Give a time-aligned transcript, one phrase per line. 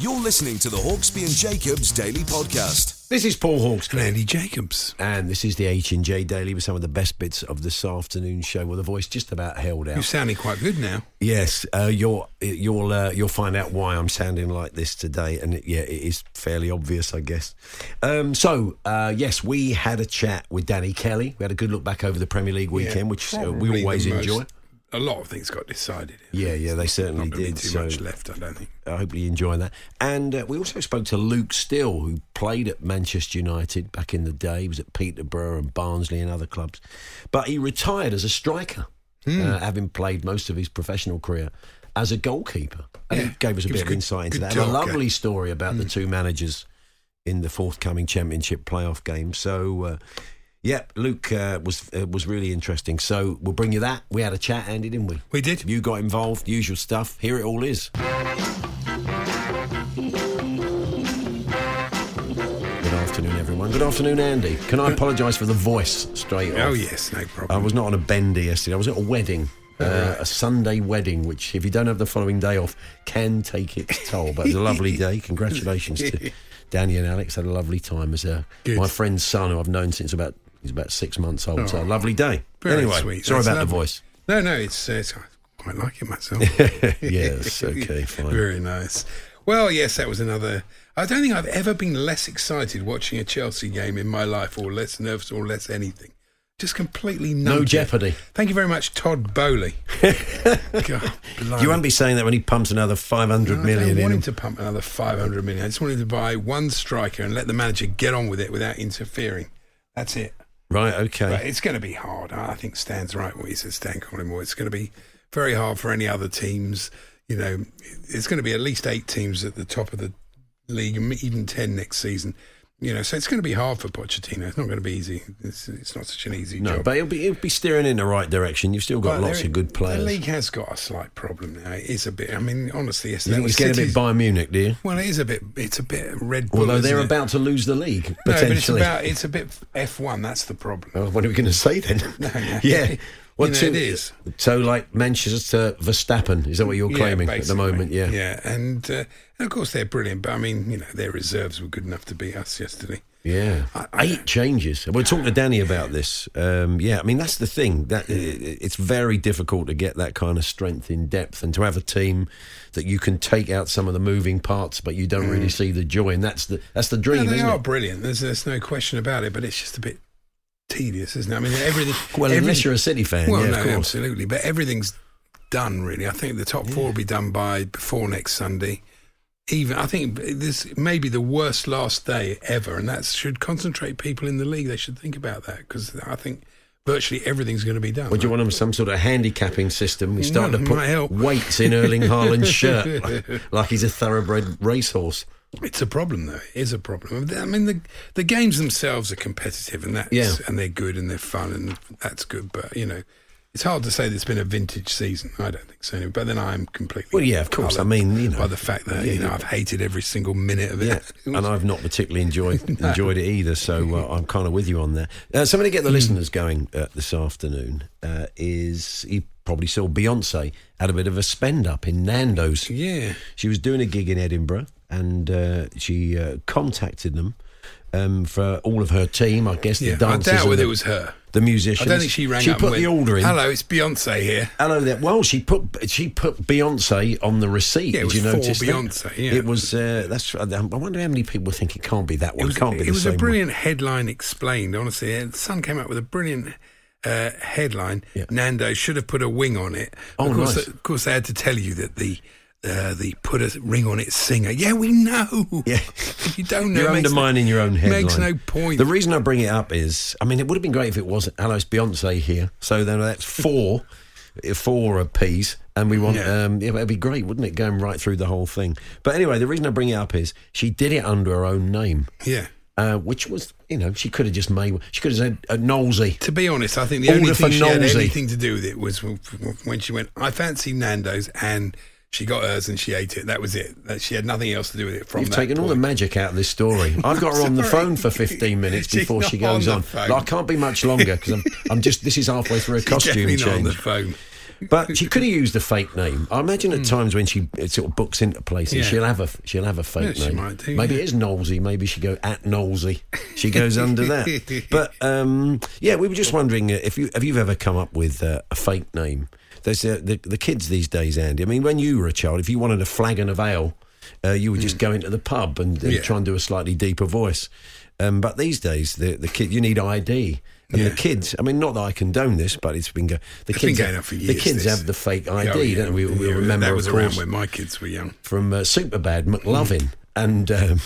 [0.00, 3.06] You're listening to the Hawksbee and Jacobs Daily Podcast.
[3.08, 4.94] This is Paul Hawks and Andy Jacobs.
[4.98, 7.60] And this is the H and J Daily with some of the best bits of
[7.62, 8.64] this afternoon show.
[8.64, 9.96] Well, the voice just about held out.
[9.96, 11.02] You're sounding quite good now.
[11.20, 15.52] Yes, uh, you'll you'll uh, you'll find out why I'm sounding like this today, and
[15.54, 17.54] it, yeah, it is fairly obvious, I guess.
[18.02, 21.36] Um, so uh, yes, we had a chat with Danny Kelly.
[21.38, 23.82] We had a good look back over the Premier League weekend, Yeah, which uh, we
[23.82, 24.46] always the most- enjoy.
[24.92, 26.18] A lot of things got decided.
[26.32, 27.56] Yeah, yeah, they certainly Not did.
[27.56, 28.70] too so much left, I don't think.
[28.86, 29.72] I hope you enjoy that.
[30.00, 34.24] And uh, we also spoke to Luke Steele, who played at Manchester United back in
[34.24, 34.62] the day.
[34.62, 36.80] He was at Peterborough and Barnsley and other clubs.
[37.30, 38.86] But he retired as a striker,
[39.26, 39.42] Hmm.
[39.42, 41.50] uh, having played most of his professional career
[41.94, 42.86] as a goalkeeper.
[43.10, 44.52] And Yeah, he gave us a bit of good- insight into that.
[44.56, 45.78] And a lovely story about Hmm.
[45.80, 46.66] the two managers
[47.24, 49.34] in the forthcoming Championship playoff game.
[49.34, 49.84] So.
[49.84, 49.96] Uh,
[50.62, 52.98] yeah, Luke uh, was uh, was really interesting.
[52.98, 54.02] So we'll bring you that.
[54.10, 55.22] We had a chat, Andy, didn't we?
[55.30, 55.68] We did.
[55.68, 57.18] You got involved, usual stuff.
[57.18, 57.88] Here it all is.
[57.88, 58.04] Good
[62.92, 63.70] afternoon, everyone.
[63.70, 64.56] Good afternoon, Andy.
[64.68, 66.58] Can I apologise for the voice straight off?
[66.58, 67.58] Oh, yes, no problem.
[67.58, 68.74] I was not on a bender yesterday.
[68.74, 69.48] I was at a wedding,
[69.78, 72.76] uh, a Sunday wedding, which, if you don't have the following day off,
[73.06, 74.34] can take its toll.
[74.34, 75.20] But it was a lovely day.
[75.24, 76.30] Congratulations to
[76.68, 77.34] Danny and Alex.
[77.36, 80.70] Had a lovely time as a, my friend's son, who I've known since about he's
[80.70, 81.68] about six months old.
[81.68, 82.42] so a Oh, lovely day.
[82.64, 83.24] Anyway, sweet.
[83.26, 84.02] sorry That's about the voice.
[84.28, 85.20] No, no, it's, uh, it's I
[85.58, 86.42] quite like it myself.
[87.02, 88.30] yes, okay, fine.
[88.30, 89.04] Very nice.
[89.46, 90.64] Well, yes, that was another.
[90.96, 94.58] I don't think I've ever been less excited watching a Chelsea game in my life,
[94.58, 96.12] or less nervous, or less anything.
[96.58, 98.14] Just completely No jeopardy.
[98.34, 99.76] Thank you very much, Todd Boehly.
[100.86, 101.12] God.
[101.62, 104.02] You won't be saying that when he pumps another five hundred No, I don't in.
[104.02, 105.64] want him to pump another 500 million.
[105.64, 108.40] I just want him to buy one striker and let the manager get on with
[108.40, 109.48] it without interfering.
[109.96, 110.34] That's it.
[110.70, 111.28] Right, okay.
[111.30, 112.32] But it's going to be hard.
[112.32, 114.40] I think Stan's right when he says Stan Collymore.
[114.40, 114.92] It's going to be
[115.32, 116.90] very hard for any other teams.
[117.28, 117.64] You know,
[118.08, 120.12] it's going to be at least eight teams at the top of the
[120.68, 122.34] league, even 10 next season.
[122.82, 124.48] You know, so it's going to be hard for Pochettino.
[124.48, 125.22] It's not going to be easy.
[125.44, 126.84] It's, it's not such an easy No, job.
[126.86, 128.72] but he'll be he'll be steering in the right direction.
[128.72, 129.98] You've still got But lots there- of good players.
[129.98, 131.72] The league has got a slight problem now.
[131.72, 132.32] It is a bit.
[132.34, 134.76] I mean, honestly, you yesterday think it's getting a bit Bayern Munich, do you?
[134.82, 135.42] Well, it is a bit.
[135.56, 136.60] It's a bit Red Bull.
[136.60, 137.04] Although isn't they're it?
[137.04, 138.80] about to lose the league No, but it's potentially.
[138.80, 139.04] about.
[139.04, 140.22] It's a bit F one.
[140.22, 140.90] That's the problem.
[140.94, 142.00] Oh, what are we going to say then?
[142.62, 142.96] yeah.
[143.40, 144.12] Well, You know, two- it is.
[144.36, 147.90] So, like Manchester Verstappen, is that what you're Yeah, claiming at the moment?
[147.90, 148.10] Yeah.
[148.10, 149.04] yeah, and, uh,
[149.38, 150.22] and of course they're brilliant.
[150.22, 153.00] But I mean, you know, their reserves were good enough to beat us yesterday.
[153.22, 154.86] Yeah, I- I- eight changes.
[154.86, 156.26] We're talking to Danny about this.
[156.34, 160.38] Um, yeah, I mean that's the thing that it's very difficult to get that kind
[160.38, 162.28] of strength in depth and to have a team
[162.72, 165.70] that you can take out some of the moving parts, but you don't really see
[165.70, 166.10] the joy.
[166.10, 167.24] And that's the that's the dream, Mm.
[167.24, 167.62] No, they isn't are it?
[167.62, 168.02] brilliant.
[168.02, 169.32] There's, there's no question about it.
[169.34, 169.98] But it's just a bit
[170.70, 171.36] tedious, isn't it?
[171.36, 171.94] I mean, everything.
[172.20, 173.76] Well, unless you're a City fan, well, yeah, no, of course.
[173.76, 174.24] absolutely.
[174.24, 174.96] But everything's
[175.50, 176.06] done really.
[176.06, 178.82] I think the top four will be done by before next Sunday.
[179.48, 183.98] Even I think this may be the worst last day ever, and that should concentrate
[183.98, 184.68] people in the league.
[184.68, 186.44] They should think about that because I think
[186.86, 188.10] virtually everything's going to be done.
[188.10, 190.14] Would you want them some sort of handicapping system?
[190.16, 194.56] We start No, to put weights in Erling Haaland's shirt, like, like he's a thoroughbred
[194.60, 195.26] racehorse.
[195.62, 196.34] It's a problem, though.
[196.54, 197.28] It is a problem.
[197.36, 197.80] I mean, the
[198.14, 200.30] the games themselves are competitive, and that's Yeah.
[200.46, 202.52] and they're good and they're fun, and that's good.
[202.52, 203.02] But you know,
[203.54, 205.30] it's hard to say there's been a vintage season.
[205.38, 206.08] I don't think so.
[206.08, 207.78] But then I'm completely Well, yeah, of course.
[207.78, 210.70] I mean, you know, by the fact that you know I've hated every single minute
[210.70, 210.86] of it.
[210.86, 211.00] Yeah,
[211.36, 213.54] and I've not particularly enjoyed enjoyed it either.
[213.54, 215.10] So uh, I'm kind of with you on that.
[215.34, 219.88] Uh, something to get the listeners going uh, this afternoon uh, is you probably saw
[219.88, 222.70] Beyonce had a bit of a spend up in Nando's.
[222.70, 223.14] yeah.
[223.34, 227.34] She was doing a gig in Edinburgh, and uh, she uh, contacted them
[227.92, 229.48] um, for all of her team.
[229.48, 231.14] I guess the Yeah, I dancers, doubt whether the, it was her.
[231.32, 231.88] The musicians.
[231.88, 233.24] I don't think she rang She up put the order in.
[233.24, 234.50] Hello, it's Beyonce here.
[234.58, 234.96] Hello there.
[234.96, 237.94] Well, she put she put Beyonce on the receipt.
[237.94, 238.66] Yeah, it Did you for notice that?
[238.66, 239.32] Beyonce, yeah.
[239.32, 239.74] It was.
[239.74, 240.34] Uh, that's.
[240.34, 242.44] I wonder how many people think it can't be that one.
[242.44, 243.18] It was, can't be it was a one.
[243.18, 244.74] brilliant headline explained.
[244.74, 246.54] Honestly, the Sun came out with a brilliant
[247.04, 248.04] uh, headline.
[248.14, 248.24] Yeah.
[248.30, 249.94] Nando should have put a wing on it.
[250.18, 250.66] Oh, of course, nice.
[250.66, 252.18] of course, they had to tell you that the
[252.62, 254.50] uh, the put a ring on it singer.
[254.50, 255.26] Yeah, we know.
[255.66, 255.76] Yeah.
[255.76, 258.02] If you don't know, You're makes no- undermining your own headline.
[258.02, 258.78] Makes no point.
[258.78, 260.96] The reason I bring it up is, I mean, it would have been great if
[260.98, 261.38] it wasn't.
[261.40, 262.50] hello, it's Beyonce here.
[262.60, 263.84] So then that's four,
[264.54, 266.44] four P's, and we want, Yeah.
[266.44, 268.76] um, yeah, it'd be great, wouldn't it, going right through the whole thing?
[269.02, 271.70] But anyway, the reason I bring it up is she did it under her own
[271.72, 272.48] name, yeah.
[272.76, 275.54] uh, which was, you know, she could have just made, she could have said uh,
[275.54, 276.18] Knowlesy.
[276.18, 278.64] To be honest, I think the Order only thing she had anything to do with
[278.66, 278.98] it was
[279.64, 281.74] when she went, I fancy Nando's, and
[282.12, 283.26] she got hers and she ate it.
[283.26, 283.76] That was it.
[284.00, 286.30] She had nothing else to do with it from You've taken all the magic out
[286.30, 286.96] of this story.
[287.04, 289.84] I've got her on the phone for 15 minutes before she not on goes on.
[290.10, 292.88] I can't be much longer because I'm, I'm just, this is halfway through a She's
[292.88, 293.80] costume not on the change.
[293.80, 294.14] phone.
[294.68, 296.26] But she could have used a fake name.
[296.30, 298.74] I imagine at times when she uh, sort of books into places.
[298.78, 298.82] Yeah.
[298.82, 300.56] she'll have a she'll have a fake Yeah, name.
[300.56, 301.00] do, maybe yeah.
[301.00, 301.60] it is Knowlesy.
[301.60, 303.00] Maybe she go at Knowlesy.
[303.36, 304.66] She goes under that.
[304.70, 307.94] But um, yeah, we were just wondering uh, if you have you ever come up
[307.94, 309.28] with uh, a fake name.
[309.62, 311.42] There's uh, the the kids these days, Andy.
[311.42, 313.74] I mean, when you were a child, if you wanted a flagon of ale,
[314.24, 315.92] uh, you would just go into the pub and, and.
[315.92, 316.00] Yeah.
[316.00, 317.48] try and do a slightly deeper voice.
[317.98, 320.40] Um, but these days, the the kid you need ID.
[320.72, 323.54] And the kids, I mean, not that I condone this, but it's been go- the
[323.54, 324.78] It's been going on for the kids this.
[324.78, 326.06] have the fake ID, Oh, yeah, don't we?
[326.06, 328.10] We yeah, remember, that was of around when my kids were young.
[328.22, 330.80] from uh, Superbad, McLovin, and um,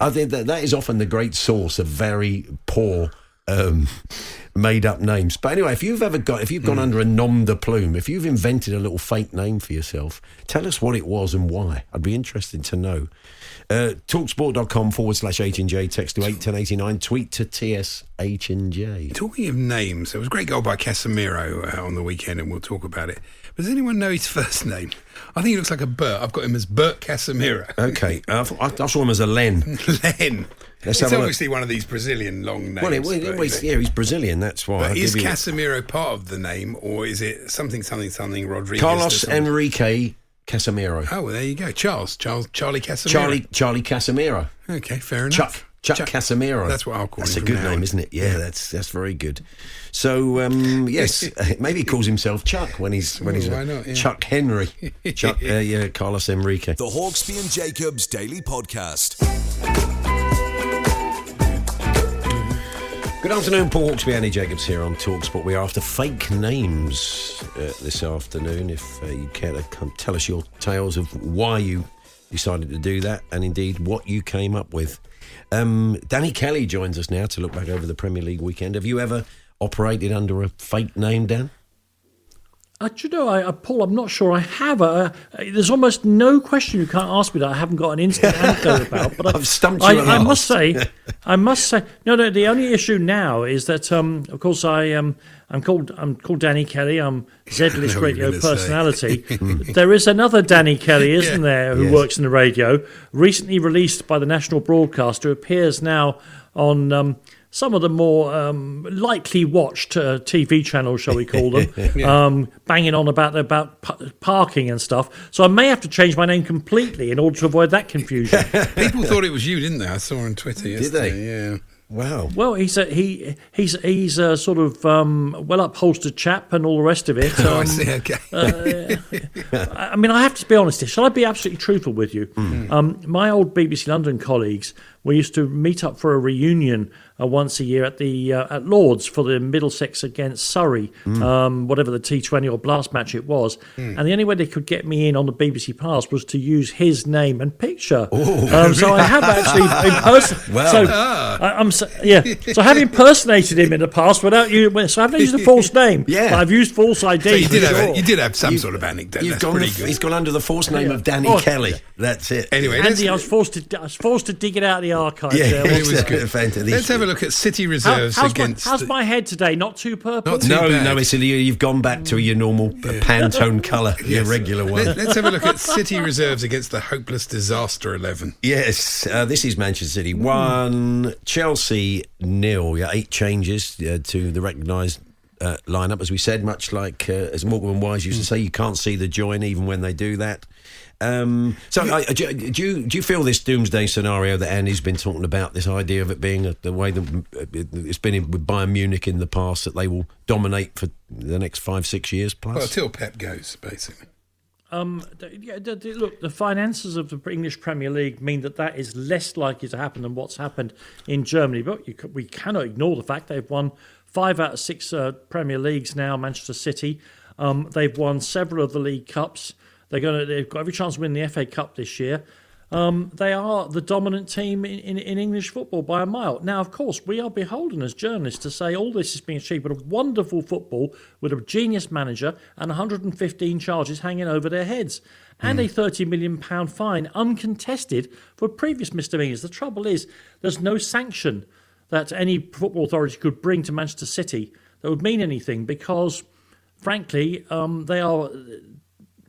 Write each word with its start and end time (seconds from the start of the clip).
I 0.00 0.10
think 0.10 0.30
that 0.32 0.46
that 0.48 0.64
is 0.64 0.74
often 0.74 0.98
the 0.98 1.06
great 1.06 1.36
source 1.36 1.78
of 1.78 1.86
very 1.86 2.48
poor. 2.66 3.12
Um, 3.48 3.88
made 4.54 4.84
up 4.84 5.00
names, 5.00 5.36
but 5.36 5.52
anyway, 5.52 5.72
if 5.72 5.82
you've 5.82 6.02
ever 6.02 6.18
got, 6.18 6.42
if 6.42 6.50
you've 6.50 6.64
gone 6.64 6.78
under 6.78 7.00
a 7.00 7.04
nom 7.04 7.44
de 7.44 7.56
plume, 7.56 7.94
if 7.96 8.08
you've 8.08 8.26
invented 8.26 8.74
a 8.74 8.78
little 8.78 8.98
fake 8.98 9.32
name 9.32 9.58
for 9.58 9.72
yourself, 9.72 10.20
tell 10.46 10.66
us 10.66 10.82
what 10.82 10.96
it 10.96 11.06
was 11.06 11.32
and 11.32 11.48
why. 11.48 11.84
I'd 11.92 12.02
be 12.02 12.14
interested 12.14 12.64
to 12.64 12.76
know. 12.76 13.08
Uh, 13.70 13.94
talksport.com 14.06 14.90
forward 14.90 15.14
slash 15.16 15.40
H 15.40 15.58
and 15.58 15.68
J, 15.68 15.88
text 15.88 16.16
to 16.16 16.22
81089, 16.22 16.98
tweet 16.98 17.30
to 17.32 17.44
TS 17.44 18.04
H 18.18 18.50
and 18.50 18.72
J. 18.72 19.10
Talking 19.14 19.48
of 19.48 19.56
names, 19.56 20.12
there 20.12 20.18
was 20.18 20.26
a 20.26 20.30
great 20.30 20.48
goal 20.48 20.62
by 20.62 20.76
Casemiro 20.76 21.76
uh, 21.76 21.84
on 21.84 21.94
the 21.94 22.02
weekend, 22.02 22.40
and 22.40 22.50
we'll 22.50 22.60
talk 22.60 22.84
about 22.84 23.10
it. 23.10 23.20
Does 23.58 23.68
anyone 23.68 23.98
know 23.98 24.10
his 24.12 24.28
first 24.28 24.64
name? 24.64 24.92
I 25.34 25.42
think 25.42 25.48
he 25.48 25.56
looks 25.56 25.70
like 25.72 25.80
a 25.80 25.86
Bert. 25.86 26.22
I've 26.22 26.32
got 26.32 26.44
him 26.44 26.54
as 26.54 26.64
Bert 26.64 27.00
Casemiro. 27.00 27.68
Okay, 27.76 28.22
uh, 28.28 28.44
I, 28.60 28.66
I, 28.66 28.70
I 28.84 28.86
saw 28.86 29.02
him 29.02 29.10
as 29.10 29.18
a 29.18 29.26
Len. 29.26 29.60
Len. 30.04 30.46
Let's 30.86 31.02
it's 31.02 31.10
a 31.10 31.16
look. 31.16 31.22
obviously 31.24 31.48
one 31.48 31.64
of 31.64 31.68
these 31.68 31.84
Brazilian 31.84 32.44
long 32.44 32.72
names. 32.72 32.82
Well, 32.82 32.92
it, 32.92 33.04
well, 33.04 33.18
but, 33.18 33.30
well, 33.30 33.42
he's- 33.42 33.60
yeah, 33.64 33.76
he's 33.76 33.90
Brazilian. 33.90 34.38
That's 34.38 34.68
why. 34.68 34.92
Is 34.92 35.16
Casemiro 35.16 35.86
part 35.86 36.10
of 36.14 36.28
the 36.28 36.38
name, 36.38 36.76
or 36.80 37.04
is 37.04 37.20
it 37.20 37.50
something, 37.50 37.82
something, 37.82 38.10
something 38.10 38.46
Rodriguez? 38.46 38.80
Carlos? 38.80 39.24
Enrique 39.26 40.14
Casemiro. 40.46 41.08
Oh, 41.10 41.22
well, 41.22 41.32
there 41.32 41.42
you 41.42 41.56
go. 41.56 41.72
Charles. 41.72 42.16
Charles. 42.16 42.48
Charlie 42.52 42.80
Casemiro. 42.80 43.10
Charlie 43.10 43.46
Charlie 43.52 43.82
Casemiro. 43.82 44.48
Okay, 44.70 44.98
fair 45.00 45.26
enough. 45.26 45.36
Chuck 45.36 45.67
Chuck, 45.96 46.08
Casemiro. 46.08 46.68
That's 46.68 46.86
what 46.86 46.96
I'll 46.96 47.06
call 47.08 47.24
That's 47.24 47.36
him 47.36 47.44
That's 47.44 47.50
a 47.50 47.56
good 47.56 47.64
name, 47.64 47.78
on. 47.78 47.82
isn't 47.82 47.98
it? 47.98 48.08
Yeah, 48.12 48.36
that's 48.36 48.70
that's 48.70 48.90
very 48.90 49.14
good. 49.14 49.40
So 49.92 50.40
um, 50.40 50.88
yes, 50.88 51.24
maybe 51.60 51.80
he 51.80 51.84
calls 51.84 52.06
himself 52.06 52.44
Chuck 52.44 52.78
when 52.78 52.92
he's 52.92 53.20
when 53.20 53.34
Ooh, 53.34 53.40
he's 53.40 53.48
why 53.50 53.64
not, 53.64 53.86
yeah. 53.86 53.94
Chuck 53.94 54.22
Henry. 54.24 54.68
Chuck, 55.14 55.38
uh, 55.42 55.54
yeah, 55.54 55.88
Carlos 55.88 56.28
Enrique. 56.28 56.74
The 56.74 56.84
Hawksbee 56.84 57.40
and 57.40 57.50
Jacobs 57.50 58.06
Daily 58.06 58.40
Podcast. 58.40 59.18
Good 63.20 63.32
afternoon, 63.32 63.68
Paul 63.68 63.90
Hawksbee, 63.90 64.14
Andy 64.14 64.30
Jacobs 64.30 64.64
here 64.64 64.82
on 64.82 64.94
Talksport. 64.94 65.44
We 65.44 65.54
are 65.56 65.62
after 65.64 65.80
fake 65.80 66.30
names 66.30 67.42
uh, 67.56 67.72
this 67.82 68.02
afternoon. 68.04 68.70
If 68.70 69.02
uh, 69.02 69.06
you 69.08 69.28
care 69.34 69.52
to 69.52 69.62
come 69.64 69.92
tell 69.98 70.14
us 70.14 70.28
your 70.28 70.44
tales 70.60 70.96
of 70.96 71.12
why 71.22 71.58
you 71.58 71.84
decided 72.30 72.70
to 72.70 72.78
do 72.78 73.00
that, 73.00 73.22
and 73.32 73.44
indeed 73.44 73.78
what 73.80 74.08
you 74.08 74.22
came 74.22 74.54
up 74.54 74.72
with. 74.72 75.00
Um, 75.52 75.98
Danny 76.08 76.30
Kelly 76.30 76.66
joins 76.66 76.98
us 76.98 77.10
now 77.10 77.26
to 77.26 77.40
look 77.40 77.52
back 77.52 77.68
over 77.68 77.86
the 77.86 77.94
Premier 77.94 78.22
League 78.22 78.40
weekend. 78.40 78.74
Have 78.74 78.86
you 78.86 79.00
ever 79.00 79.24
operated 79.60 80.12
under 80.12 80.42
a 80.42 80.48
fake 80.48 80.96
name, 80.96 81.26
Dan? 81.26 81.50
Uh, 82.80 82.88
do 82.88 83.08
you 83.08 83.08
know, 83.08 83.26
I, 83.26 83.42
uh, 83.42 83.50
Paul, 83.50 83.82
I'm 83.82 83.94
not 83.94 84.08
sure 84.08 84.30
I 84.30 84.38
have. 84.38 84.80
Uh, 84.80 84.86
uh, 84.86 85.10
there's 85.38 85.68
almost 85.68 86.04
no 86.04 86.40
question 86.40 86.78
you 86.78 86.86
can't 86.86 87.08
ask 87.08 87.34
me 87.34 87.40
that 87.40 87.48
I 87.48 87.54
haven't 87.54 87.74
got 87.74 87.90
an 87.90 87.98
instant 87.98 88.36
anecdote 88.42 88.86
about. 88.86 89.16
But 89.16 89.26
I, 89.26 89.30
I've 89.30 89.48
stumped 89.48 89.82
you 89.82 89.88
I, 89.88 90.14
I 90.14 90.18
must 90.18 90.44
say, 90.44 90.76
I 91.26 91.34
must 91.34 91.66
say, 91.66 91.82
no, 92.06 92.14
no. 92.14 92.30
The 92.30 92.46
only 92.46 92.72
issue 92.72 92.98
now 92.98 93.42
is 93.42 93.66
that, 93.66 93.90
um, 93.90 94.26
of 94.28 94.38
course, 94.38 94.64
I 94.64 94.92
um, 94.92 95.16
I'm 95.50 95.62
called 95.62 95.92
I'm 95.96 96.14
called 96.16 96.40
Danny 96.40 96.64
Kelly. 96.64 96.98
I'm 96.98 97.26
Z-list 97.50 97.96
radio 97.96 98.30
you're 98.30 98.40
gonna 98.40 98.56
say. 98.58 99.18
personality. 99.18 99.72
there 99.72 99.92
is 99.94 100.06
another 100.06 100.42
Danny 100.42 100.76
Kelly, 100.76 101.12
isn't 101.12 101.40
Yeah. 101.40 101.46
there, 101.46 101.76
who 101.76 101.84
Yes. 101.84 101.92
works 101.94 102.16
in 102.18 102.24
the 102.24 102.30
radio? 102.30 102.84
Recently 103.12 103.58
released 103.58 104.06
by 104.06 104.18
the 104.18 104.26
national 104.26 104.60
broadcaster, 104.60 105.30
appears 105.30 105.80
now 105.82 106.18
on. 106.54 106.92
Um, 106.92 107.16
some 107.50 107.72
of 107.72 107.80
the 107.80 107.88
more 107.88 108.34
um, 108.34 108.86
likely 108.92 109.46
watched 109.46 109.96
uh, 109.96 110.18
TV 110.18 110.62
channels, 110.62 111.00
shall 111.00 111.14
we 111.16 111.24
call 111.24 111.50
them, 111.50 111.72
um, 112.04 112.48
banging 112.66 112.92
on 112.92 113.08
about 113.08 113.34
about 113.38 113.80
p- 113.80 114.12
parking 114.20 114.68
and 114.70 114.78
stuff. 114.78 115.08
So 115.30 115.44
I 115.44 115.46
may 115.48 115.68
have 115.68 115.80
to 115.80 115.88
change 115.88 116.14
my 116.14 116.26
name 116.26 116.44
completely 116.44 117.10
in 117.10 117.18
order 117.18 117.38
to 117.38 117.46
avoid 117.46 117.70
that 117.70 117.88
confusion. 117.88 118.44
People 118.76 119.02
thought 119.04 119.24
it 119.24 119.30
was 119.32 119.46
you, 119.46 119.60
didn't 119.60 119.78
they? 119.78 119.86
I 119.86 119.96
saw 119.96 120.18
on 120.18 120.34
Twitter 120.34 120.68
yesterday. 120.68 121.10
they? 121.10 121.26
Yeah. 121.26 121.56
Wow. 121.90 122.28
well, 122.34 122.52
he's 122.52 122.76
a, 122.76 122.84
he 122.84 123.34
he's 123.52 123.80
he's 123.80 124.18
a 124.18 124.36
sort 124.36 124.58
of 124.58 124.84
um, 124.84 125.34
well 125.46 125.60
upholstered 125.62 126.16
chap 126.16 126.52
and 126.52 126.66
all 126.66 126.76
the 126.76 126.82
rest 126.82 127.08
of 127.08 127.16
it. 127.16 127.32
Oh, 127.38 127.56
I 127.56 127.60
Um, 127.60 127.66
see. 127.66 127.90
Okay. 127.90 128.14
I 129.52 129.90
I 129.92 129.96
mean, 129.96 130.10
I 130.10 130.22
have 130.22 130.34
to 130.34 130.46
be 130.46 130.54
honest. 130.54 130.80
here. 130.80 130.88
Shall 130.88 131.04
I 131.06 131.08
be 131.08 131.24
absolutely 131.24 131.58
truthful 131.58 131.92
with 131.94 132.14
you? 132.14 132.26
Hmm. 132.34 132.70
Um, 132.72 133.00
my 133.06 133.30
old 133.30 133.54
BBC 133.54 133.88
London 133.88 134.18
colleagues, 134.18 134.74
we 135.04 135.16
used 135.16 135.34
to 135.34 135.48
meet 135.48 135.84
up 135.84 135.98
for 135.98 136.12
a 136.14 136.18
reunion 136.18 136.90
uh, 137.20 137.26
once 137.26 137.60
a 137.60 137.64
year 137.64 137.84
at 137.84 137.98
the 137.98 138.32
uh, 138.32 138.56
at 138.56 138.66
Lords 138.66 139.06
for 139.06 139.24
the 139.24 139.40
Middlesex 139.40 140.04
against 140.04 140.44
Surrey, 140.44 140.92
Hmm. 141.04 141.22
um, 141.22 141.68
whatever 141.68 141.90
the 141.90 141.98
T20 142.00 142.50
or 142.52 142.58
Blast 142.58 142.92
match 142.92 143.14
it 143.14 143.26
was. 143.26 143.58
And 143.76 143.98
the 144.06 144.12
only 144.12 144.24
way 144.24 144.34
they 144.34 144.46
could 144.46 144.66
get 144.66 144.86
me 144.86 145.08
in 145.08 145.16
on 145.16 145.26
the 145.26 145.32
BBC 145.32 145.76
Pass 145.76 146.10
was 146.10 146.24
to 146.26 146.38
use 146.38 146.70
his 146.70 147.06
name 147.06 147.40
and 147.40 147.56
picture. 147.56 148.08
Um, 148.12 148.74
so 148.74 148.92
I 148.94 149.02
have 149.02 149.24
actually 149.24 149.62
impersonated. 149.90 150.54
Well. 150.54 150.70
so 150.86 150.92
I, 150.92 151.54
I'm 151.58 151.70
so, 151.72 151.88
yeah. 152.04 152.22
So 152.52 152.60
I 152.62 152.64
have 152.64 152.76
impersonated 152.76 153.58
him 153.58 153.72
in 153.72 153.80
the 153.80 153.88
past 153.88 154.22
without 154.22 154.50
you. 154.50 154.70
So 154.88 155.02
I 155.02 155.04
haven't 155.06 155.20
used 155.20 155.34
a 155.34 155.38
false 155.38 155.72
name. 155.82 156.04
Yeah. 156.08 156.30
but 156.30 156.38
I've 156.40 156.50
used 156.50 156.74
false 156.74 157.02
ID. 157.02 157.28
So 157.28 157.34
you 157.34 157.46
for 157.46 157.52
did, 157.52 157.62
have, 157.64 157.76
sure. 157.76 157.94
you 157.96 158.02
did 158.02 158.18
have 158.18 158.36
some 158.36 158.52
You- 158.52 158.58
sort 158.58 158.74
of 158.74 158.84
anecdote. 158.84 159.22
You've 159.22 159.32
That's 159.34 159.44
gone 159.44 159.52
pretty 159.54 159.70
the- 159.70 159.78
good. 159.78 159.88
he's 159.88 159.98
gone 159.98 160.12
under 160.12 160.30
the 160.30 160.40
false 160.40 160.70
name 160.70 160.90
of 160.90 161.02
Danny 161.04 161.28
Oh. 161.28 161.38
Kelly. 161.38 161.74
That's 161.96 162.30
it. 162.30 162.48
Anyway, 162.52 162.80
Andy, 162.80 163.08
I 163.08 163.12
was 163.12 163.24
forced 163.26 163.54
to 163.54 163.78
I 163.78 163.82
was 163.82 163.94
forced 163.96 164.26
to 164.26 164.32
dig 164.32 164.56
it 164.56 164.62
out 164.62 164.84
of 164.84 164.87
the 164.88 164.94
archives. 164.94 165.36
Yeah, 165.36 165.50
there. 165.62 165.72
it 165.80 165.86
was 165.86 166.02
good. 166.04 166.66
Let's 166.66 166.88
have 166.88 167.02
a 167.02 167.06
look 167.06 167.22
at 167.22 167.32
City 167.32 167.64
How- 167.64 167.70
reserves 167.70 168.16
how's, 168.16 168.36
my, 168.36 168.44
against. 168.44 168.64
how's 168.64 168.86
my 168.86 169.02
head 169.04 169.26
today? 169.26 169.54
Not 169.56 169.76
too 169.76 169.96
purple. 169.96 170.32
Not 170.32 170.42
too 170.42 170.48
No, 170.48 170.68
bad. 170.68 170.84
no, 170.84 170.96
it's 170.96 171.12
you- 171.12 171.18
you've 171.20 171.58
gone 171.58 171.82
back 171.82 172.04
to 172.06 172.18
your 172.18 172.36
normal 172.36 172.68
uh, 172.68 172.92
Pantone 173.00 173.62
colour, 173.62 173.94
your 174.00 174.22
Yes. 174.22 174.28
regular 174.28 174.64
one. 174.64 174.84
Let, 174.84 174.98
us 174.98 175.14
have 175.14 175.24
a 175.24 175.30
look 175.30 175.44
at 175.46 175.58
City 175.58 175.98
reserves 175.98 176.42
against 176.42 176.70
the 176.70 176.80
hopeless 176.80 177.26
disaster 177.26 177.94
eleven. 177.94 178.34
Yes, 178.42 179.06
uh, 179.06 179.24
this 179.24 179.44
is 179.44 179.56
Manchester 179.56 179.92
City 179.92 180.14
one, 180.14 181.14
Chelsea 181.24 182.04
nil. 182.20 182.78
Yeah, 182.78 182.90
eight 182.92 183.10
changes 183.10 183.76
uh, 183.80 183.98
to 184.04 184.30
the 184.30 184.40
recognised 184.40 185.00
uh, 185.40 185.56
lineup, 185.66 186.00
as 186.00 186.10
we 186.10 186.18
said. 186.18 186.42
Much 186.44 186.72
like 186.72 187.08
uh, 187.08 187.12
as 187.12 187.44
Morecambe 187.44 187.70
and 187.74 187.82
Wise 187.82 188.06
used 188.06 188.18
to 188.20 188.26
say, 188.26 188.38
you 188.38 188.50
can't 188.50 188.78
see 188.78 188.96
the 188.96 189.08
join 189.08 189.42
even 189.42 189.66
when 189.66 189.80
they 189.82 189.92
do 189.92 190.16
that. 190.16 190.46
Um, 191.00 191.56
so, 191.70 191.82
uh, 191.82 192.02
do, 192.12 192.32
do 192.32 192.60
you 192.62 192.86
do 192.86 192.96
you 192.98 193.02
feel 193.02 193.22
this 193.22 193.38
doomsday 193.38 193.86
scenario 193.86 194.36
that 194.36 194.50
Andy's 194.50 194.80
been 194.80 194.96
talking 194.96 195.22
about? 195.24 195.54
This 195.54 195.68
idea 195.68 196.02
of 196.02 196.10
it 196.10 196.20
being 196.20 196.44
a, 196.44 196.56
the 196.62 196.72
way 196.72 196.90
that 196.90 197.24
uh, 197.36 197.40
it- 197.52 197.68
it's 197.72 197.98
been 197.98 198.14
in, 198.14 198.30
with 198.32 198.44
Bayern 198.46 198.70
Munich 198.72 199.06
in 199.06 199.18
the 199.18 199.26
past 199.28 199.64
that 199.64 199.76
they 199.76 199.86
will 199.86 200.06
dominate 200.26 200.76
for 200.76 200.88
the 201.08 201.38
next 201.38 201.60
five 201.60 201.86
six 201.86 202.12
years 202.12 202.34
plus. 202.34 202.56
Well, 202.56 202.66
till 202.66 202.88
Pep 202.90 203.16
goes, 203.16 203.56
basically. 203.60 204.08
Um, 204.72 205.02
yeah, 205.40 205.58
th- 205.60 205.80
th- 205.80 205.96
look, 205.96 206.20
the 206.20 206.28
finances 206.30 206.96
of 206.96 207.08
the 207.10 207.30
English 207.30 207.60
Premier 207.60 207.88
League 207.90 208.20
mean 208.20 208.40
that 208.42 208.56
that 208.56 208.76
is 208.76 208.94
less 208.96 209.36
likely 209.36 209.68
to 209.68 209.76
happen 209.78 210.02
than 210.02 210.14
what's 210.14 210.36
happened 210.36 210.74
in 211.06 211.24
Germany. 211.24 211.62
But 211.62 211.86
you, 211.88 211.94
we 212.12 212.24
cannot 212.24 212.64
ignore 212.64 212.96
the 212.96 213.02
fact 213.04 213.28
they've 213.28 213.48
won 213.48 213.70
five 214.04 214.40
out 214.40 214.54
of 214.54 214.60
six 214.60 214.92
uh, 214.92 215.12
Premier 215.30 215.58
Leagues 215.58 215.94
now. 215.96 216.16
Manchester 216.16 216.52
City. 216.54 216.98
Um, 217.38 217.70
they've 217.72 217.96
won 217.96 218.20
several 218.20 218.64
of 218.64 218.72
the 218.72 218.80
league 218.80 219.06
cups. 219.06 219.54
They're 219.88 220.00
going 220.00 220.20
to. 220.20 220.26
They've 220.26 220.48
got 220.48 220.60
every 220.60 220.72
chance 220.72 220.94
to 220.94 221.00
win 221.00 221.12
the 221.12 221.26
FA 221.28 221.46
Cup 221.46 221.76
this 221.76 221.98
year. 221.98 222.24
Um, 222.70 223.10
they 223.14 223.32
are 223.32 223.66
the 223.66 223.80
dominant 223.80 224.28
team 224.28 224.66
in, 224.66 224.78
in, 224.80 224.98
in, 224.98 225.16
English 225.16 225.48
football 225.48 225.80
by 225.80 226.02
a 226.02 226.06
mile. 226.06 226.38
Now, 226.42 226.60
of 226.60 226.70
course, 226.70 227.06
we 227.06 227.18
are 227.18 227.30
beholden 227.30 227.80
as 227.80 227.94
journalists 227.94 228.42
to 228.42 228.50
say 228.50 228.76
all 228.76 228.92
this 228.92 229.14
is 229.14 229.22
being 229.22 229.38
achieved 229.38 229.66
with 229.66 229.80
a 229.80 229.84
wonderful 229.84 230.42
football, 230.42 230.94
with 231.22 231.32
a 231.32 231.40
genius 231.40 231.90
manager, 231.90 232.36
and 232.58 232.68
115 232.68 233.58
charges 233.58 234.00
hanging 234.00 234.28
over 234.28 234.50
their 234.50 234.66
heads, 234.66 235.00
and 235.40 235.58
mm. 235.58 235.64
a 235.64 235.68
30 235.68 236.04
million 236.04 236.36
pound 236.36 236.70
fine 236.70 237.10
uncontested 237.14 238.12
for 238.36 238.50
previous 238.50 238.92
misdemeanors. 238.92 239.40
The 239.40 239.48
trouble 239.48 239.86
is, 239.86 240.06
there's 240.42 240.60
no 240.60 240.76
sanction 240.76 241.46
that 241.88 242.12
any 242.12 242.38
football 242.38 242.84
authority 242.84 243.16
could 243.16 243.40
bring 243.40 243.62
to 243.62 243.72
Manchester 243.72 244.04
City 244.04 244.52
that 244.82 244.90
would 244.90 245.00
mean 245.00 245.22
anything 245.22 245.64
because, 245.64 246.22
frankly, 246.76 247.46
um, 247.48 247.86
they 247.86 248.00
are 248.00 248.28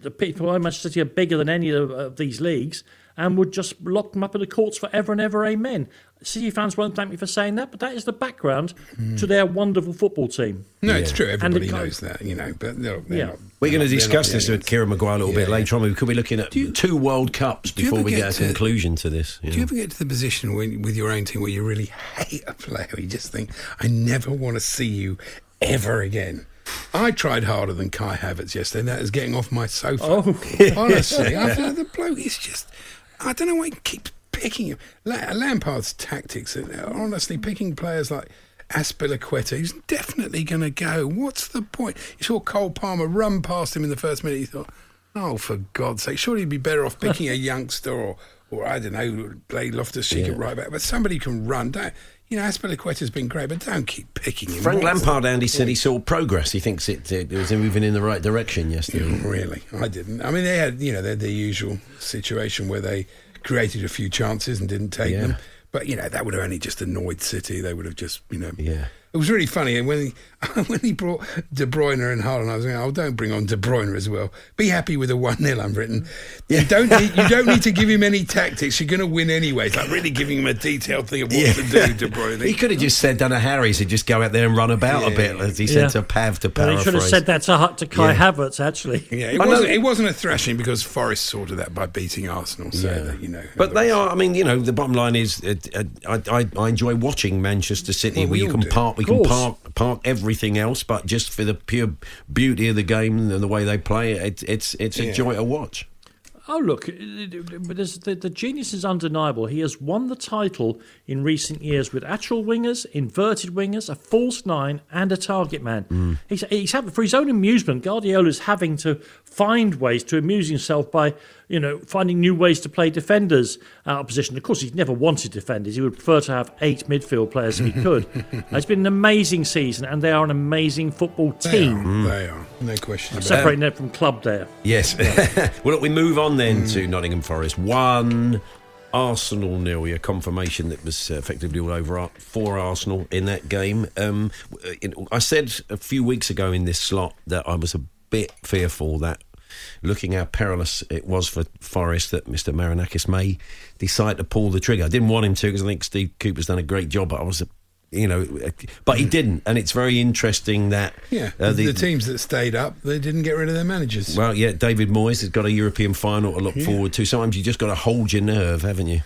the 0.01 0.11
people 0.11 0.53
in 0.53 0.61
Manchester 0.61 0.89
City 0.89 1.01
are 1.01 1.05
bigger 1.05 1.37
than 1.37 1.49
any 1.49 1.69
of, 1.69 1.91
of 1.91 2.17
these 2.17 2.41
leagues 2.41 2.83
and 3.19 3.37
would 3.37 3.51
just 3.51 3.81
lock 3.81 4.13
them 4.13 4.23
up 4.23 4.33
in 4.33 4.39
the 4.39 4.47
courts 4.47 4.77
forever 4.77 5.11
and 5.11 5.19
ever. 5.19 5.45
Amen. 5.45 5.89
City 6.23 6.49
fans 6.49 6.77
won't 6.77 6.95
thank 6.95 7.09
me 7.09 7.17
for 7.17 7.25
saying 7.25 7.55
that, 7.55 7.69
but 7.69 7.81
that 7.81 7.93
is 7.93 8.05
the 8.05 8.13
background 8.13 8.73
mm. 8.95 9.19
to 9.19 9.27
their 9.27 9.45
wonderful 9.45 9.91
football 9.91 10.29
team. 10.29 10.65
No, 10.81 10.93
yeah. 10.93 10.99
it's 10.99 11.11
true. 11.11 11.27
Everybody 11.27 11.69
knows 11.69 11.99
that, 11.99 12.21
you 12.21 12.33
know. 12.33 12.53
But 12.57 12.81
they're, 12.81 13.01
they're 13.01 13.17
yeah. 13.17 13.25
not, 13.25 13.39
we're 13.59 13.71
going 13.71 13.87
to 13.87 13.93
discuss 13.93 14.31
this 14.31 14.47
with 14.47 14.65
Kieran 14.65 14.87
Maguire 14.87 15.15
a 15.15 15.17
little 15.17 15.33
yeah, 15.33 15.41
bit 15.41 15.49
later 15.49 15.75
on. 15.75 15.81
We 15.81 15.93
could 15.93 16.07
be 16.07 16.13
looking 16.13 16.39
at 16.39 16.55
you, 16.55 16.71
two 16.71 16.95
World 16.95 17.33
Cups 17.33 17.71
before 17.71 18.01
we 18.01 18.11
get 18.11 18.29
a 18.29 18.37
to, 18.37 18.45
conclusion 18.45 18.95
to 18.97 19.09
this. 19.09 19.39
You 19.43 19.51
do 19.51 19.51
know? 19.51 19.57
you 19.57 19.63
ever 19.63 19.75
get 19.75 19.91
to 19.91 19.99
the 19.99 20.05
position 20.05 20.55
when, 20.55 20.81
with 20.81 20.95
your 20.95 21.11
own 21.11 21.25
team 21.25 21.41
where 21.41 21.51
you 21.51 21.63
really 21.63 21.85
hate 22.15 22.43
a 22.47 22.53
player? 22.53 22.87
You 22.97 23.07
just 23.07 23.33
think, 23.33 23.51
I 23.81 23.87
never 23.87 24.31
want 24.31 24.55
to 24.55 24.61
see 24.61 24.87
you 24.87 25.17
ever 25.61 26.01
again. 26.01 26.45
I 26.93 27.11
tried 27.11 27.43
harder 27.43 27.73
than 27.73 27.89
Kai 27.89 28.17
Havertz 28.17 28.55
yesterday. 28.55 28.79
and 28.79 28.87
That 28.87 29.01
is 29.01 29.11
getting 29.11 29.35
off 29.35 29.51
my 29.51 29.67
sofa. 29.67 30.03
Oh. 30.03 30.73
Honestly, 30.77 31.35
I 31.35 31.53
feel 31.55 31.73
the 31.73 31.85
bloke 31.85 32.19
is 32.19 32.37
just 32.37 32.67
I 33.19 33.33
don't 33.33 33.47
know 33.47 33.55
why 33.55 33.65
he 33.65 33.71
keeps 33.83 34.11
picking 34.31 34.67
him. 34.67 34.77
Lampard's 35.03 35.93
tactics 35.93 36.55
are 36.55 36.93
honestly 36.93 37.37
picking 37.37 37.75
players 37.75 38.09
like 38.09 38.29
Azpilicueta. 38.69 39.57
He's 39.57 39.73
definitely 39.87 40.43
going 40.43 40.61
to 40.61 40.69
go. 40.69 41.05
What's 41.07 41.47
the 41.47 41.61
point? 41.61 41.97
You 42.17 42.23
saw 42.23 42.39
Cole 42.39 42.71
Palmer 42.71 43.07
run 43.07 43.41
past 43.41 43.75
him 43.75 43.83
in 43.83 43.89
the 43.89 43.97
first 43.97 44.23
minute. 44.23 44.39
You 44.39 44.45
thought, 44.45 44.69
oh, 45.15 45.37
for 45.37 45.57
God's 45.73 46.03
sake, 46.03 46.17
surely 46.17 46.41
he'd 46.41 46.49
be 46.49 46.57
better 46.57 46.85
off 46.85 46.99
picking 46.99 47.27
a 47.29 47.33
youngster 47.33 47.91
or, 47.91 48.15
or 48.51 48.65
I 48.65 48.79
don't 48.79 48.93
know, 48.93 49.33
Blade 49.47 49.75
Loftus 49.75 50.07
Cheek 50.09 50.27
yeah. 50.27 50.33
right 50.35 50.55
back. 50.55 50.71
But 50.71 50.81
somebody 50.81 51.19
can 51.19 51.45
run. 51.45 51.71
Don't, 51.71 51.93
you 52.29 52.37
know, 52.37 52.43
Azpilicueta's 52.43 53.09
been 53.09 53.27
great, 53.27 53.49
but 53.49 53.59
don't 53.59 53.87
keep 53.87 54.13
picking 54.13 54.51
him. 54.51 54.61
Frank 54.61 54.83
Lampard, 54.83 55.25
Andy 55.25 55.47
said 55.47 55.67
he 55.67 55.73
saw 55.73 55.97
progress. 55.97 56.51
He 56.51 56.59
thinks 56.59 56.87
it, 56.87 57.11
it 57.11 57.31
was 57.31 57.51
moving 57.51 57.83
in 57.83 57.93
the 57.95 58.01
right 58.01 58.21
direction 58.21 58.69
yesterday. 58.69 59.19
really? 59.21 59.63
I 59.73 59.87
didn't. 59.87 60.21
I 60.21 60.29
mean, 60.29 60.43
they 60.43 60.57
had, 60.57 60.79
you 60.79 60.93
know, 60.93 61.01
they 61.01 61.09
had 61.09 61.19
the 61.19 61.31
usual 61.31 61.79
situation 61.99 62.67
where 62.67 62.81
they 62.81 63.07
created 63.43 63.83
a 63.83 63.89
few 63.89 64.09
chances 64.09 64.59
and 64.59 64.69
didn't 64.69 64.91
take 64.91 65.13
yeah. 65.13 65.21
them. 65.21 65.37
But, 65.71 65.87
you 65.87 65.95
know, 65.95 66.07
that 66.07 66.23
would 66.23 66.35
have 66.35 66.43
only 66.43 66.59
just 66.59 66.81
annoyed 66.81 67.21
City. 67.21 67.61
They 67.61 67.73
would 67.73 67.85
have 67.85 67.95
just, 67.95 68.21
you 68.29 68.37
know, 68.37 68.51
yeah. 68.57 68.85
It 69.11 69.17
was 69.17 69.29
really 69.29 69.47
funny, 69.47 69.75
and 69.77 69.87
when 69.87 70.07
he 70.07 70.13
when 70.67 70.79
he 70.79 70.93
brought 70.93 71.21
De 71.51 71.65
Bruyne 71.65 72.13
and 72.13 72.21
Haaland, 72.21 72.49
I 72.49 72.55
was 72.55 72.65
going, 72.65 72.77
"Oh, 72.77 72.91
don't 72.91 73.15
bring 73.15 73.33
on 73.33 73.45
De 73.45 73.57
Bruyne 73.57 73.95
as 73.95 74.07
well. 74.07 74.31
Be 74.55 74.69
happy 74.69 74.95
with 74.95 75.11
a 75.11 75.17
one 75.17 75.35
0 75.37 75.59
I'm 75.59 75.73
written. 75.73 76.07
You 76.47 76.63
don't 76.63 76.89
need, 76.89 77.15
you 77.17 77.27
don't 77.27 77.45
need 77.45 77.63
to 77.63 77.71
give 77.71 77.89
him 77.89 78.03
any 78.11 78.23
tactics. 78.23 78.79
You're 78.79 78.87
going 78.87 79.01
to 79.01 79.07
win 79.07 79.29
anyway. 79.29 79.67
It's 79.67 79.75
like 79.75 79.89
really 79.89 80.11
giving 80.11 80.39
him 80.39 80.47
a 80.47 80.53
detailed 80.53 81.09
thing 81.09 81.23
of 81.23 81.31
what 81.31 81.39
yeah. 81.39 81.53
to 81.53 81.63
do. 81.63 81.93
De 81.93 82.07
Bruyne. 82.07 82.45
he 82.45 82.53
could 82.53 82.71
have 82.71 82.79
just 82.79 82.99
said, 82.99 83.17
"Done 83.17 83.33
a 83.33 83.39
Harry's 83.39 83.81
and 83.81 83.89
just 83.89 84.05
go 84.05 84.21
out 84.21 84.31
there 84.31 84.47
and 84.47 84.55
run 84.55 84.71
about 84.71 85.01
yeah, 85.01 85.07
a 85.07 85.15
bit," 85.15 85.35
as 85.41 85.57
he 85.57 85.67
said 85.67 85.81
yeah. 85.81 85.87
to 85.89 86.03
Pav 86.03 86.39
to 86.39 86.49
paraphrase. 86.49 86.79
he 86.79 86.83
should 86.85 86.93
have 86.93 87.03
said 87.03 87.25
that 87.25 87.41
to, 87.41 87.73
to 87.75 87.85
Kai 87.85 88.13
Havertz 88.13 88.63
actually. 88.63 89.07
Yeah, 89.11 89.27
it 89.31 89.39
wasn't, 89.39 89.71
it 89.71 89.79
wasn't 89.79 90.09
a 90.09 90.13
thrashing 90.13 90.55
because 90.55 90.83
Forest 90.83 91.25
sorted 91.25 91.57
that 91.57 91.73
by 91.73 91.85
beating 91.85 92.29
Arsenal. 92.29 92.71
So 92.71 92.87
that, 92.87 93.19
you 93.19 93.27
know, 93.27 93.43
but 93.57 93.73
they 93.73 93.91
are. 93.91 94.09
I 94.09 94.15
mean, 94.15 94.35
you 94.35 94.43
know, 94.43 94.59
the 94.59 94.73
bottom 94.73 94.93
line 94.93 95.15
is, 95.17 95.43
uh, 95.43 95.55
uh, 95.75 95.83
I, 96.07 96.39
I, 96.39 96.47
I 96.57 96.69
enjoy 96.69 96.95
watching 96.95 97.41
Manchester 97.41 97.91
City, 97.91 98.21
well, 98.21 98.29
where 98.29 98.39
you 98.39 98.49
can 98.49 98.61
do. 98.61 98.69
park, 98.69 98.98
we 98.99 99.05
can 99.05 99.23
park 99.23 99.75
park 99.75 100.01
everything 100.03 100.57
else, 100.57 100.83
but 100.83 101.05
just 101.05 101.31
for 101.31 101.43
the 101.43 101.53
pure 101.53 101.93
beauty 102.31 102.67
of 102.67 102.75
the 102.75 102.83
game 102.83 103.17
and 103.17 103.31
the 103.31 103.47
way 103.47 103.63
they 103.63 103.77
play 103.77 104.13
it, 104.13 104.43
it's 104.47 104.73
it's 104.75 104.99
a 104.99 105.11
joy 105.13 105.35
to 105.35 105.43
watch. 105.43 105.87
Oh, 106.51 106.57
look, 106.57 106.87
but 106.87 107.77
the, 107.77 108.17
the 108.19 108.29
genius 108.29 108.73
is 108.73 108.83
undeniable. 108.83 109.45
He 109.45 109.59
has 109.59 109.79
won 109.79 110.07
the 110.07 110.15
title 110.15 110.81
in 111.05 111.23
recent 111.23 111.61
years 111.61 111.93
with 111.93 112.03
actual 112.03 112.43
wingers, 112.43 112.87
inverted 112.87 113.51
wingers, 113.51 113.87
a 113.87 113.93
false 113.93 114.47
nine, 114.47 114.81
and 114.91 115.11
a 115.11 115.17
target 115.17 115.61
man. 115.61 115.83
Mm. 115.83 116.17
He's, 116.27 116.43
he's 116.49 116.71
having, 116.71 116.89
for 116.89 117.03
his 117.03 117.13
own 117.13 117.29
amusement, 117.29 117.83
Guardiola's 117.83 118.39
having 118.39 118.77
to 118.77 118.95
find 119.29 119.75
ways 119.75 120.03
to 120.03 120.17
amuse 120.17 120.49
himself 120.49 120.91
by, 120.91 121.13
you 121.47 121.59
know, 121.59 121.77
finding 121.79 122.19
new 122.19 122.33
ways 122.35 122.59
to 122.61 122.69
play 122.69 122.89
defenders 122.89 123.57
out 123.85 124.01
of 124.01 124.07
position. 124.07 124.35
Of 124.35 124.43
course, 124.43 124.61
he's 124.61 124.75
never 124.75 124.91
wanted 124.91 125.31
defenders. 125.31 125.75
He 125.75 125.81
would 125.81 125.93
prefer 125.93 126.21
to 126.21 126.31
have 126.31 126.51
eight 126.61 126.87
midfield 126.87 127.31
players 127.31 127.59
if 127.59 127.73
he 127.73 127.81
could. 127.81 128.07
it's 128.51 128.65
been 128.65 128.79
an 128.79 128.87
amazing 128.87 129.45
season, 129.45 129.85
and 129.85 130.01
they 130.01 130.11
are 130.11 130.23
an 130.23 130.31
amazing 130.31 130.91
football 130.91 131.33
team. 131.33 132.03
They 132.03 132.09
are, 132.09 132.17
they 132.19 132.27
are. 132.27 132.45
no 132.61 132.75
question. 132.77 133.21
Separating 133.21 133.61
them 133.61 133.73
from 133.73 133.89
club 133.91 134.23
there. 134.23 134.47
Yes. 134.63 134.97
well, 135.63 135.73
look, 135.75 135.81
we 135.81 135.89
move 135.89 136.17
on 136.17 136.37
then 136.37 136.63
mm. 136.63 136.73
to 136.73 136.87
Nottingham 136.87 137.21
Forest. 137.21 137.57
One. 137.57 138.41
Arsenal 138.91 139.59
nil, 139.59 139.85
a 139.85 139.99
confirmation 139.99 140.69
that 140.69 140.83
was 140.83 141.11
effectively 141.11 141.59
all 141.59 141.69
over 141.69 142.09
for 142.17 142.57
Arsenal 142.57 143.07
in 143.11 143.25
that 143.25 143.47
game. 143.47 143.85
Um, 143.95 144.31
I 145.11 145.19
said 145.19 145.61
a 145.69 145.77
few 145.77 146.03
weeks 146.03 146.31
ago 146.31 146.51
in 146.51 146.65
this 146.65 146.79
slot 146.79 147.13
that 147.27 147.47
I 147.47 147.53
was 147.53 147.75
a 147.75 147.81
bit 148.09 148.31
fearful 148.43 148.99
that 148.99 149.23
looking 149.81 150.11
how 150.11 150.25
perilous 150.25 150.83
it 150.89 151.05
was 151.05 151.27
for 151.27 151.43
Forest 151.59 152.11
that 152.11 152.25
Mr. 152.25 152.53
Marinakis 152.53 153.07
may 153.07 153.37
decide 153.77 154.17
to 154.17 154.23
pull 154.23 154.49
the 154.49 154.59
trigger. 154.59 154.83
I 154.83 154.89
didn't 154.89 155.09
want 155.09 155.25
him 155.25 155.33
to 155.35 155.47
because 155.47 155.63
I 155.63 155.65
think 155.65 155.83
Steve 155.83 156.11
Cooper's 156.19 156.45
done 156.47 156.59
a 156.59 156.63
great 156.63 156.89
job, 156.89 157.09
but 157.09 157.19
I 157.19 157.23
was 157.23 157.41
you 157.91 158.07
know, 158.07 158.27
but 158.85 158.99
he 158.99 159.05
didn't, 159.05 159.41
and 159.47 159.57
it's 159.57 159.71
very 159.71 159.99
interesting 159.99 160.69
that 160.69 160.93
yeah, 161.09 161.31
uh, 161.39 161.51
the, 161.53 161.67
the, 161.67 161.73
teams 161.73 162.05
that 162.05 162.19
stayed 162.19 162.53
up 162.53 162.79
they 162.83 162.99
didn't 162.99 163.23
get 163.23 163.31
rid 163.31 163.49
of 163.49 163.55
their 163.55 163.63
managers. 163.63 164.15
Well, 164.15 164.35
yeah, 164.35 164.51
David 164.51 164.89
Moyes 164.89 165.21
has 165.21 165.29
got 165.29 165.45
a 165.45 165.51
European 165.51 165.95
final 165.95 166.33
to 166.33 166.39
look 166.39 166.55
yeah. 166.55 166.65
forward 166.65 166.93
to. 166.93 167.05
Sometimes 167.05 167.35
you 167.35 167.43
just 167.43 167.57
got 167.57 167.67
to 167.67 167.75
hold 167.75 168.13
your 168.13 168.21
nerve, 168.21 168.61
haven't 168.61 168.87
you? 168.87 169.01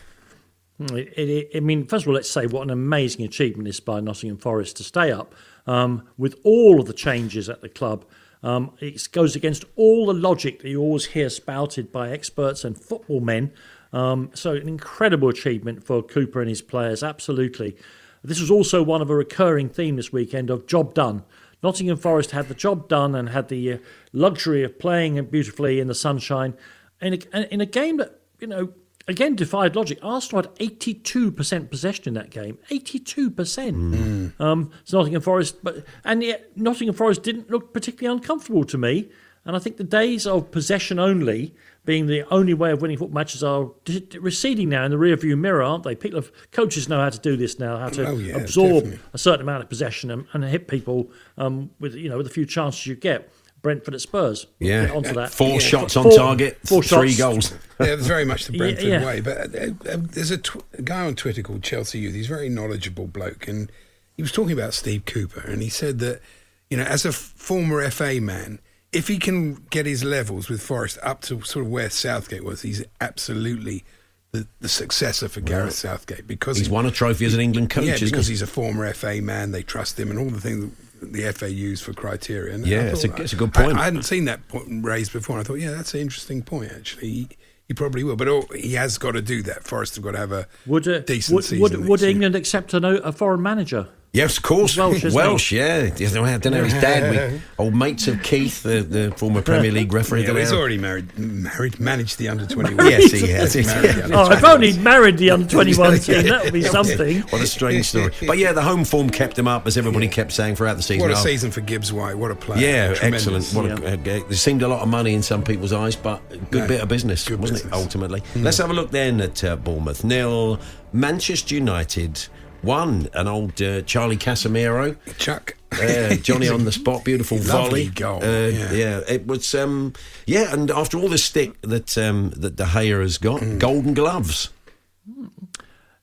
Hmm, 0.77 0.97
it, 0.97 1.17
it, 1.17 1.49
I 1.55 1.59
mean, 1.61 1.85
first 1.85 2.03
of 2.03 2.09
all, 2.09 2.15
let's 2.15 2.29
say 2.29 2.45
what 2.45 2.63
an 2.63 2.71
amazing 2.71 3.23
achievement 3.23 3.67
this 3.67 3.79
by 3.79 4.01
Nottingham 4.01 4.37
Forest 4.37 4.75
to 4.77 4.83
stay 4.83 5.13
up 5.13 5.33
um, 5.65 6.05
with 6.17 6.35
all 6.43 6.81
of 6.81 6.87
the 6.87 6.93
changes 6.93 7.47
at 7.49 7.61
the 7.61 7.69
club. 7.69 8.03
Um, 8.43 8.73
it 8.79 9.07
goes 9.11 9.35
against 9.35 9.65
all 9.75 10.05
the 10.05 10.13
logic 10.13 10.61
that 10.61 10.69
you 10.69 10.81
always 10.81 11.05
hear 11.07 11.29
spouted 11.29 11.91
by 11.91 12.09
experts 12.09 12.63
and 12.63 12.77
football 12.77 13.21
men. 13.21 13.53
Um, 13.93 14.31
so, 14.33 14.53
an 14.53 14.67
incredible 14.67 15.29
achievement 15.29 15.83
for 15.83 16.03
Cooper 16.03 16.41
and 16.41 16.49
his 16.49 16.61
players, 16.61 17.03
absolutely. 17.03 17.77
This 18.23 18.41
was 18.41 18.51
also 18.51 18.83
one 18.83 19.01
of 19.01 19.09
a 19.09 19.15
recurring 19.15 19.69
theme 19.69 19.95
this 19.95 20.11
weekend 20.11 20.49
of 20.49 20.67
job 20.67 20.93
done. 20.93 21.23
Nottingham 21.61 21.97
Forest 21.97 22.31
had 22.31 22.49
the 22.49 22.53
job 22.53 22.89
done 22.89 23.15
and 23.15 23.29
had 23.29 23.47
the 23.47 23.73
uh, 23.73 23.77
luxury 24.11 24.63
of 24.63 24.79
playing 24.79 25.23
beautifully 25.25 25.79
in 25.79 25.87
the 25.87 25.95
sunshine. 25.95 26.55
In 27.01 27.13
a, 27.33 27.53
in 27.53 27.61
a 27.61 27.65
game 27.65 27.97
that, 27.97 28.19
you 28.39 28.47
know, 28.47 28.73
again 29.07 29.35
defied 29.35 29.75
logic. 29.75 29.99
Arsenal 30.01 30.43
had 30.43 30.55
82% 30.55 31.69
possession 31.69 32.07
in 32.07 32.13
that 32.13 32.29
game. 32.29 32.57
82%. 32.69 33.33
Mm. 33.35 34.39
Um, 34.39 34.71
so 34.83 34.97
Nottingham 34.97 35.21
Forest, 35.21 35.57
but 35.63 35.85
and 36.03 36.23
yet 36.23 36.55
Nottingham 36.55 36.95
Forest 36.95 37.23
didn't 37.23 37.49
look 37.49 37.73
particularly 37.73 38.17
uncomfortable 38.17 38.63
to 38.65 38.77
me. 38.77 39.09
And 39.45 39.57
I 39.57 39.59
think 39.59 39.75
the 39.75 39.83
days 39.83 40.25
of 40.25 40.51
possession 40.51 40.99
only 40.99 41.53
being 41.85 42.07
the 42.07 42.23
only 42.33 42.53
way 42.53 42.71
of 42.71 42.81
winning 42.81 42.97
football 42.97 43.15
matches 43.15 43.43
are 43.43 43.71
receding 44.17 44.69
now 44.69 44.85
in 44.85 44.91
the 44.91 44.97
rearview 44.97 45.37
mirror, 45.37 45.61
aren't 45.61 45.83
they? 45.83 45.95
People, 45.95 46.21
have, 46.21 46.31
coaches 46.51 46.87
know 46.87 47.01
how 47.01 47.09
to 47.09 47.19
do 47.19 47.35
this 47.35 47.59
now, 47.59 47.77
how 47.77 47.89
to 47.89 48.07
oh, 48.07 48.15
yeah, 48.15 48.37
absorb 48.37 48.83
definitely. 48.85 48.99
a 49.11 49.17
certain 49.17 49.41
amount 49.41 49.63
of 49.63 49.69
possession 49.69 50.11
and, 50.11 50.25
and 50.31 50.45
hit 50.45 50.69
people 50.69 51.11
um, 51.37 51.71
with 51.79 51.93
you 51.93 52.07
know 52.07 52.17
with 52.17 52.27
a 52.27 52.29
few 52.31 52.45
chances 52.45 52.87
you 52.87 52.95
get. 52.95 53.29
Brentford 53.63 53.95
at 53.95 54.01
Spurs. 54.01 54.45
We'll 54.59 54.69
yeah, 54.69 54.91
onto 54.93 55.13
that. 55.13 55.31
Four 55.31 55.53
yeah. 55.53 55.59
shots 55.59 55.97
on 55.97 56.03
four, 56.03 56.17
target, 56.17 56.59
four 56.65 56.83
three 56.83 57.13
shots. 57.13 57.49
goals. 57.49 57.51
yeah, 57.79 57.93
it's 57.93 58.05
very 58.05 58.25
much 58.25 58.45
the 58.45 58.57
Brentford 58.57 58.85
yeah, 58.85 58.99
yeah. 58.99 59.05
way. 59.05 59.21
But 59.21 59.55
uh, 59.55 59.91
uh, 59.91 59.97
there's 59.99 60.29
a, 60.29 60.37
tw- 60.37 60.63
a, 60.73 60.83
guy 60.83 61.07
on 61.07 61.15
Twitter 61.15 61.41
called 61.41 61.63
Chelsea 61.63 61.99
Youth. 61.99 62.13
He's 62.13 62.29
a 62.29 62.35
very 62.35 62.49
knowledgeable 62.49 63.07
bloke, 63.07 63.47
and 63.47 63.71
he 64.15 64.21
was 64.21 64.31
talking 64.31 64.51
about 64.51 64.75
Steve 64.75 65.05
Cooper, 65.05 65.41
and 65.41 65.63
he 65.63 65.69
said 65.69 65.99
that 65.99 66.21
you 66.69 66.77
know, 66.77 66.83
as 66.83 67.05
a 67.05 67.11
former 67.11 67.89
FA 67.89 68.19
man, 68.19 68.59
if 68.91 69.07
he 69.07 69.17
can 69.17 69.55
get 69.69 69.85
his 69.85 70.03
levels 70.03 70.49
with 70.49 70.61
Forest 70.61 70.97
up 71.03 71.21
to 71.21 71.41
sort 71.43 71.65
of 71.65 71.71
where 71.71 71.89
Southgate 71.89 72.43
was, 72.43 72.63
he's 72.63 72.83
absolutely 72.99 73.83
the, 74.31 74.47
the 74.59 74.67
successor 74.67 75.29
for 75.29 75.39
Gareth 75.39 75.75
Southgate 75.75 76.25
because 76.25 76.57
he's 76.57 76.67
he, 76.67 76.73
won 76.73 76.87
a 76.87 76.91
trophy 76.91 77.25
as 77.25 77.33
an 77.33 77.41
England 77.41 77.69
coach. 77.69 77.85
Yeah, 77.85 77.97
because 77.99 78.27
he's 78.27 78.41
a 78.41 78.47
former 78.47 78.91
FA 78.93 79.21
man. 79.21 79.51
They 79.51 79.63
trust 79.63 79.99
him, 79.99 80.09
and 80.09 80.19
all 80.19 80.29
the 80.29 80.41
things 80.41 80.75
the 81.11 81.31
FA 81.31 81.51
use 81.51 81.81
for 81.81 81.93
criteria. 81.93 82.53
And 82.53 82.65
yeah, 82.65 82.81
it's 82.83 83.03
a, 83.03 83.13
it's 83.21 83.33
a, 83.33 83.35
good 83.35 83.53
point. 83.53 83.77
I, 83.77 83.81
I, 83.81 83.83
hadn't 83.85 84.03
seen 84.03 84.25
that 84.25 84.47
point 84.47 84.83
raised 84.83 85.13
before. 85.13 85.39
I 85.39 85.43
thought, 85.43 85.55
yeah, 85.55 85.71
that's 85.71 85.93
an 85.93 86.01
interesting 86.01 86.41
point. 86.41 86.71
Actually, 86.71 87.09
he, 87.09 87.29
he 87.67 87.73
probably 87.73 88.03
will, 88.03 88.15
but 88.15 88.27
all, 88.27 88.45
he 88.53 88.73
has 88.73 88.97
got 88.97 89.11
to 89.11 89.21
do 89.21 89.41
that. 89.43 89.63
Forest 89.63 89.95
have 89.95 90.03
got 90.03 90.11
to 90.11 90.17
have 90.17 90.31
a 90.31 90.47
would, 90.65 90.87
uh, 90.87 90.99
decent 90.99 91.35
would, 91.35 91.45
season. 91.45 91.61
Would, 91.61 91.89
would 91.89 92.03
England 92.03 92.35
accept 92.35 92.73
a, 92.73 92.85
a 93.03 93.11
foreign 93.11 93.41
manager? 93.41 93.89
Yes, 94.13 94.37
of 94.37 94.43
course. 94.43 94.77
Welsh, 94.77 95.03
isn't 95.05 95.13
Welsh, 95.19 95.51
yeah. 95.51 95.89
I 95.91 96.37
don't 96.37 96.53
know 96.53 96.63
his 96.63 96.73
dad. 96.73 97.31
We, 97.33 97.41
old 97.57 97.73
mates 97.73 98.07
of 98.07 98.21
Keith, 98.21 98.61
the, 98.61 98.83
the 98.83 99.11
former 99.17 99.41
Premier 99.41 99.71
League 99.71 99.91
referee. 99.91 100.23
Yeah, 100.27 100.37
he's 100.37 100.53
already 100.53 100.77
married, 100.77 101.17
married, 101.17 101.79
managed 101.79 102.19
the 102.19 102.29
under 102.29 102.45
twenty 102.45 102.75
one. 102.75 102.85
Yes, 102.91 103.09
he 103.11 103.27
has. 103.31 103.55
Oh, 104.13 104.31
if 104.31 104.43
only 104.43 104.71
he'd 104.71 104.81
married 104.83 105.17
the 105.17 105.31
under 105.31 105.47
21 105.47 105.97
team, 105.99 106.27
that 106.27 106.43
would 106.43 106.53
be 106.53 106.61
something. 106.61 107.21
What 107.21 107.41
a 107.41 107.47
strange 107.47 107.87
story. 107.87 108.13
But 108.27 108.37
yeah, 108.37 108.51
the 108.51 108.61
home 108.61 108.85
form 108.85 109.09
kept 109.09 109.37
him 109.39 109.47
up, 109.47 109.65
as 109.65 109.77
everybody 109.77 110.07
kept 110.07 110.31
saying 110.31 110.55
throughout 110.57 110.77
the 110.77 110.83
season. 110.83 111.01
What 111.01 111.09
a 111.09 111.19
Oh, 111.19 111.23
season 111.23 111.49
for 111.49 111.61
Gibbs 111.61 111.91
White. 111.91 112.15
What 112.15 112.29
a 112.29 112.35
player. 112.35 112.59
Yeah, 112.61 112.93
Tremendous. 112.93 113.27
excellent. 113.27 113.69
What 113.71 113.83
a, 113.83 113.93
uh, 113.93 113.95
there 114.27 114.33
seemed 114.33 114.61
a 114.61 114.67
lot 114.67 114.81
of 114.83 114.87
money 114.89 115.15
in 115.15 115.23
some 115.23 115.41
people's 115.43 115.73
eyes, 115.73 115.95
but 115.95 116.21
a 116.29 116.37
good 116.37 116.61
No, 116.61 116.67
bit 116.67 116.81
of 116.81 116.87
business, 116.89 117.27
wasn't 117.27 117.41
business. 117.49 117.65
it? 117.65 117.73
Ultimately, 117.73 118.21
let's 118.35 118.57
have 118.59 118.69
a 118.69 118.73
look 118.73 118.91
then 118.91 119.19
at 119.21 119.43
uh, 119.43 119.55
Bournemouth 119.55 120.03
nil, 120.03 120.59
Manchester 120.91 121.55
United 121.55 122.27
one, 122.63 123.09
an 123.13 123.27
old 123.27 123.61
uh, 123.61 123.81
Charlie 123.83 124.17
Casemiro. 124.17 124.95
Chuck. 125.17 125.55
Uh, 125.71 126.15
Johnny 126.15 126.47
on 126.49 126.65
the 126.65 126.71
spot, 126.81 127.03
beautiful 127.03 127.37
volley. 127.39 127.89
goal, 127.89 128.23
Uh, 128.23 128.47
yeah. 128.47 128.71
yeah. 128.73 128.99
it 129.07 129.25
was. 129.27 129.53
Um, 129.55 129.93
yeah, 130.27 130.53
and 130.53 130.69
after 130.71 130.97
all 130.97 131.09
the 131.09 131.17
stick 131.17 131.59
that 131.61 131.97
um, 131.97 132.31
that 132.35 132.55
De 132.55 132.63
Gea 132.63 133.01
has 133.01 133.17
got, 133.17 133.41
Mm. 133.41 133.59
golden 133.59 133.93
gloves. 133.93 134.49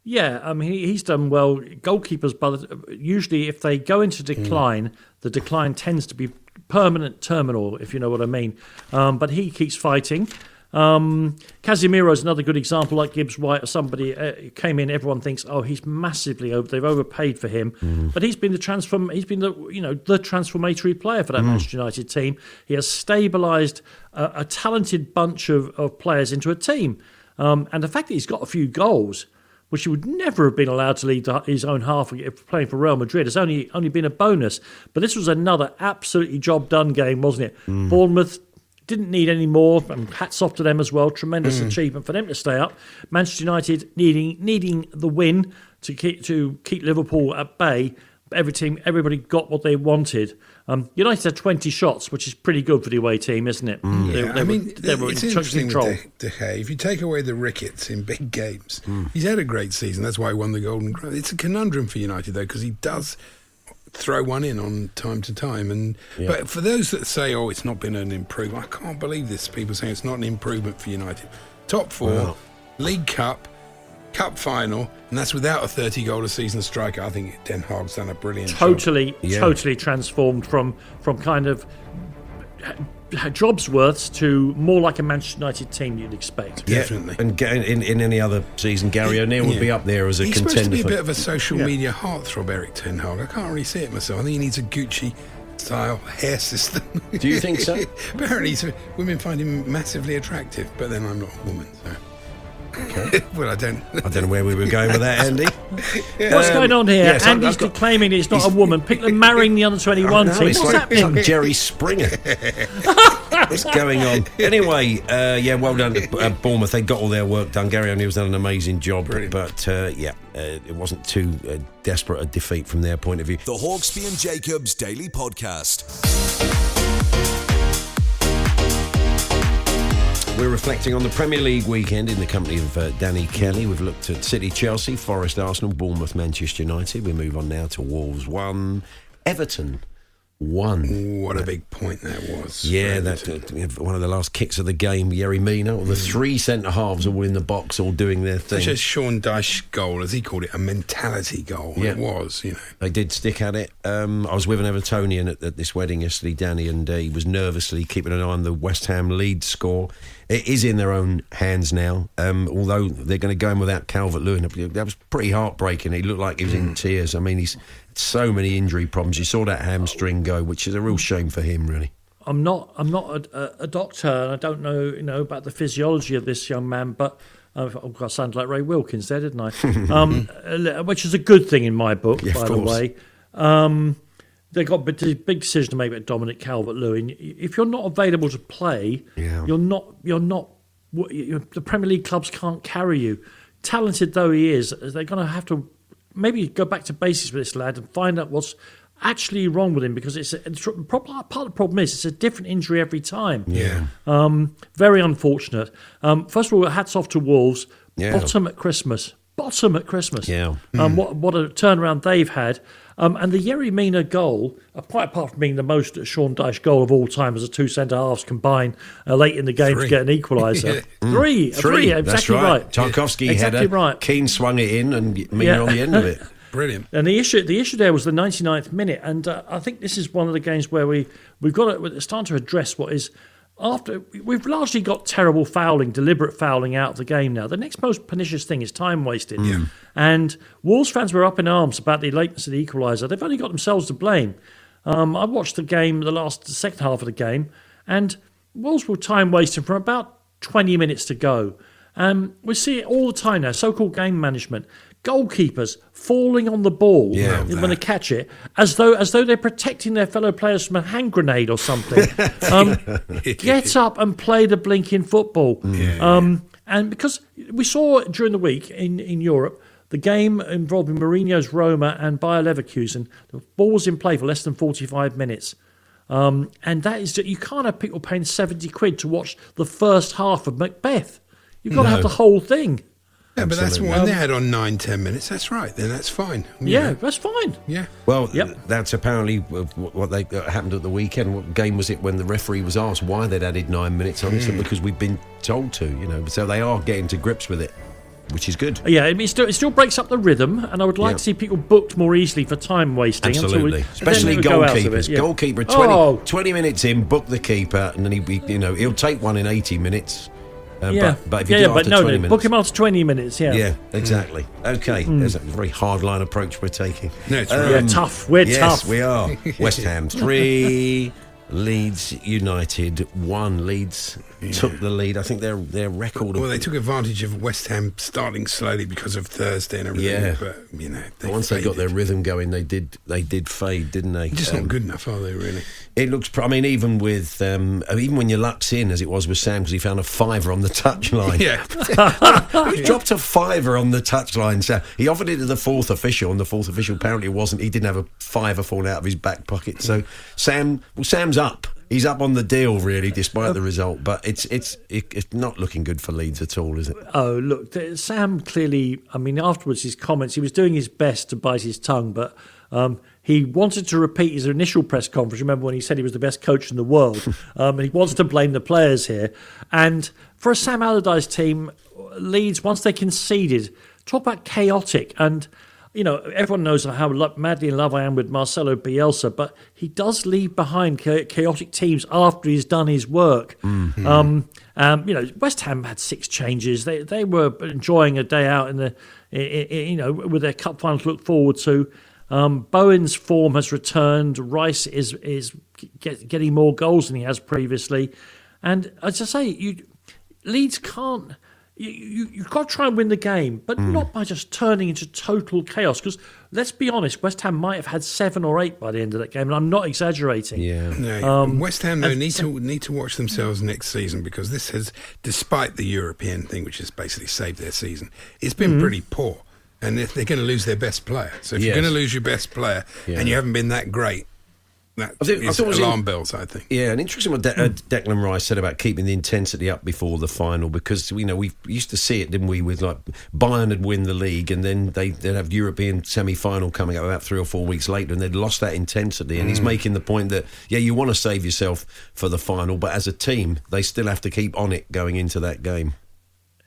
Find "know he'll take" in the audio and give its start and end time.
308.58-309.22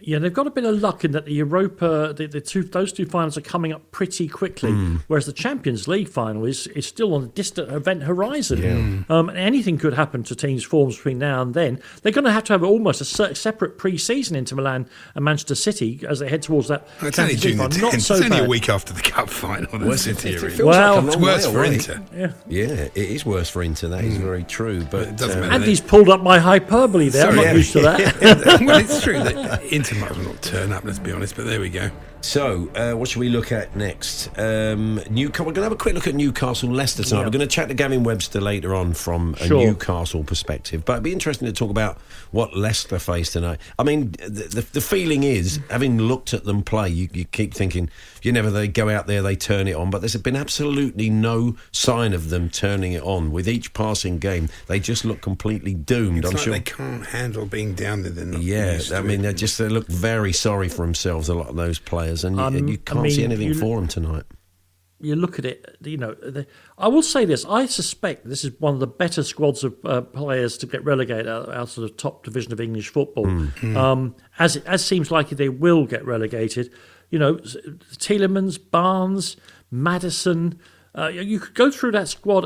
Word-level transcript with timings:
Yeah, 0.06 0.20
they've 0.20 0.34
got 0.34 0.48
a 0.48 0.52
bit 0.52 0.66
of 0.66 0.82
luck 0.82 1.04
in 1.06 1.12
that 1.14 1.26
the 1.26 1.34
Europa, 1.34 2.14
the, 2.16 2.28
the 2.28 2.42
two, 2.42 2.64
those 2.64 2.92
two 2.92 3.06
finals 3.06 3.38
are 3.38 3.42
coming 3.42 3.72
up 3.72 3.92
pretty 3.92 4.28
quickly, 4.28 4.72
whereas 5.08 5.26
the 5.26 5.34
Champions 5.34 5.88
League 5.88 6.10
final 6.10 6.46
is, 6.46 6.68
is 6.68 6.86
still 6.86 7.14
on 7.14 7.24
a 7.24 7.28
distant 7.28 7.72
event 7.72 8.04
horizon. 8.04 9.06
Um, 9.10 9.30
and 9.30 9.38
anything 9.38 9.78
could 9.78 9.94
happen 9.94 10.24
to 10.24 10.36
teams' 10.36 10.64
forms 10.64 10.98
between 10.98 11.20
now 11.20 11.42
and 11.42 11.54
then. 11.54 11.80
They're 12.02 12.12
going 12.12 12.26
to 12.26 12.32
have 12.32 12.44
to 12.46 12.54
have 12.54 12.64
almost 12.64 13.02
a 13.02 13.36
separate 13.36 13.78
pre-season 13.78 14.36
Inter 14.36 14.56
Milan 14.58 14.88
and 15.16 15.24
Manchester 15.26 15.56
City 15.56 16.02
as 16.08 16.20
they 16.20 16.30
head 16.30 16.42
towards 16.42 16.68
that. 16.68 16.88
Well, 17.02 17.08
It's 17.10 17.20
only 17.20 17.36
Champions 17.36 17.46
League 17.46 17.82
June 17.82 17.82
the 17.82 17.88
10th. 17.88 17.92
Not 17.94 18.02
so 18.02 18.14
it's 18.16 18.24
only 18.26 18.38
bad. 18.38 18.46
a 18.46 18.50
week 18.50 18.70
after 18.70 18.94
the 18.94 19.02
cup 19.02 19.30
final. 19.30 19.68
Well, 19.80 19.90
That's 19.90 20.08
it- 20.08 20.26
it, 20.26 20.36
it 20.36 20.40
feels 20.40 20.62
Well, 20.62 20.96
like 20.96 21.04
a 21.04 21.08
it's 21.08 21.18
worse 21.18 21.48
way 21.48 21.54
for 21.54 21.60
away. 21.64 21.74
Inter. 21.76 22.02
Yeah. 22.16 22.32
Yeah, 22.48 22.66
it 22.94 22.98
is 22.98 23.26
worse 23.26 23.50
for 23.50 23.64
Inter. 23.64 23.88
That 23.90 24.04
is 24.04 24.18
very 24.18 24.44
true. 24.44 24.84
But, 24.90 25.08
it 25.10 25.18
doesn't 25.18 25.44
um. 25.44 25.52
Andy's 25.52 25.82
pulled 25.82 26.10
up 26.10 26.22
my 26.22 26.40
hyperbole 26.40 27.10
there. 27.10 27.30
I'm 27.30 27.36
not 27.36 27.46
yeah. 27.46 27.54
used 27.54 27.72
to 27.74 27.82
that. 27.82 28.62
well, 28.66 28.78
it's 28.80 29.02
true 29.02 29.20
that 29.20 29.64
Inter 29.64 29.93
might 29.96 30.12
as 30.12 30.18
well 30.18 30.28
not 30.28 30.42
turn 30.42 30.72
up. 30.72 30.84
Let's 30.84 31.00
be 31.00 31.12
honest, 31.12 31.36
but 31.36 31.46
there 31.46 31.60
we 31.60 31.70
go. 31.70 31.90
So, 32.24 32.70
uh, 32.74 32.94
what 32.94 33.10
should 33.10 33.20
we 33.20 33.28
look 33.28 33.52
at 33.52 33.76
next? 33.76 34.30
Um, 34.40 35.02
Newcastle. 35.10 35.46
We're 35.46 35.52
going 35.52 35.56
to 35.56 35.64
have 35.64 35.72
a 35.74 35.76
quick 35.76 35.94
look 35.94 36.08
at 36.08 36.16
Newcastle 36.16 36.70
Leicester 36.70 37.04
tonight. 37.04 37.20
Yeah. 37.20 37.26
We're 37.26 37.32
going 37.32 37.42
to 37.42 37.54
chat 37.54 37.68
to 37.68 37.74
Gavin 37.74 38.04
Webster 38.06 38.40
later 38.40 38.74
on 38.74 38.94
from 38.94 39.36
a 39.42 39.46
Sure. 39.46 39.66
Newcastle 39.66 40.24
perspective. 40.24 40.86
But 40.86 40.94
it'd 40.94 41.04
be 41.04 41.12
interesting 41.12 41.48
to 41.48 41.54
talk 41.54 41.70
about 41.70 41.98
what 42.32 42.56
Leicester 42.56 42.98
face 42.98 43.34
tonight. 43.34 43.60
I 43.78 43.84
mean, 43.84 44.12
the, 44.12 44.48
the, 44.50 44.66
the 44.72 44.82
feeling 44.82 45.24
is, 45.24 45.60
having 45.70 45.98
looked 46.00 46.34
at 46.34 46.46
them 46.46 46.64
play, 46.64 46.88
you, 46.90 47.10
you 47.12 47.26
keep 47.26 47.54
thinking, 47.54 47.90
you 48.22 48.32
never 48.32 48.50
they 48.50 48.70
go 48.70 48.90
out 48.90 49.06
there, 49.06 49.22
they 49.22 49.36
turn 49.36 49.68
it 49.68 49.76
on. 49.76 49.90
But 49.90 50.00
there's 50.00 50.16
been 50.16 50.38
absolutely 50.38 51.10
no 51.10 51.58
sign 51.74 52.14
of 52.14 52.30
them 52.30 52.50
turning 52.50 52.94
it 52.94 53.04
on. 53.04 53.34
With 53.34 53.50
each 53.50 53.74
passing 53.74 54.18
game, 54.18 54.48
they 54.68 54.80
just 54.80 55.04
look 55.04 55.20
completely 55.22 55.74
doomed. 55.74 56.20
It's 56.20 56.28
I'm 56.28 56.34
like 56.36 56.42
sure. 56.44 56.54
they 56.54 56.62
can't 56.62 57.06
handle 57.06 57.46
being 57.46 57.74
down 57.74 58.04
there. 58.04 58.12
They're 58.14 58.26
not 58.26 58.42
Yeah, 58.42 58.80
I 58.94 59.02
mean, 59.02 59.24
they 59.24 59.34
just 59.34 59.58
they 59.58 59.68
look 59.68 59.88
very 59.88 60.32
sorry 60.32 60.70
for 60.70 60.86
themselves. 60.86 61.28
A 61.28 61.34
lot 61.36 61.50
of 61.50 61.58
those 61.58 61.80
players, 61.80 62.13
and 62.24 62.36
you, 62.38 62.42
Um, 62.44 62.56
and 62.56 62.70
you 62.70 62.78
can't 62.78 63.10
see 63.12 63.22
mean, 63.22 63.32
anything 63.32 63.48
you- 63.50 63.54
for 63.56 63.78
them 63.80 63.88
tonight. 63.88 64.24
you 65.00 65.16
look 65.18 65.38
at 65.40 65.44
it, 65.46 65.78
you 65.84 65.98
know, 65.98 66.14
the, 66.14 66.46
I 66.78 66.88
will 66.88 67.02
say 67.02 67.26
this. 67.26 67.44
I 67.46 67.66
suspect 67.66 68.26
this 68.30 68.46
is 68.46 68.52
one 68.60 68.74
of 68.74 68.80
the 68.80 68.88
better 68.88 69.22
squads 69.24 69.64
of 69.66 69.74
uh, 69.84 70.00
players 70.02 70.58
to 70.60 70.66
get 70.68 70.82
relegated 70.86 71.28
out, 71.28 71.50
out 71.50 71.76
of 71.78 71.84
the 71.84 71.90
top 71.90 72.24
division 72.24 72.54
of 72.54 72.62
English 72.62 72.90
football. 72.90 73.28
Um, 73.76 74.16
as 74.40 74.56
it, 74.56 74.64
as 74.66 74.86
seems 74.86 75.12
likely 75.12 75.36
they 75.36 75.50
will 75.50 75.86
get 75.86 76.06
relegated. 76.06 76.72
You 77.10 77.20
know, 77.20 77.36
S- 77.44 77.58
Tielemans, 77.98 78.58
Barnes, 78.72 79.36
Maddison. 79.72 80.58
Uh, 80.96 81.08
you- 81.08 81.22
you 81.22 81.40
could 81.40 81.56
go 81.56 81.70
through 81.72 81.92
that 81.92 82.08
squad, 82.08 82.46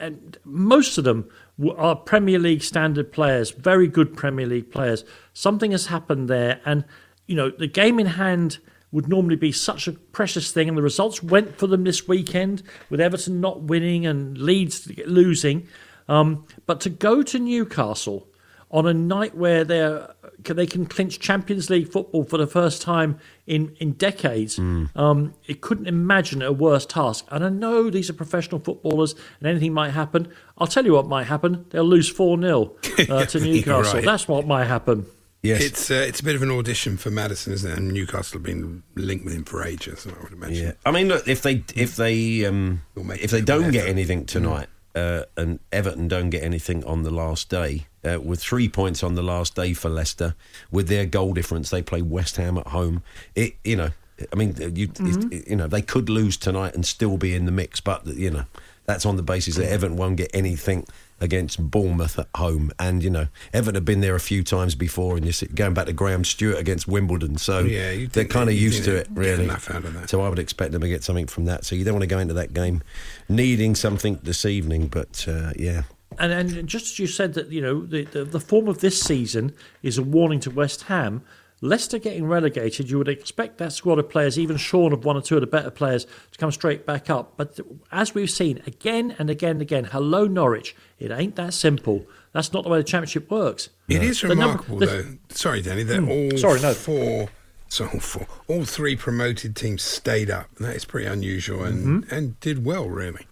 and 0.00 0.38
most 0.44 0.96
of 0.98 1.04
them 1.04 1.28
are 1.76 1.96
Premier 1.96 2.38
League 2.38 2.62
standard 2.62 3.10
players, 3.12 3.50
very 3.50 3.88
good 3.88 4.16
Premier 4.16 4.46
League 4.46 4.70
players. 4.70 5.04
Something 5.34 5.72
has 5.72 5.86
happened 5.86 6.28
there, 6.30 6.60
and 6.64 6.84
you 7.26 7.34
know 7.34 7.50
the 7.50 7.66
game 7.66 7.98
in 7.98 8.06
hand 8.06 8.58
would 8.90 9.08
normally 9.08 9.36
be 9.36 9.52
such 9.52 9.86
a 9.86 9.92
precious 9.92 10.50
thing, 10.50 10.68
and 10.68 10.76
the 10.76 10.82
results 10.82 11.22
went 11.22 11.58
for 11.58 11.66
them 11.66 11.84
this 11.84 12.08
weekend 12.08 12.62
with 12.88 13.00
Everton 13.00 13.40
not 13.40 13.62
winning 13.62 14.06
and 14.06 14.38
Leeds 14.38 14.90
losing. 15.06 15.68
Um, 16.08 16.46
but 16.66 16.80
to 16.82 16.90
go 16.90 17.22
to 17.22 17.38
Newcastle 17.38 18.28
on 18.70 18.86
a 18.86 18.94
night 18.94 19.34
where 19.34 19.64
they're 19.64 20.14
they 20.42 20.66
can 20.66 20.86
clinch 20.86 21.18
Champions 21.18 21.68
League 21.68 21.90
football 21.90 22.22
for 22.24 22.38
the 22.38 22.46
first 22.46 22.80
time 22.80 23.18
in 23.46 23.74
in 23.80 23.92
decades. 23.92 24.58
Um, 24.58 25.34
it 25.46 25.60
couldn't 25.60 25.86
imagine 25.86 26.42
a 26.42 26.52
worse 26.52 26.86
task. 26.86 27.26
And 27.30 27.44
I 27.44 27.48
know 27.48 27.90
these 27.90 28.08
are 28.08 28.14
professional 28.14 28.60
footballers, 28.60 29.14
and 29.40 29.48
anything 29.48 29.72
might 29.72 29.90
happen. 29.90 30.28
I'll 30.56 30.66
tell 30.66 30.84
you 30.84 30.94
what 30.94 31.06
might 31.06 31.24
happen. 31.24 31.66
They'll 31.70 31.84
lose 31.84 32.08
four 32.08 32.40
0 32.40 32.76
uh, 33.08 33.24
to 33.26 33.40
Newcastle. 33.40 33.94
right. 33.94 34.04
That's 34.04 34.28
what 34.28 34.46
might 34.46 34.66
happen. 34.66 35.06
Yes. 35.48 35.62
It's 35.62 35.90
uh, 35.90 35.94
it's 36.06 36.20
a 36.20 36.24
bit 36.24 36.36
of 36.36 36.42
an 36.42 36.50
audition 36.50 36.98
for 36.98 37.10
Maddison, 37.10 37.54
isn't 37.54 37.70
it? 37.70 37.78
And 37.78 37.92
Newcastle 37.92 38.38
have 38.38 38.42
been 38.42 38.82
linked 38.96 39.24
with 39.24 39.34
him 39.34 39.44
for 39.44 39.64
ages. 39.64 40.06
I 40.06 40.22
would 40.22 40.32
imagine. 40.32 40.66
Yeah, 40.66 40.72
I 40.84 40.90
mean, 40.90 41.08
look, 41.08 41.26
if 41.26 41.40
they 41.40 41.64
if 41.74 41.96
they 41.96 42.44
um, 42.44 42.82
You'll 42.94 43.10
if 43.12 43.30
they 43.30 43.40
don't 43.40 43.70
get 43.70 43.84
effort. 43.84 43.90
anything 43.90 44.26
tonight, 44.26 44.68
uh, 44.94 45.22
and 45.38 45.58
Everton 45.72 46.06
don't 46.06 46.28
get 46.28 46.42
anything 46.42 46.84
on 46.84 47.02
the 47.02 47.10
last 47.10 47.48
day, 47.48 47.86
uh, 48.04 48.20
with 48.20 48.42
three 48.42 48.68
points 48.68 49.02
on 49.02 49.14
the 49.14 49.22
last 49.22 49.54
day 49.54 49.72
for 49.72 49.88
Leicester, 49.88 50.34
with 50.70 50.88
their 50.88 51.06
goal 51.06 51.32
difference, 51.32 51.70
they 51.70 51.80
play 51.80 52.02
West 52.02 52.36
Ham 52.36 52.58
at 52.58 52.66
home. 52.66 53.02
It, 53.34 53.54
you 53.64 53.76
know, 53.76 53.90
I 54.30 54.36
mean, 54.36 54.54
you 54.74 54.90
it, 54.98 55.48
you 55.48 55.56
know, 55.56 55.66
they 55.66 55.82
could 55.82 56.10
lose 56.10 56.36
tonight 56.36 56.74
and 56.74 56.84
still 56.84 57.16
be 57.16 57.34
in 57.34 57.46
the 57.46 57.52
mix, 57.52 57.80
but 57.80 58.06
you 58.06 58.30
know, 58.30 58.44
that's 58.84 59.06
on 59.06 59.16
the 59.16 59.22
basis 59.22 59.56
that 59.56 59.70
Everton 59.70 59.96
won't 59.96 60.16
get 60.16 60.30
anything 60.34 60.86
against 61.20 61.70
Bournemouth 61.70 62.18
at 62.18 62.28
home, 62.36 62.70
and 62.78 63.02
you 63.02 63.10
know, 63.10 63.28
Everton 63.52 63.74
have 63.74 63.84
been 63.84 64.00
there 64.00 64.14
a 64.14 64.20
few 64.20 64.42
times 64.44 64.74
before, 64.74 65.16
and 65.16 65.24
you're 65.26 65.48
going 65.54 65.74
back 65.74 65.86
to 65.86 65.92
Graham 65.92 66.24
Stuart 66.24 66.58
against 66.58 66.86
Wimbledon, 66.88 67.36
so 67.38 67.60
Yeah, 67.60 67.90
you 67.90 68.06
they're 68.08 68.24
kind 68.24 68.48
of 68.48 68.54
used 68.56 68.84
to 68.84 68.96
it, 68.96 69.08
really. 69.12 69.48
out 69.50 69.66
of 69.68 69.94
that. 69.94 70.10
So 70.10 70.20
I 70.20 70.28
would 70.28 70.38
expect 70.38 70.72
them 70.72 70.82
to 70.82 70.88
get 70.88 71.02
something 71.04 71.26
from 71.26 71.44
that. 71.46 71.64
So 71.64 71.74
you 71.76 71.84
don't 71.84 71.94
want 71.94 72.02
to 72.02 72.08
go 72.08 72.18
into 72.18 72.34
that 72.34 72.54
game 72.54 72.82
needing 73.28 73.74
something 73.74 74.18
this 74.22 74.44
evening, 74.44 74.88
but 74.88 75.24
uh, 75.28 75.52
yeah. 75.56 75.82
And, 76.18 76.32
and 76.32 76.66
just 76.68 76.86
as 76.86 76.98
you 76.98 77.06
said 77.06 77.34
that, 77.34 77.52
you 77.52 77.60
know, 77.60 77.84
the, 77.84 78.04
the, 78.04 78.24
the 78.24 78.40
form 78.40 78.66
of 78.66 78.80
this 78.80 79.00
season 79.00 79.54
is 79.82 79.98
a 79.98 80.02
warning 80.02 80.40
to 80.40 80.50
West 80.50 80.82
Ham. 80.84 81.22
Leicester 81.60 81.98
getting 81.98 82.26
relegated, 82.26 82.88
you 82.88 82.98
would 82.98 83.08
expect 83.08 83.58
that 83.58 83.72
squad 83.72 83.98
of 83.98 84.08
players, 84.08 84.38
even 84.38 84.56
shorn 84.56 84.92
of 84.92 85.04
one 85.04 85.16
or 85.16 85.20
two 85.22 85.34
of 85.34 85.40
the 85.40 85.46
better 85.46 85.70
players, 85.70 86.04
to 86.30 86.38
come 86.38 86.52
straight 86.52 86.86
back 86.86 87.10
up. 87.10 87.34
But 87.36 87.58
as 87.90 88.14
we've 88.14 88.30
seen 88.30 88.62
again 88.66 89.16
and 89.18 89.28
again 89.28 89.52
and 89.52 89.62
again, 89.62 89.84
hello 89.84 90.26
Norwich, 90.26 90.76
it 91.00 91.10
ain't 91.10 91.34
that 91.36 91.54
simple. 91.54 92.06
That's 92.32 92.52
not 92.52 92.62
the 92.62 92.70
way 92.70 92.78
the 92.78 92.84
Championship 92.84 93.28
works. 93.30 93.70
It 93.88 94.02
is 94.02 94.20
The 94.20 94.28
number- 94.28 94.42
remarkable, 94.44 94.78
the- 94.78 94.86
though. 94.86 95.04
Sorry, 95.30 95.60
Danny. 95.62 95.82
That 95.82 96.08
all 96.08 96.38
sorry, 96.38 96.60
no. 96.60 96.74
four, 96.74 97.28
so 97.68 97.86
all 97.86 97.98
four, 98.00 98.26
all 98.46 98.64
three 98.64 98.94
promoted 98.94 99.56
teams 99.56 99.82
stayed 99.82 100.30
up. 100.30 100.54
That 100.60 100.76
is 100.76 100.84
pretty 100.84 101.06
unusual 101.08 101.64
and 101.64 102.04
Mm-hmm. 102.04 102.14
and 102.14 102.38
did 102.40 102.64
well, 102.64 102.88
really. 102.88 103.26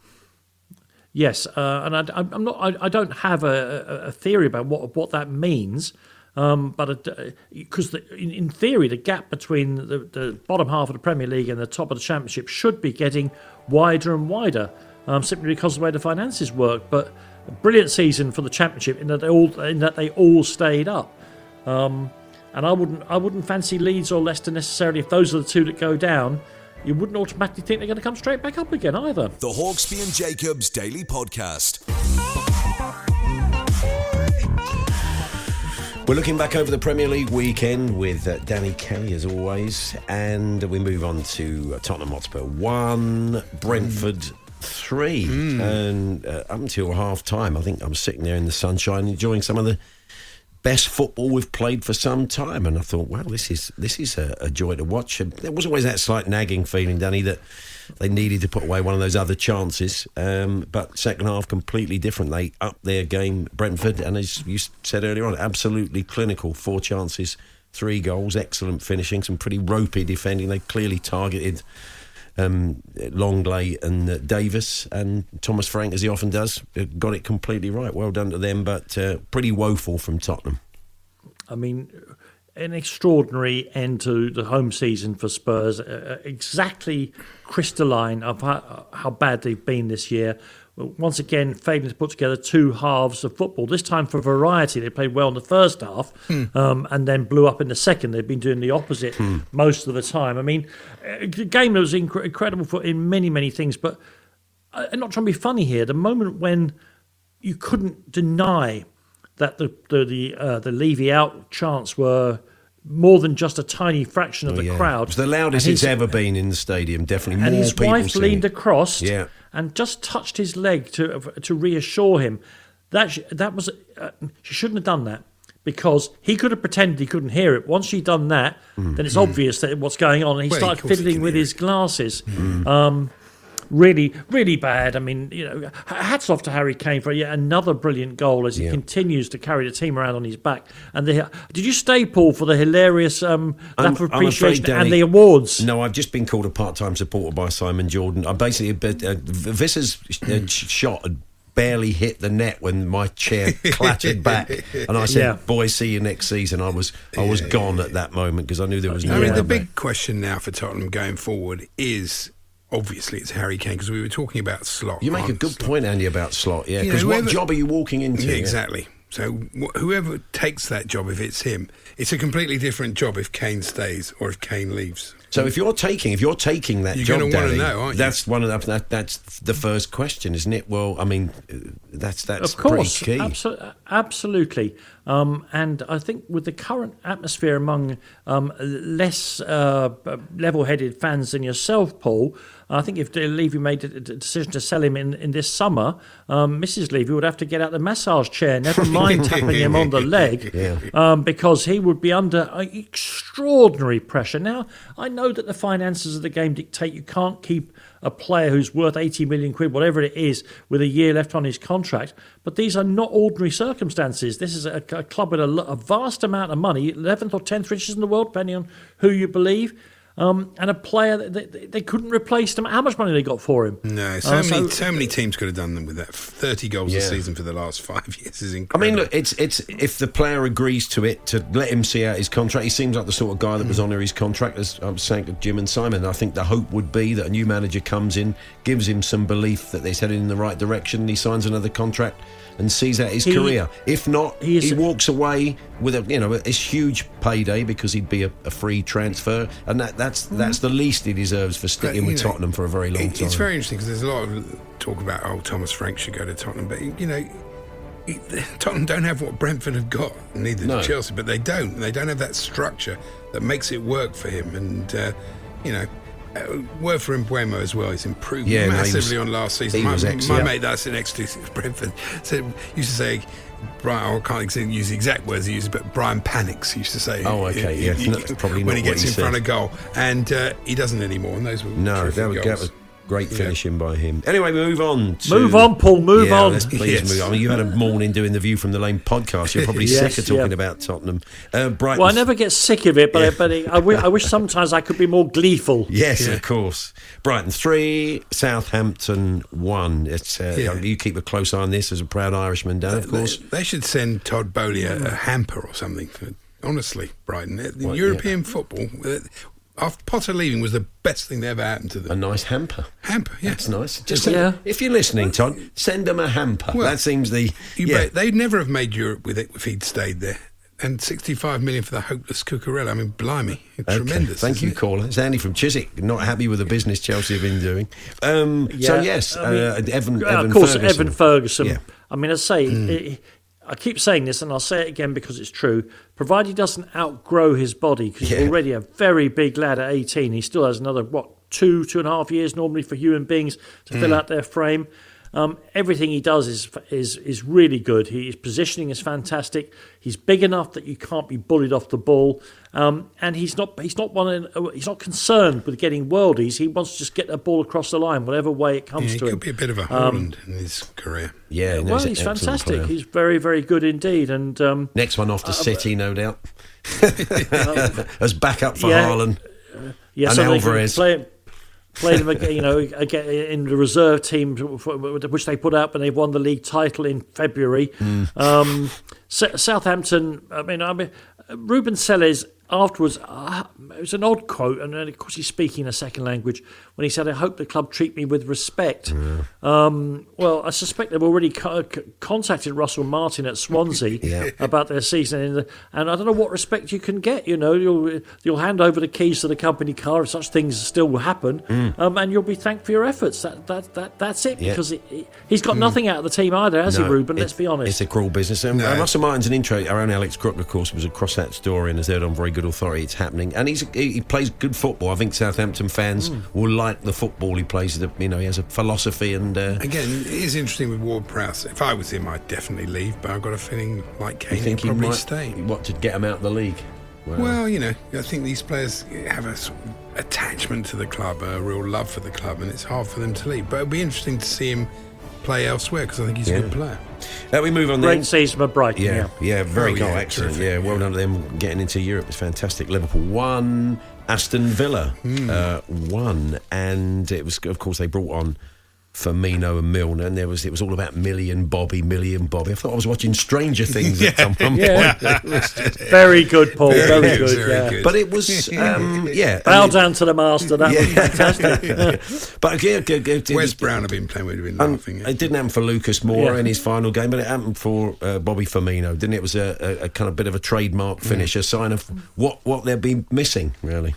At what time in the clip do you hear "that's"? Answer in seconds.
177.98-178.26, 178.90-179.18, 181.92-182.24, 182.24-182.54, 249.96-250.22, 250.26-250.60, 270.62-270.86, 278.10-278.32, 313.50-313.68, 404.18-404.44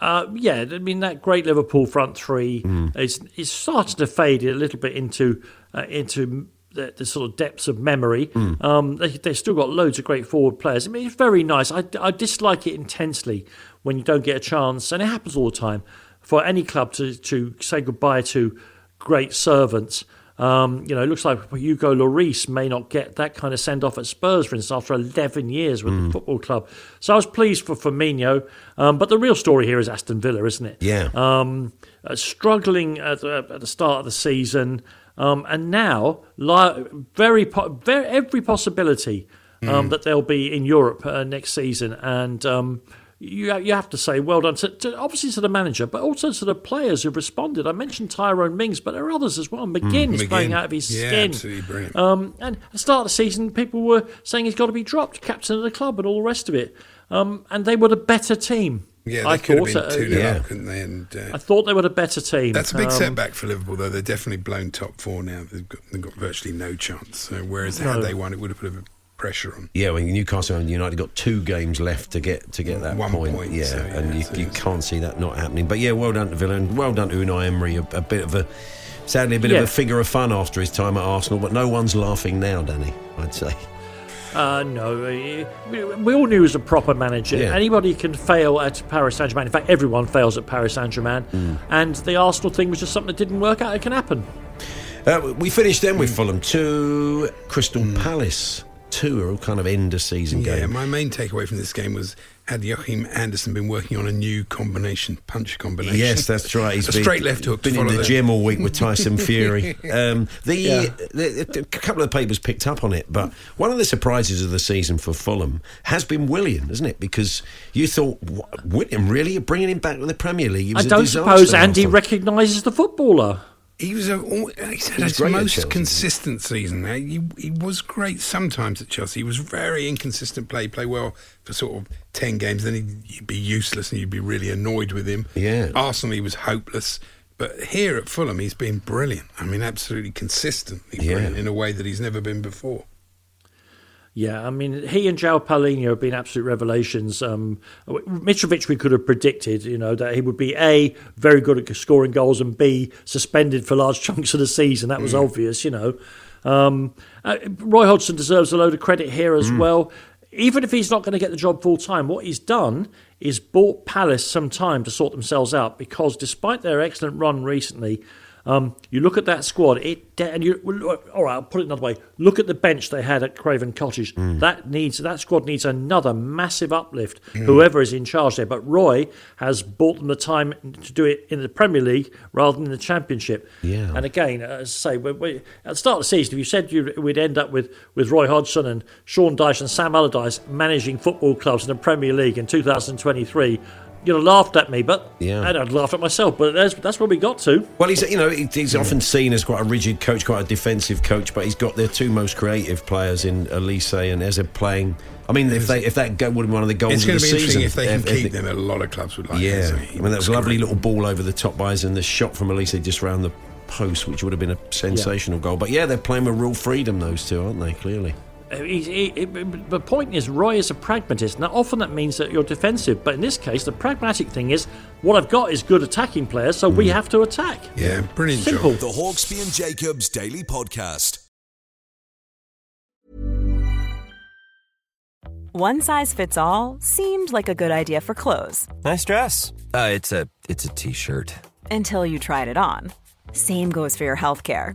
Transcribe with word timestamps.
Uh, 0.00 0.26
yeah, 0.34 0.64
I 0.70 0.78
mean 0.78 1.00
that 1.00 1.22
great 1.22 1.46
Liverpool 1.46 1.86
front 1.86 2.16
three 2.16 2.62
is 2.94 3.20
is 3.36 3.50
starting 3.50 3.96
to 3.96 4.06
fade 4.06 4.44
a 4.44 4.54
little 4.54 4.78
bit 4.78 4.94
into 4.94 5.42
uh, 5.74 5.84
into 5.88 6.48
the, 6.72 6.94
the 6.96 7.04
sort 7.04 7.30
of 7.30 7.36
depths 7.36 7.66
of 7.66 7.78
memory. 7.78 8.30
Um, 8.60 8.96
they 8.96 9.08
they've 9.08 9.36
still 9.36 9.54
got 9.54 9.70
loads 9.70 9.98
of 9.98 10.04
great 10.04 10.26
forward 10.26 10.58
players. 10.58 10.86
I 10.86 10.90
mean, 10.90 11.06
it's 11.06 11.16
very 11.16 11.42
nice. 11.42 11.72
I, 11.72 11.84
I 12.00 12.10
dislike 12.12 12.66
it 12.66 12.74
intensely 12.74 13.44
when 13.82 13.98
you 13.98 14.04
don't 14.04 14.24
get 14.24 14.36
a 14.36 14.40
chance, 14.40 14.92
and 14.92 15.02
it 15.02 15.06
happens 15.06 15.36
all 15.36 15.50
the 15.50 15.56
time 15.56 15.82
for 16.20 16.44
any 16.44 16.62
club 16.62 16.92
to, 16.92 17.14
to 17.14 17.54
say 17.60 17.80
goodbye 17.80 18.22
to 18.22 18.58
great 18.98 19.32
servants. 19.32 20.04
Um, 20.38 20.84
you 20.86 20.94
know, 20.94 21.02
it 21.02 21.06
looks 21.08 21.24
like 21.24 21.52
Hugo 21.52 21.94
Lloris 21.94 22.48
may 22.48 22.68
not 22.68 22.90
get 22.90 23.16
that 23.16 23.34
kind 23.34 23.52
of 23.52 23.58
send 23.58 23.82
off 23.82 23.98
at 23.98 24.06
Spurs, 24.06 24.46
for 24.46 24.54
instance, 24.54 24.70
after 24.70 24.94
11 24.94 25.50
years 25.50 25.82
with 25.82 25.94
the 26.06 26.12
football 26.12 26.38
club. 26.38 26.68
So 27.00 27.12
I 27.12 27.16
was 27.16 27.26
pleased 27.26 27.66
for 27.66 27.74
Firmino. 27.74 28.48
Um, 28.76 28.98
but 28.98 29.08
the 29.08 29.18
real 29.18 29.34
story 29.34 29.66
here 29.66 29.80
is 29.80 29.88
Aston 29.88 30.20
Villa, 30.20 30.44
isn't 30.44 30.64
it? 30.64 30.76
Yeah. 30.80 31.08
Um, 31.12 31.72
uh, 32.04 32.14
struggling 32.14 32.98
at 33.00 33.20
the, 33.20 33.46
at 33.50 33.60
the 33.60 33.66
start 33.66 33.98
of 33.98 34.04
the 34.04 34.12
season. 34.12 34.82
Um, 35.16 35.44
and 35.48 35.72
now, 35.72 36.20
li- 36.36 36.84
very, 37.16 37.44
po- 37.44 37.70
very 37.84 38.06
every 38.06 38.40
possibility 38.40 39.26
um, 39.66 39.88
that 39.88 40.04
they'll 40.04 40.22
be 40.22 40.54
in 40.54 40.64
Europe 40.64 41.04
uh, 41.04 41.24
next 41.24 41.52
season. 41.52 41.94
And 41.94 42.46
um, 42.46 42.80
you, 43.20 43.56
you 43.58 43.72
have 43.72 43.90
to 43.90 43.96
say 43.96 44.20
well 44.20 44.40
done 44.40 44.54
to, 44.56 44.68
to 44.68 44.96
obviously 44.96 45.30
to 45.32 45.40
the 45.40 45.48
manager, 45.48 45.86
but 45.86 46.02
also 46.02 46.32
to 46.32 46.44
the 46.44 46.54
players 46.54 47.02
who've 47.02 47.16
responded. 47.16 47.66
I 47.66 47.72
mentioned 47.72 48.10
Tyrone 48.10 48.56
Mings, 48.56 48.78
but 48.80 48.92
there 48.92 49.04
are 49.04 49.10
others 49.10 49.38
as 49.38 49.50
well. 49.50 49.66
McGinn's 49.66 50.22
McGinn. 50.22 50.28
playing 50.28 50.52
out 50.52 50.64
of 50.66 50.70
his 50.70 50.90
Yeah, 50.94 51.08
skin. 51.08 51.30
absolutely 51.30 51.62
brilliant. 51.62 51.96
Um, 51.96 52.34
and 52.38 52.56
at 52.56 52.72
the 52.72 52.78
start 52.78 53.00
of 53.00 53.04
the 53.06 53.10
season, 53.10 53.50
people 53.50 53.82
were 53.82 54.06
saying 54.22 54.44
he's 54.44 54.54
got 54.54 54.66
to 54.66 54.72
be 54.72 54.84
dropped, 54.84 55.20
captain 55.20 55.56
of 55.56 55.62
the 55.62 55.70
club, 55.70 55.98
and 55.98 56.06
all 56.06 56.16
the 56.16 56.22
rest 56.22 56.48
of 56.48 56.54
it. 56.54 56.76
Um, 57.10 57.44
and 57.50 57.64
they 57.64 57.74
were 57.76 57.88
the 57.88 57.96
better 57.96 58.36
team. 58.36 58.86
Yeah, 59.04 59.22
they 59.22 59.28
I 59.30 59.38
could 59.38 59.56
thought. 59.58 59.68
have 59.68 59.88
been 59.88 59.92
uh, 59.92 59.96
2 59.96 60.08
0 60.10 60.20
yeah. 60.20 60.38
couldn't 60.40 60.66
they? 60.66 60.80
And 60.82 61.16
uh, 61.16 61.30
I 61.32 61.38
thought 61.38 61.62
they 61.62 61.72
were 61.72 61.80
the 61.82 61.88
better 61.88 62.20
team. 62.20 62.52
That's 62.52 62.72
a 62.72 62.76
big 62.76 62.86
Um, 62.88 62.90
setback 62.92 63.32
for 63.32 63.46
Liverpool, 63.46 63.76
though. 63.76 63.88
They're 63.88 64.02
definitely 64.02 64.42
blown 64.42 64.70
top 64.70 65.00
four 65.00 65.22
now. 65.22 65.44
They've 65.50 65.66
got, 65.66 65.80
they've 65.90 66.00
got 66.02 66.12
virtually 66.12 66.52
no 66.52 66.74
chance. 66.76 67.18
So, 67.20 67.36
whereas 67.38 67.80
No. 67.80 67.94
had 67.94 68.02
they 68.02 68.12
won, 68.12 68.34
it 68.34 68.38
would 68.38 68.50
have 68.50 68.58
put 68.60 68.68
a 68.74 68.84
pressure 69.18 69.54
on. 69.54 69.68
Yeah, 69.74 69.90
when 69.90 70.06
Newcastle 70.10 70.56
and 70.56 70.70
United 70.70 70.96
got 70.96 71.14
two 71.14 71.42
games 71.42 71.80
left 71.80 72.12
to 72.12 72.20
get 72.20 72.50
to 72.52 72.62
get 72.62 72.80
that 72.80 72.96
One 72.96 73.10
point. 73.10 73.34
point, 73.34 73.52
yeah, 73.52 73.64
so, 73.64 73.78
and 73.78 74.14
you, 74.14 74.22
so 74.22 74.34
you 74.34 74.46
it's- 74.46 74.62
can't 74.62 74.82
see 74.82 74.98
that 75.00 75.20
not 75.20 75.36
happening. 75.36 75.66
But 75.66 75.78
yeah, 75.80 75.92
well 75.92 76.12
done 76.12 76.30
to 76.30 76.36
Villa 76.36 76.54
and 76.54 76.76
well 76.78 76.92
done 76.94 77.10
to 77.10 77.16
Unai 77.16 77.46
Emery. 77.48 77.76
A, 77.76 77.82
a 77.92 78.00
bit 78.00 78.22
of 78.24 78.34
a, 78.34 78.46
sadly, 79.06 79.36
a 79.36 79.40
bit 79.40 79.50
Yeah. 79.50 79.58
of 79.58 79.64
a 79.64 79.66
figure 79.66 80.00
of 80.00 80.08
fun 80.08 80.32
after 80.32 80.60
his 80.60 80.70
time 80.70 80.96
at 80.96 81.02
Arsenal. 81.02 81.38
But 81.38 81.52
no 81.52 81.68
one's 81.68 81.94
laughing 81.94 82.40
now, 82.40 82.62
Danny. 82.62 82.94
I'd 83.18 83.34
say. 83.34 83.52
Uh, 84.34 84.62
no, 84.62 84.94
we, 85.02 85.46
we 85.96 86.14
all 86.14 86.26
knew 86.26 86.36
he 86.36 86.40
was 86.40 86.54
a 86.54 86.58
proper 86.60 86.92
manager. 86.94 87.38
Yeah. 87.38 87.54
Anybody 87.54 87.94
can 87.94 88.12
fail 88.14 88.60
at 88.60 88.80
Paris 88.88 89.16
Saint 89.16 89.30
Germain. 89.30 89.46
In 89.46 89.52
fact, 89.52 89.68
everyone 89.70 90.06
fails 90.06 90.36
at 90.36 90.46
Paris 90.46 90.74
Saint 90.74 90.90
Germain. 90.92 91.24
Mm. 91.32 91.58
And 91.70 91.94
the 91.96 92.16
Arsenal 92.16 92.50
thing 92.50 92.68
was 92.70 92.78
just 92.78 92.92
something 92.92 93.06
that 93.08 93.16
didn't 93.16 93.40
work 93.40 93.62
out. 93.62 93.74
It 93.74 93.80
can 93.82 93.92
happen. 93.92 94.24
Uh, 95.06 95.32
we 95.38 95.48
finished 95.48 95.80
then 95.80 95.94
Mm. 95.94 95.98
with 96.00 96.14
Fulham 96.14 96.40
two, 96.40 97.30
Crystal 97.48 97.82
Palace 97.96 98.64
two, 98.90 99.22
are 99.22 99.30
all 99.30 99.38
kind 99.38 99.60
of 99.60 99.66
end 99.66 99.94
of 99.94 100.02
season 100.02 100.42
Yeah, 100.42 100.60
game. 100.60 100.72
my 100.72 100.86
main 100.86 101.10
takeaway 101.10 101.46
from 101.46 101.56
this 101.58 101.72
game 101.72 101.94
was 101.94 102.16
had 102.46 102.64
Joachim 102.64 103.06
Andersen 103.12 103.52
been 103.52 103.68
working 103.68 103.98
on 103.98 104.06
a 104.08 104.12
new 104.12 104.42
combination, 104.44 105.18
punch 105.26 105.58
combination? 105.58 105.98
Yes, 105.98 106.26
that's 106.26 106.54
right. 106.54 106.74
He's 106.76 106.88
a 106.88 106.92
been, 106.92 107.02
straight 107.02 107.22
left 107.22 107.44
hook. 107.44 107.62
to 107.62 107.70
Been 107.70 107.80
in 107.80 107.86
the 107.88 107.98
the- 107.98 108.02
gym 108.04 108.30
all 108.30 108.42
week 108.42 108.58
with 108.58 108.72
Tyson 108.72 109.18
Fury. 109.18 109.76
Um, 109.90 110.28
the, 110.44 110.56
Yeah. 110.56 110.80
the, 111.12 111.46
the- 111.52 111.60
a 111.60 111.64
couple 111.64 112.02
of 112.02 112.10
papers 112.10 112.38
picked 112.38 112.66
up 112.66 112.82
on 112.82 112.92
it, 112.94 113.04
but 113.12 113.32
one 113.58 113.70
of 113.70 113.76
the 113.76 113.84
surprises 113.84 114.42
of 114.42 114.50
the 114.50 114.58
season 114.58 114.96
for 114.96 115.12
Fulham 115.12 115.60
has 115.84 116.04
been 116.06 116.26
Willian, 116.26 116.70
isn't 116.70 116.86
it? 116.86 116.98
Because 116.98 117.42
you 117.74 117.86
thought 117.86 118.18
Willian 118.64 119.08
really 119.08 119.32
You're 119.32 119.42
bringing 119.42 119.68
him 119.68 119.78
back 119.78 119.98
to 119.98 120.06
the 120.06 120.14
Premier 120.14 120.48
League. 120.48 120.66
He 120.68 120.74
I 120.74 120.82
don't 120.84 121.06
suppose 121.06 121.52
Andy 121.52 121.84
recognises 121.86 122.62
the 122.62 122.72
footballer. 122.72 123.42
He 123.78 123.94
was 123.94 124.08
a, 124.08 124.18
he's 124.70 124.88
had 124.88 125.02
his 125.04 125.20
most 125.20 125.70
consistent 125.70 126.42
season. 126.42 126.84
He, 126.84 127.20
he 127.40 127.50
was 127.52 127.80
great 127.80 128.20
sometimes 128.20 128.82
at 128.82 128.88
Chelsea. 128.88 129.20
He 129.20 129.24
was 129.24 129.36
very 129.36 129.88
inconsistent 129.88 130.48
play, 130.48 130.66
play 130.66 130.84
well 130.84 131.14
for 131.44 131.52
sort 131.52 131.76
of 131.76 131.88
10 132.12 132.38
games. 132.38 132.64
Then 132.64 132.74
he'd, 133.04 133.26
be 133.26 133.36
useless 133.36 133.92
and 133.92 134.00
you'd 134.00 134.10
be 134.10 134.18
really 134.18 134.50
annoyed 134.50 134.90
with 134.90 135.06
him. 135.06 135.26
Yeah. 135.36 135.70
Arsenal, 135.76 136.14
he 136.14 136.20
was 136.20 136.34
hopeless. 136.34 136.98
But 137.36 137.62
here 137.62 137.96
at 137.96 138.08
Fulham, 138.08 138.40
he's 138.40 138.54
been 138.54 138.78
brilliant. 138.78 139.28
I 139.38 139.44
mean, 139.44 139.62
absolutely 139.62 140.10
consistently 140.10 140.98
Yeah. 141.00 141.12
brilliant 141.12 141.36
in 141.36 141.46
a 141.46 141.52
way 141.52 141.70
that 141.70 141.86
he's 141.86 142.00
never 142.00 142.20
been 142.20 142.42
before. 142.42 142.84
Yeah, 144.18 144.44
I 144.44 144.50
mean, 144.50 144.84
he 144.88 145.06
and 145.06 145.16
João 145.16 145.40
Palhinha 145.40 145.90
have 145.90 146.00
been 146.00 146.12
absolute 146.12 146.44
revelations. 146.44 147.22
Um, 147.22 147.60
Mitrovic, 147.86 148.66
we 148.66 148.74
could 148.74 148.90
have 148.90 149.06
predicted, 149.06 149.62
you 149.62 149.78
know, 149.78 149.94
that 149.94 150.16
he 150.16 150.20
would 150.20 150.36
be 150.36 150.56
A, 150.56 150.96
very 151.16 151.40
good 151.40 151.56
at 151.56 151.76
scoring 151.76 152.10
goals, 152.10 152.40
and 152.40 152.58
B, 152.58 152.90
suspended 153.04 153.64
for 153.64 153.76
large 153.76 154.00
chunks 154.02 154.34
of 154.34 154.40
the 154.40 154.48
season. 154.48 154.88
That 154.88 155.00
was 155.00 155.14
obvious, 155.14 155.64
you 155.64 155.70
know. 155.70 155.96
Um, 156.42 156.96
uh, 157.24 157.36
Roy 157.58 157.86
Hodgson 157.86 158.16
deserves 158.16 158.52
a 158.52 158.56
load 158.56 158.74
of 158.74 158.80
credit 158.80 159.08
here 159.08 159.36
as 159.36 159.52
well. 159.52 159.92
Even 160.32 160.64
if 160.64 160.72
he's 160.72 160.90
not 160.90 161.04
going 161.04 161.12
to 161.12 161.20
get 161.20 161.30
the 161.30 161.36
job 161.36 161.62
full 161.62 161.76
time, 161.76 162.08
what 162.08 162.24
he's 162.24 162.40
done 162.40 162.88
is 163.20 163.38
bought 163.38 163.86
Palace 163.86 164.28
some 164.28 164.50
time 164.50 164.82
to 164.82 164.90
sort 164.90 165.12
themselves 165.12 165.54
out 165.54 165.78
because 165.78 166.16
despite 166.16 166.62
their 166.62 166.80
excellent 166.80 167.16
run 167.18 167.44
recently, 167.44 168.02
um, 168.48 168.74
you 168.88 169.00
look 169.00 169.18
at 169.18 169.26
that 169.26 169.44
squad, 169.44 169.76
it 169.78 170.18
and 170.18 170.42
you 170.42 170.58
well, 170.64 170.96
all 171.14 171.24
right. 171.24 171.34
I'll 171.34 171.42
put 171.42 171.60
it 171.60 171.64
another 171.64 171.82
way. 171.82 171.96
Look 172.16 172.38
at 172.38 172.46
the 172.46 172.54
bench 172.54 172.88
they 172.88 173.02
had 173.02 173.22
at 173.22 173.36
Craven 173.36 173.74
Cottage. 173.74 174.14
That 174.16 174.70
needs 174.70 174.96
that 174.98 175.20
squad 175.20 175.44
needs 175.44 175.66
another 175.66 176.14
massive 176.14 176.72
uplift. 176.72 177.20
Whoever 177.34 177.82
is 177.82 177.92
in 177.92 178.06
charge 178.06 178.36
there, 178.36 178.46
but 178.46 178.66
Roy 178.66 179.06
has 179.36 179.62
bought 179.62 179.98
them 179.98 180.06
the 180.06 180.16
time 180.16 180.54
to 180.82 180.92
do 180.92 181.04
it 181.04 181.26
in 181.28 181.42
the 181.42 181.48
Premier 181.48 181.82
League 181.82 182.12
rather 182.32 182.56
than 182.56 182.64
in 182.64 182.70
the 182.70 182.78
Championship. 182.78 183.50
Yeah. 183.62 183.92
And 183.94 184.06
again, 184.06 184.40
as 184.40 184.70
I 184.86 184.92
say, 184.92 184.96
we, 184.96 185.12
we, 185.12 185.36
at 185.36 185.44
the 185.64 185.76
start 185.76 185.96
of 185.96 186.00
the 186.00 186.04
season, 186.04 186.34
if 186.34 186.38
you 186.38 186.44
said 186.44 186.72
you, 186.72 186.94
we'd 186.96 187.18
end 187.18 187.36
up 187.36 187.50
with, 187.50 187.74
with 187.94 188.10
Roy 188.10 188.26
Hodgson 188.26 188.64
and 188.64 188.82
Sean 189.04 189.36
Dyche 189.36 189.60
and 189.60 189.70
Sam 189.70 189.94
Allardyce 189.94 190.40
managing 190.48 190.96
football 190.98 191.34
clubs 191.34 191.64
in 191.64 191.68
the 191.68 191.74
Premier 191.74 192.14
League 192.14 192.38
in 192.38 192.46
2023. 192.46 193.60
You'd 194.04 194.14
have 194.14 194.24
laughed 194.24 194.56
at 194.56 194.70
me, 194.70 194.82
but 194.82 195.10
Yeah. 195.18 195.42
I'd 195.42 195.56
have 195.56 195.72
laughed 195.72 195.92
at 195.94 196.00
myself. 196.00 196.38
But 196.38 196.54
that's, 196.54 196.74
that's 196.74 197.00
where 197.00 197.08
we 197.08 197.16
got 197.16 197.38
to. 197.40 197.66
Well, 197.78 197.88
he's 197.88 198.02
you 198.02 198.16
know 198.16 198.30
he- 198.30 198.48
he's 198.52 198.74
often 198.76 199.00
seen 199.00 199.32
as 199.32 199.44
quite 199.44 199.60
a 199.60 199.64
rigid 199.64 200.00
coach, 200.00 200.24
quite 200.24 200.40
a 200.44 200.48
defensive 200.48 201.02
coach, 201.02 201.34
but 201.34 201.44
he's 201.44 201.54
got 201.54 201.76
their 201.76 201.88
two 201.88 202.10
most 202.10 202.36
creative 202.36 202.86
players 202.86 203.24
in 203.24 203.46
Olise 203.46 204.12
and 204.12 204.22
Eze 204.22 204.40
playing. 204.54 204.96
I 205.28 205.32
mean, 205.32 205.50
if 205.50 205.66
they 205.66 205.84
if 205.84 205.94
that 205.96 206.16
go, 206.16 206.30
would 206.30 206.44
have 206.44 206.46
been 206.46 206.52
one 206.54 206.62
of 206.62 206.68
the 206.68 206.74
goals 206.74 206.94
It's 206.94 207.02
of 207.02 207.08
going 207.08 207.18
the 207.20 207.26
to 207.26 207.32
be 207.34 207.38
season, 207.40 207.60
interesting 207.62 207.62
if 207.62 207.74
they 207.74 207.86
can 207.86 208.16
if- 208.16 208.22
keep 208.22 208.32
them. 208.32 208.46
A 208.48 208.54
lot 208.54 208.80
of 208.80 208.90
clubs 208.90 209.16
would 209.18 209.28
like 209.28 209.40
Yeah, 209.42 209.50
Eze. 209.52 209.72
I 209.72 209.76
mean 210.00 210.10
that 210.10 210.16
was 210.16 210.28
a 210.28 210.32
lovely 210.32 210.56
little 210.58 210.74
ball 210.76 211.04
over 211.04 211.22
the 211.22 211.32
top 211.32 211.56
by 211.58 211.64
bars 211.64 211.84
and 211.84 211.96
the 211.96 212.02
shot 212.02 212.36
from 212.36 212.48
Olise 212.48 212.80
just 212.82 213.02
round 213.02 213.24
the 213.24 213.32
post, 213.66 214.08
which 214.08 214.22
would 214.22 214.32
have 214.32 214.40
been 214.40 214.52
a 214.52 214.58
sensational 214.70 215.38
goal. 215.38 215.58
But 215.58 215.68
yeah, 215.70 215.84
they're 215.84 215.98
playing 215.98 216.24
with 216.24 216.38
real 216.40 216.54
freedom, 216.54 217.00
those 217.00 217.28
two, 217.28 217.42
aren't 217.44 217.60
they? 217.60 217.72
Clearly. 217.74 218.14
Uh, 218.50 218.56
He, 218.62 218.82
he, 218.82 219.10
he- 219.10 219.24
the 219.26 219.80
point 219.80 220.14
is, 220.14 220.28
Roy 220.28 220.56
is 220.56 220.70
a 220.70 220.74
pragmatist. 220.74 221.38
Now, 221.38 221.50
often 221.52 221.78
that 221.80 221.90
means 221.92 222.16
that 222.16 222.30
you're 222.32 222.42
defensive, 222.42 223.04
but 223.04 223.14
in 223.14 223.20
this 223.20 223.36
case, 223.36 223.64
the 223.64 223.72
pragmatic 223.72 224.28
thing 224.28 224.50
is 224.50 224.64
what 225.02 225.16
I've 225.22 225.28
got 225.28 225.52
is 225.52 225.62
good 225.62 225.82
attacking 225.82 226.26
players, 226.26 226.56
so 226.56 226.68
we 226.68 226.88
have 226.88 227.08
to 227.10 227.22
attack. 227.22 227.60
Yeah, 227.76 228.00
brilliant 228.14 228.42
Simple. 228.44 228.70
job. 228.72 228.80
The 228.80 228.86
Hawksbee 228.88 229.42
and 229.42 229.52
Jacobs 229.52 230.08
Daily 230.08 230.42
Podcast. 230.44 231.24
One 235.52 235.80
size 235.80 236.14
fits 236.14 236.36
all 236.36 236.76
seemed 236.80 237.32
like 237.32 237.48
a 237.48 237.54
good 237.54 237.70
idea 237.70 238.00
for 238.00 238.14
clothes 238.14 238.68
Nice 238.84 239.04
dress. 239.04 239.52
Uh, 239.74 239.90
it's 239.92 240.12
a 240.12 240.28
it's 240.48 240.64
a 240.64 240.68
t-shirt. 240.68 241.34
until 241.70 242.06
you 242.06 242.18
tried 242.18 242.48
it 242.48 242.56
on. 242.56 242.92
Same 243.32 243.70
goes 243.70 243.96
for 243.96 244.04
your 244.04 244.16
healthcare. 244.16 244.74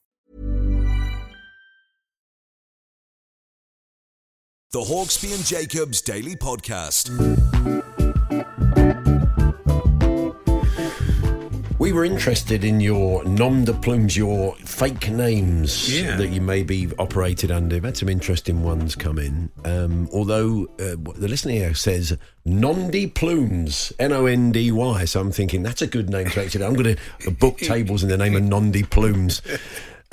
The 4.73 4.79
Hawksbee 4.79 5.35
and 5.35 5.43
Jacobs 5.45 5.99
Daily 6.01 6.33
Podcast. 6.33 7.09
We 11.77 11.91
were 11.91 12.05
interested 12.05 12.63
in 12.63 12.79
your 12.79 13.25
nom 13.25 13.65
de 13.65 13.73
plumes, 13.73 14.15
your 14.15 14.55
fake 14.57 15.09
names 15.11 15.93
Yeah. 16.01 16.15
that 16.15 16.27
you 16.29 16.39
may 16.39 16.63
be 16.63 16.87
operated 16.99 17.51
under. 17.51 17.75
We've 17.75 17.83
had 17.83 17.97
some 17.97 18.07
interesting 18.07 18.63
ones 18.63 18.95
come 18.95 19.19
in. 19.19 19.49
Um, 19.65 20.07
although 20.13 20.67
uh, 20.79 20.95
the 21.15 21.27
listener 21.27 21.51
here 21.53 21.73
says 21.73 22.17
Nondy 22.47 23.13
Plumes, 23.13 23.91
N 23.99 24.13
O 24.13 24.25
N 24.25 24.53
D 24.53 24.71
Y. 24.71 25.03
So 25.03 25.19
I'm 25.19 25.33
thinking 25.33 25.63
that's 25.63 25.81
a 25.81 25.87
good 25.87 26.09
name 26.09 26.29
to 26.29 26.41
actually. 26.45 26.63
I'm 26.63 26.75
going 26.75 26.95
to 27.19 27.31
book 27.31 27.57
tables 27.57 28.03
in 28.03 28.09
the 28.09 28.17
name 28.17 28.37
of 28.37 28.43
Nondy 28.43 28.89
Plumes. 28.89 29.41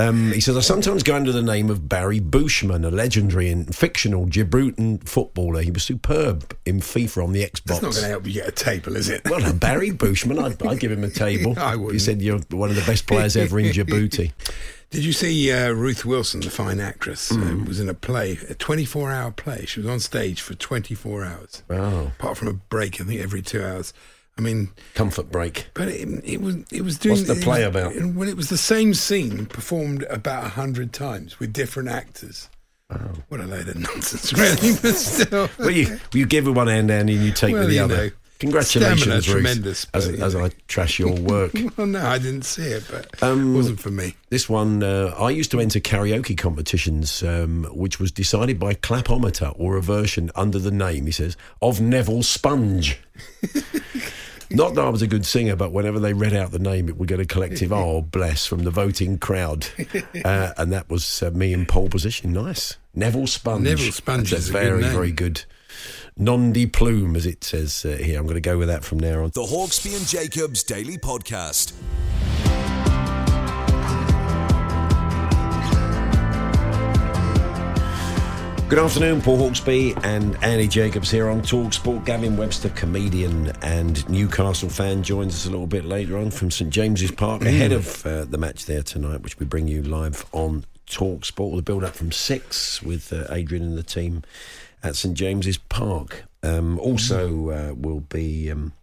Um, 0.01 0.31
he 0.31 0.41
says, 0.41 0.57
I 0.57 0.61
sometimes 0.61 1.03
go 1.03 1.17
under 1.17 1.33
the 1.33 1.43
name 1.43 1.71
of 1.71 1.89
Barry 1.89 2.21
Bushman, 2.21 2.85
a 2.85 2.91
legendary 2.91 3.51
and 3.51 3.75
fictional 3.75 4.27
Gibraltar 4.27 4.99
footballer. 5.05 5.61
He 5.61 5.73
was 5.73 5.83
superb 5.83 6.57
in 6.65 6.79
FIFA 6.79 7.25
on 7.25 7.33
the 7.33 7.43
Xbox. 7.45 7.65
That's 7.65 7.83
not 7.83 7.93
going 7.95 8.05
to 8.05 8.09
help 8.11 8.27
you 8.27 8.35
get 8.35 8.47
a 8.49 8.53
table, 8.53 8.95
is 8.95 9.09
it? 9.09 9.23
Well, 9.29 9.41
no, 9.41 9.53
Barry 9.53 9.91
Bushman, 9.91 10.39
I'd, 10.39 10.65
I'd 10.65 10.79
give 10.79 10.93
him 10.93 11.03
a 11.03 11.11
table. 11.11 11.55
I 11.59 11.75
wouldn't. 11.75 12.01
said 12.01 12.23
you're 12.23 12.39
one 12.51 12.71
of 12.71 12.77
the 12.77 12.83
best 12.87 13.09
players 13.09 13.37
ever 13.37 13.59
in 13.59 13.67
Djibouti. 13.73 14.31
Did 14.91 15.05
you 15.05 15.13
see 15.13 15.53
uh, 15.53 15.73
Ruth 15.73 16.05
Wilson, 16.05 16.41
the 16.41 16.49
fine 16.51 16.79
actress, 16.81 17.31
Hmm. 17.31 17.63
uh, 17.63 17.65
was 17.65 17.81
in 17.81 17.89
a 17.89 17.95
play, 17.95 18.39
a 18.49 18.55
24 18.55 19.11
hour 19.11 19.33
play? 19.33 19.67
She 19.67 19.81
was 19.81 19.89
on 19.89 19.99
stage 20.01 20.41
for 20.41 20.55
24 20.55 21.25
hours. 21.25 21.63
Wow. 21.69 22.13
Apart 22.19 22.39
from 22.39 22.49
a 22.49 22.53
break, 22.55 23.01
I 23.01 23.05
think 23.05 23.21
every 23.21 23.43
two 23.43 23.63
hours. 23.65 23.93
I 24.39 24.41
mean, 24.41 24.71
Comfort 24.95 25.31
break. 25.31 25.67
but 25.75 25.89
it, 25.89 26.09
it 26.25 26.41
was 26.41 26.57
it 26.71 26.83
was 26.83 26.97
doing. 26.97 27.17
What's 27.17 27.27
the 27.29 27.35
play 27.35 27.67
was- 27.67 27.75
about? 27.75 27.95
Well, 28.15 28.29
it 28.29 28.37
was 28.37 28.49
the 28.49 28.57
same 28.57 28.95
scene 28.95 29.47
performed 29.47 30.05
about 30.05 30.45
a 30.45 30.49
hundred 30.51 30.93
times 30.93 31.39
with 31.41 31.53
different 31.53 31.89
actors. 31.89 32.49
What 33.29 33.41
a 33.41 33.45
load 33.47 33.69
of 33.69 33.77
nonsense, 33.77 34.33
really! 34.33 34.75
But 34.81 34.95
still, 34.95 35.51
Well, 35.59 35.71
you, 35.71 35.99
you 36.15 36.25
give 36.25 36.47
with 36.47 36.57
one 36.57 36.69
hand 36.69 36.91
and 36.91 37.11
you 37.11 37.33
take 37.33 37.53
Well, 37.53 37.63
with 37.65 37.71
the 37.71 37.81
other. 37.81 37.97
know, 37.97 38.11
Congratulations, 38.39 39.27
tremendous, 39.27 39.87
as, 39.93 40.07
but, 40.09 40.17
you 40.17 40.25
as. 40.25 40.35
I 40.37 40.51
trash 40.69 40.99
your 41.01 41.13
work. 41.21 41.53
well, 41.77 41.87
no, 41.89 42.01
I 42.07 42.19
didn't 42.19 42.45
see 42.47 42.63
it, 42.63 42.85
but 42.91 43.21
Um, 43.23 43.53
it 43.53 43.57
wasn't 43.57 43.81
for 43.81 43.91
me. 43.91 44.15
This 44.31 44.49
one, 44.49 44.83
uh, 44.85 45.13
I 45.19 45.31
used 45.31 45.51
to 45.51 45.61
enter 45.61 45.81
karaoke 45.81 46.39
competitions, 46.39 47.23
um, 47.25 47.65
which 47.73 47.99
was 47.99 48.11
decided 48.13 48.59
by 48.61 48.73
Clapometer 48.75 49.53
or 49.59 49.77
a 49.77 49.83
version 49.83 50.31
under 50.37 50.59
the 50.61 50.71
name, 50.71 51.05
he 51.07 51.13
says, 51.13 51.37
of 51.61 51.81
Neville 51.81 52.23
Sponge. 52.23 52.99
Not 54.51 54.75
that 54.75 54.85
I 54.85 54.89
was 54.89 55.03
a 55.03 55.07
good 55.07 55.27
singer, 55.27 55.57
but 55.57 55.73
whenever 55.73 55.99
they 55.99 56.13
read 56.15 56.33
out 56.35 56.51
the 56.51 56.59
name, 56.59 56.89
it 56.89 56.97
would 56.97 57.09
get 57.09 57.21
a 57.21 57.27
collective 57.27 57.73
"oh 57.73 58.03
bless" 58.03 58.47
from 58.47 58.65
the 58.65 58.71
voting 58.71 59.19
crowd, 59.19 59.67
uh, 60.25 60.53
and 60.57 60.73
that 60.73 60.89
was 60.89 61.23
uh, 61.23 61.31
me 61.31 61.53
in 61.53 61.67
pole 61.67 61.89
position. 61.89 62.33
Nice, 62.33 62.77
Neville 62.95 63.27
Sponge. 63.27 63.65
Neville 63.65 63.93
Sponge 63.93 64.31
That's 64.31 64.49
is 64.49 64.55
a 64.55 64.59
a 64.59 64.61
good 64.61 64.69
very, 64.69 64.83
name. 64.83 64.93
very 64.93 65.13
good. 65.13 65.45
Non-de 66.17 66.67
plume, 66.67 67.15
as 67.15 67.27
it 67.27 67.45
says 67.45 67.85
uh, 67.85 67.91
here. 67.91 68.19
I'm 68.19 68.25
going 68.25 68.35
to 68.35 68.41
go 68.41 68.59
with 68.59 68.67
that 68.69 68.83
from 68.83 68.99
now 68.99 69.23
on. 69.23 69.31
The 69.35 69.43
Hawksbee 69.43 69.97
and 69.97 70.07
Jacobs 70.07 70.65
Daily 70.65 70.99
Podcast. 70.99 71.73
Good 78.69 78.81
afternoon, 78.81 79.23
Paul 79.23 79.39
Hawksbee 79.39 79.99
and 80.05 80.37
Andy 80.45 80.69
Jacobs 80.69 81.11
here 81.11 81.31
on 81.31 81.41
Talk 81.41 81.73
Sport. 81.73 82.05
Gavin 82.05 82.37
Webster, 82.37 82.69
comedian 82.69 83.51
and 83.63 84.07
Newcastle 84.11 84.69
fan, 84.69 85.03
joins 85.03 85.35
us 85.35 85.47
a 85.47 85.51
little 85.51 85.67
bit 85.67 85.87
later 85.87 86.19
on 86.19 86.31
from 86.31 86.51
St 86.51 86.69
James's 86.71 87.11
Park 87.11 87.41
ahead 87.47 87.73
of 87.73 88.05
uh, 88.05 88.27
the 88.27 88.37
match 88.37 88.67
there 88.67 88.83
tonight, 88.83 89.23
which 89.23 89.39
we 89.39 89.47
bring 89.47 89.69
you 89.69 89.83
live 89.83 90.27
on 90.33 90.67
Talk 90.85 91.25
Sport. 91.25 91.57
The 91.57 91.63
build 91.63 91.83
up 91.83 91.95
from 91.95 92.13
six 92.13 92.83
with 92.83 93.11
uh, 93.11 93.25
Adrian 93.31 93.65
and 93.65 93.79
the 93.79 93.83
team 93.83 94.23
at 94.83 94.97
St 94.97 95.17
James's 95.17 95.57
Park. 95.57 96.25
Um, 96.43 96.79
also, 96.79 97.49
uh, 97.49 97.75
we'll 97.75 98.01
be. 98.01 98.51
Um, 98.51 98.75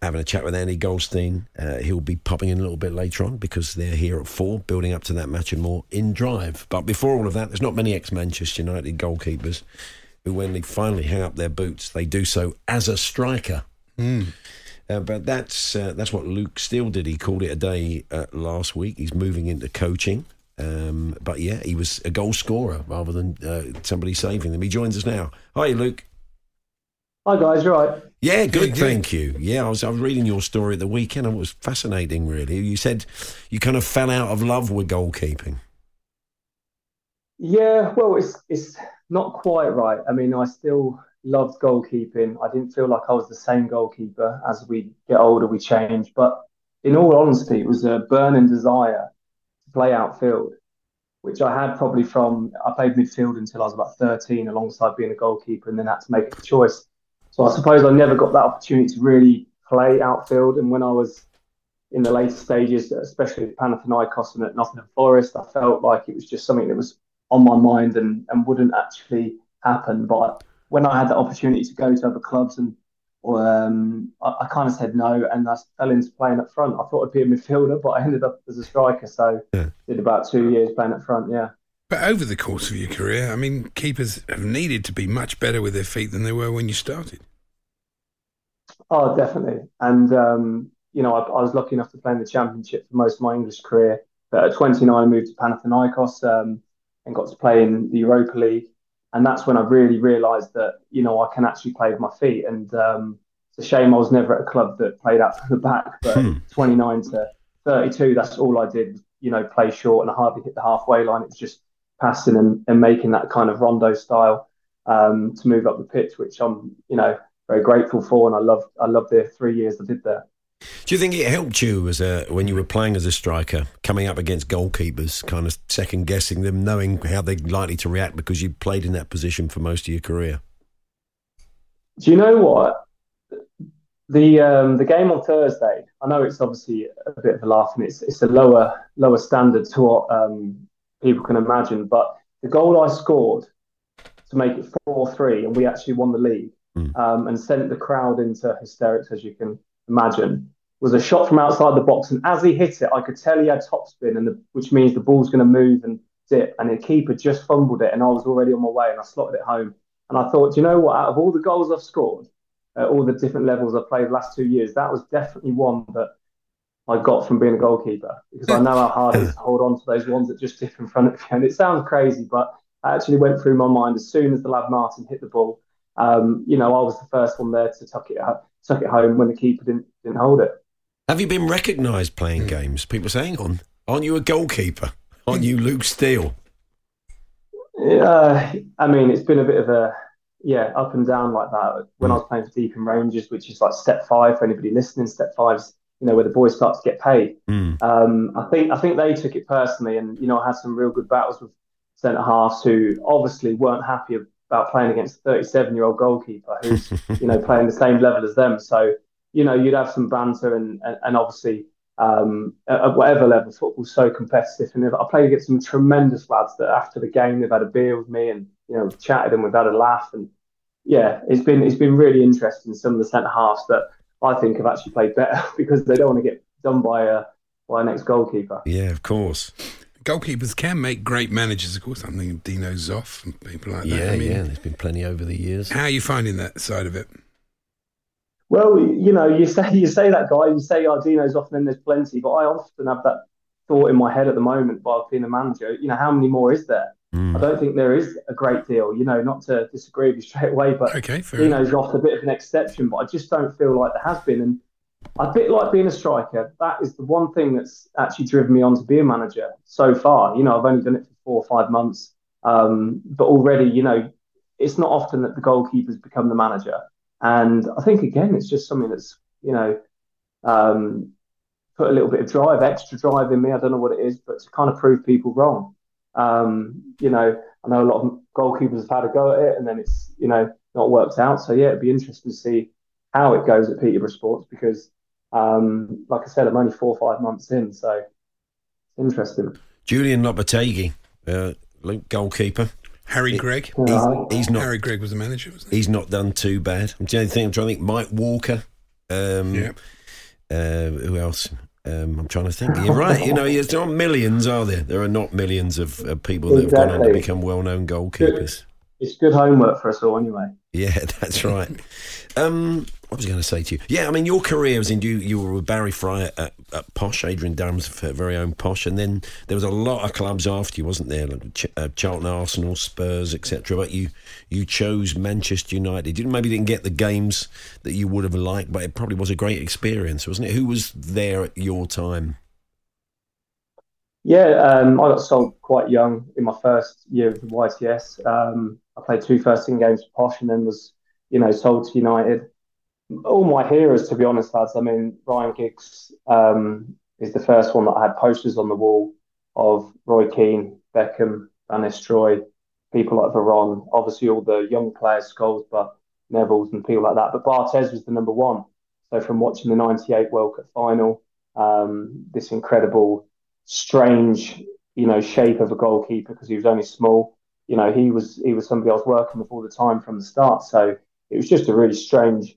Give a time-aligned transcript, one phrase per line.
[0.00, 1.46] having a chat with Andy Goldstein.
[1.58, 4.58] Uh, he'll be popping in a little bit later on because they're here at four,
[4.60, 6.66] building up to that match and more in drive.
[6.68, 9.62] But before all of that, there's not many ex Manchester United goalkeepers
[10.24, 13.64] who, when they finally hang up their boots, they do so as a striker.
[14.88, 17.06] Uh, but that's uh, that's what Luke Steele did.
[17.06, 18.98] He called it a day uh, last week.
[18.98, 20.24] He's moving into coaching.
[20.58, 24.62] Um, but yeah, he was a goal scorer rather than uh, somebody saving them.
[24.62, 25.30] He joins us now.
[25.56, 26.04] Hi, Luke.
[27.26, 28.02] Hi guys, you right?
[28.22, 28.76] Yeah, good, good.
[28.76, 29.34] thank you.
[29.36, 31.26] Yeah, I was I was reading your story at the weekend.
[31.26, 32.56] and It was fascinating, really.
[32.56, 33.04] You said
[33.50, 35.58] you kind of fell out of love with goalkeeping.
[37.38, 38.76] Yeah, well, it's it's
[39.10, 39.98] not quite right.
[40.08, 42.36] I mean, I still loved goalkeeping.
[42.40, 44.40] I didn't feel like I was the same goalkeeper.
[44.48, 46.12] As we get older, we change.
[46.14, 46.40] But
[46.84, 49.10] in all honesty, it was a burning desire
[49.64, 50.52] to play outfield,
[51.22, 55.10] which I had probably from I played midfield until I was about 13, alongside being
[55.10, 56.86] a goalkeeper, and then had to make a choice.
[57.32, 60.58] So I suppose I never got that opportunity to really play outfield.
[60.58, 61.24] And when I was
[61.90, 66.14] in the later stages, especially at Panathinaikos and at Nottingham Forest, I felt like it
[66.14, 66.98] was just something that was
[67.30, 70.06] on my mind and, and wouldn't actually happen.
[70.06, 72.76] But when I had the opportunity to go to other clubs and
[73.24, 76.74] um, I, I kind of said no and I fell into playing up front.
[76.74, 79.06] I thought I'd be a midfielder, but I ended up as a striker.
[79.06, 79.70] So Yeah.
[79.88, 81.30] did about two years playing up front.
[81.30, 81.50] Yeah.
[81.92, 85.38] But over the course of your career, I mean, keepers have needed to be much
[85.38, 87.20] better with their feet than they were when you started.
[88.90, 89.68] Oh, definitely.
[89.78, 92.96] And, um, you know, I, I was lucky enough to play in the championship for
[92.96, 94.00] most of my English career.
[94.30, 96.62] But at 29, I moved to Panathinaikos um,
[97.04, 98.68] and got to play in the Europa League.
[99.12, 102.10] And that's when I really realised that, you know, I can actually play with my
[102.18, 102.46] feet.
[102.46, 103.18] And um,
[103.50, 106.00] it's a shame I was never at a club that played out from the back.
[106.00, 106.38] But Hmm.
[106.52, 107.26] 29 to
[107.66, 111.04] 32, that's all I did, you know, play short and I hardly hit the halfway
[111.04, 111.20] line.
[111.20, 111.60] It was just
[112.02, 114.50] passing and, and making that kind of rondo style
[114.86, 117.16] um, to move up the pitch, which I'm, you know,
[117.48, 118.28] very grateful for.
[118.28, 120.26] And I love I loved the three years I did there.
[120.84, 123.66] Do you think it helped you as a when you were playing as a striker,
[123.82, 128.16] coming up against goalkeepers, kind of second guessing them, knowing how they're likely to react
[128.16, 130.40] because you played in that position for most of your career?
[131.98, 132.84] Do you know what?
[134.08, 135.84] The um, the game on Thursday.
[136.02, 139.18] I know it's obviously a bit of a laugh, and it's it's a lower lower
[139.18, 140.68] standard to what um,
[141.02, 141.86] people can imagine.
[141.86, 143.44] But the goal I scored
[144.30, 146.96] to make it four three, and we actually won the league, Mm.
[146.98, 150.48] um, and sent the crowd into hysterics, as you can imagine.
[150.80, 153.38] Was a shot from outside the box, and as he hit it, I could tell
[153.38, 156.00] he had topspin, and the, which means the ball's going to move and
[156.30, 156.54] dip.
[156.58, 159.02] And the keeper just fumbled it, and I was already on my way, and I
[159.02, 159.74] slotted it home.
[160.08, 160.96] And I thought, you know what?
[160.96, 162.26] Out of all the goals I've scored,
[162.76, 165.84] at all the different levels I've played the last two years, that was definitely one
[165.92, 166.16] that
[166.92, 169.60] I got from being a goalkeeper because I know how hard it is to hold
[169.60, 171.26] on to those ones that just dip in front of you.
[171.30, 174.48] And it sounds crazy, but I actually went through my mind as soon as the
[174.48, 175.60] lad Martin hit the ball.
[175.96, 178.88] Um, you know, I was the first one there to tuck it up, tuck it
[178.88, 180.52] home when the keeper didn't didn't hold it.
[181.08, 182.84] Have you been recognised playing games?
[182.84, 184.92] People saying, "On, aren't you a goalkeeper?
[185.26, 186.34] Aren't you Luke Steele?"
[187.78, 189.94] Uh, I mean, it's been a bit of a
[190.42, 191.88] yeah up and down like that.
[191.98, 192.10] When.
[192.10, 195.34] I was playing for Deeping Rangers, which is like step five for anybody listening, step
[195.36, 197.36] five's you know where the boys start to get paid.
[197.48, 197.80] Mm.
[197.80, 200.76] Um, I think I think they took it personally, and you know I had some
[200.76, 201.52] real good battles with
[201.94, 204.18] centre halves who obviously weren't happy
[204.50, 206.90] about playing against a 37 year old goalkeeper who's
[207.20, 208.58] you know playing the same level as them.
[208.58, 208.94] So
[209.32, 211.66] you know you'd have some banter and and, and obviously
[211.98, 214.70] um, at, whatever level, football's so competitive.
[214.74, 217.96] And I played against some tremendous lads that after the game they've had a beer
[217.96, 220.10] with me and you know chatted and we've had a laugh.
[220.12, 220.28] And
[220.84, 222.74] yeah, it's been it's been really interesting.
[222.74, 223.88] Some of the centre halves that
[224.22, 227.24] I think have actually played better because they don't want to get done by a
[227.68, 228.62] by a next goalkeeper.
[228.66, 229.52] Yeah, of course.
[230.04, 232.02] Goalkeepers can make great managers, of course.
[232.02, 233.88] I'm thinking Dino Zoff and people like that.
[233.88, 234.42] Yeah, I mean, yeah.
[234.42, 235.70] There's been plenty over the years.
[235.70, 237.08] How are you finding that side of it?
[238.48, 241.56] Well, you know, you say you say that guy, you say oh, Ardino's off, and
[241.56, 242.20] then there's plenty.
[242.20, 243.24] But I often have that
[243.68, 245.74] thought in my head at the moment by being a manager.
[245.80, 246.94] You know, how many more is there?
[247.14, 247.36] Mm.
[247.36, 248.94] I don't think there is a great deal.
[248.96, 252.16] You know, not to disagree with you straight away, but okay, Dino Zoff a bit
[252.16, 252.88] of an exception.
[252.88, 254.40] But I just don't feel like there has been.
[254.40, 254.60] And
[255.18, 258.62] a bit like being a striker, that is the one thing that's actually driven me
[258.62, 260.36] on to be a manager so far.
[260.36, 263.82] You know, I've only done it for four or five months, um, but already, you
[263.82, 264.10] know,
[264.58, 266.80] it's not often that the goalkeepers become the manager.
[267.20, 269.78] And I think again, it's just something that's you know
[270.44, 271.12] um,
[271.76, 273.52] put a little bit of drive, extra drive in me.
[273.52, 275.74] I don't know what it is, but to kind of prove people wrong.
[276.14, 279.58] Um, you know, I know a lot of goalkeepers have had a go at it,
[279.58, 281.36] and then it's you know not worked out.
[281.36, 282.70] So yeah, it'd be interesting to see
[283.12, 284.90] how it goes at Peterborough Sports because,
[285.32, 289.56] um, like I said, I'm only four or five months in, so it's interesting.
[289.86, 290.94] Julen Lopetegui,
[291.26, 292.70] uh, goalkeeper.
[293.04, 293.72] Harry Gregg.
[293.86, 294.00] He's,
[294.30, 294.62] he's, not.
[294.62, 295.52] Harry Gregg was the manager.
[295.68, 295.76] He?
[295.76, 296.94] He's not done too bad.
[296.98, 297.46] I'm trying to think.
[297.46, 297.80] I'm trying to think.
[297.80, 298.64] Mike Walker.
[299.10, 299.72] Um, yeah.
[300.50, 301.48] Uh, who else?
[301.84, 302.76] Um, I'm trying to think.
[302.76, 303.26] You're right.
[303.26, 304.82] You know, there's not millions, are there?
[304.82, 306.78] There are not millions of, of people that exactly.
[306.78, 308.64] have gone on to become well-known goalkeepers.
[309.02, 310.46] It's good homework for us all, anyway.
[310.72, 311.68] Yeah, that's right.
[312.36, 313.80] um, what was I going to say to you?
[313.88, 315.18] Yeah, I mean, your career was in you.
[315.18, 319.22] You were with Barry Fry at, at Posh, Adrian Durham's very own Posh, and then
[319.48, 321.26] there was a lot of clubs after you, wasn't there?
[321.26, 323.76] Like Ch- uh, Charlton, Arsenal, Spurs, etc.
[323.76, 324.10] But you
[324.48, 326.16] you chose Manchester United.
[326.20, 327.48] You maybe didn't get the games
[327.82, 330.54] that you would have liked, but it probably was a great experience, wasn't it?
[330.54, 332.36] Who was there at your time?
[334.24, 338.24] Yeah, um, I got sold quite young in my first year of the YTS.
[338.24, 340.92] Um, I played two first team games for Posh, and then was
[341.30, 342.48] you know sold to United
[343.24, 344.72] all my heroes, to be honest, lads.
[344.76, 348.74] I mean, Ryan Giggs um, is the first one that I had posters on the
[348.74, 349.14] wall
[349.56, 352.42] of Roy Keane, Beckham, Van Nistelrooy,
[352.92, 355.96] people like Veron, obviously all the young players, Scholes, but
[356.30, 357.30] Neville's and people like that.
[357.32, 358.64] But Barthez was the number one.
[359.10, 361.22] So from watching the '98 World Cup final,
[361.54, 363.26] um, this incredible,
[363.66, 364.62] strange,
[364.94, 367.36] you know, shape of a goalkeeper because he was only small.
[367.68, 370.18] You know, he was he was somebody I was working with all the time from
[370.18, 370.62] the start.
[370.62, 370.96] So
[371.30, 372.56] it was just a really strange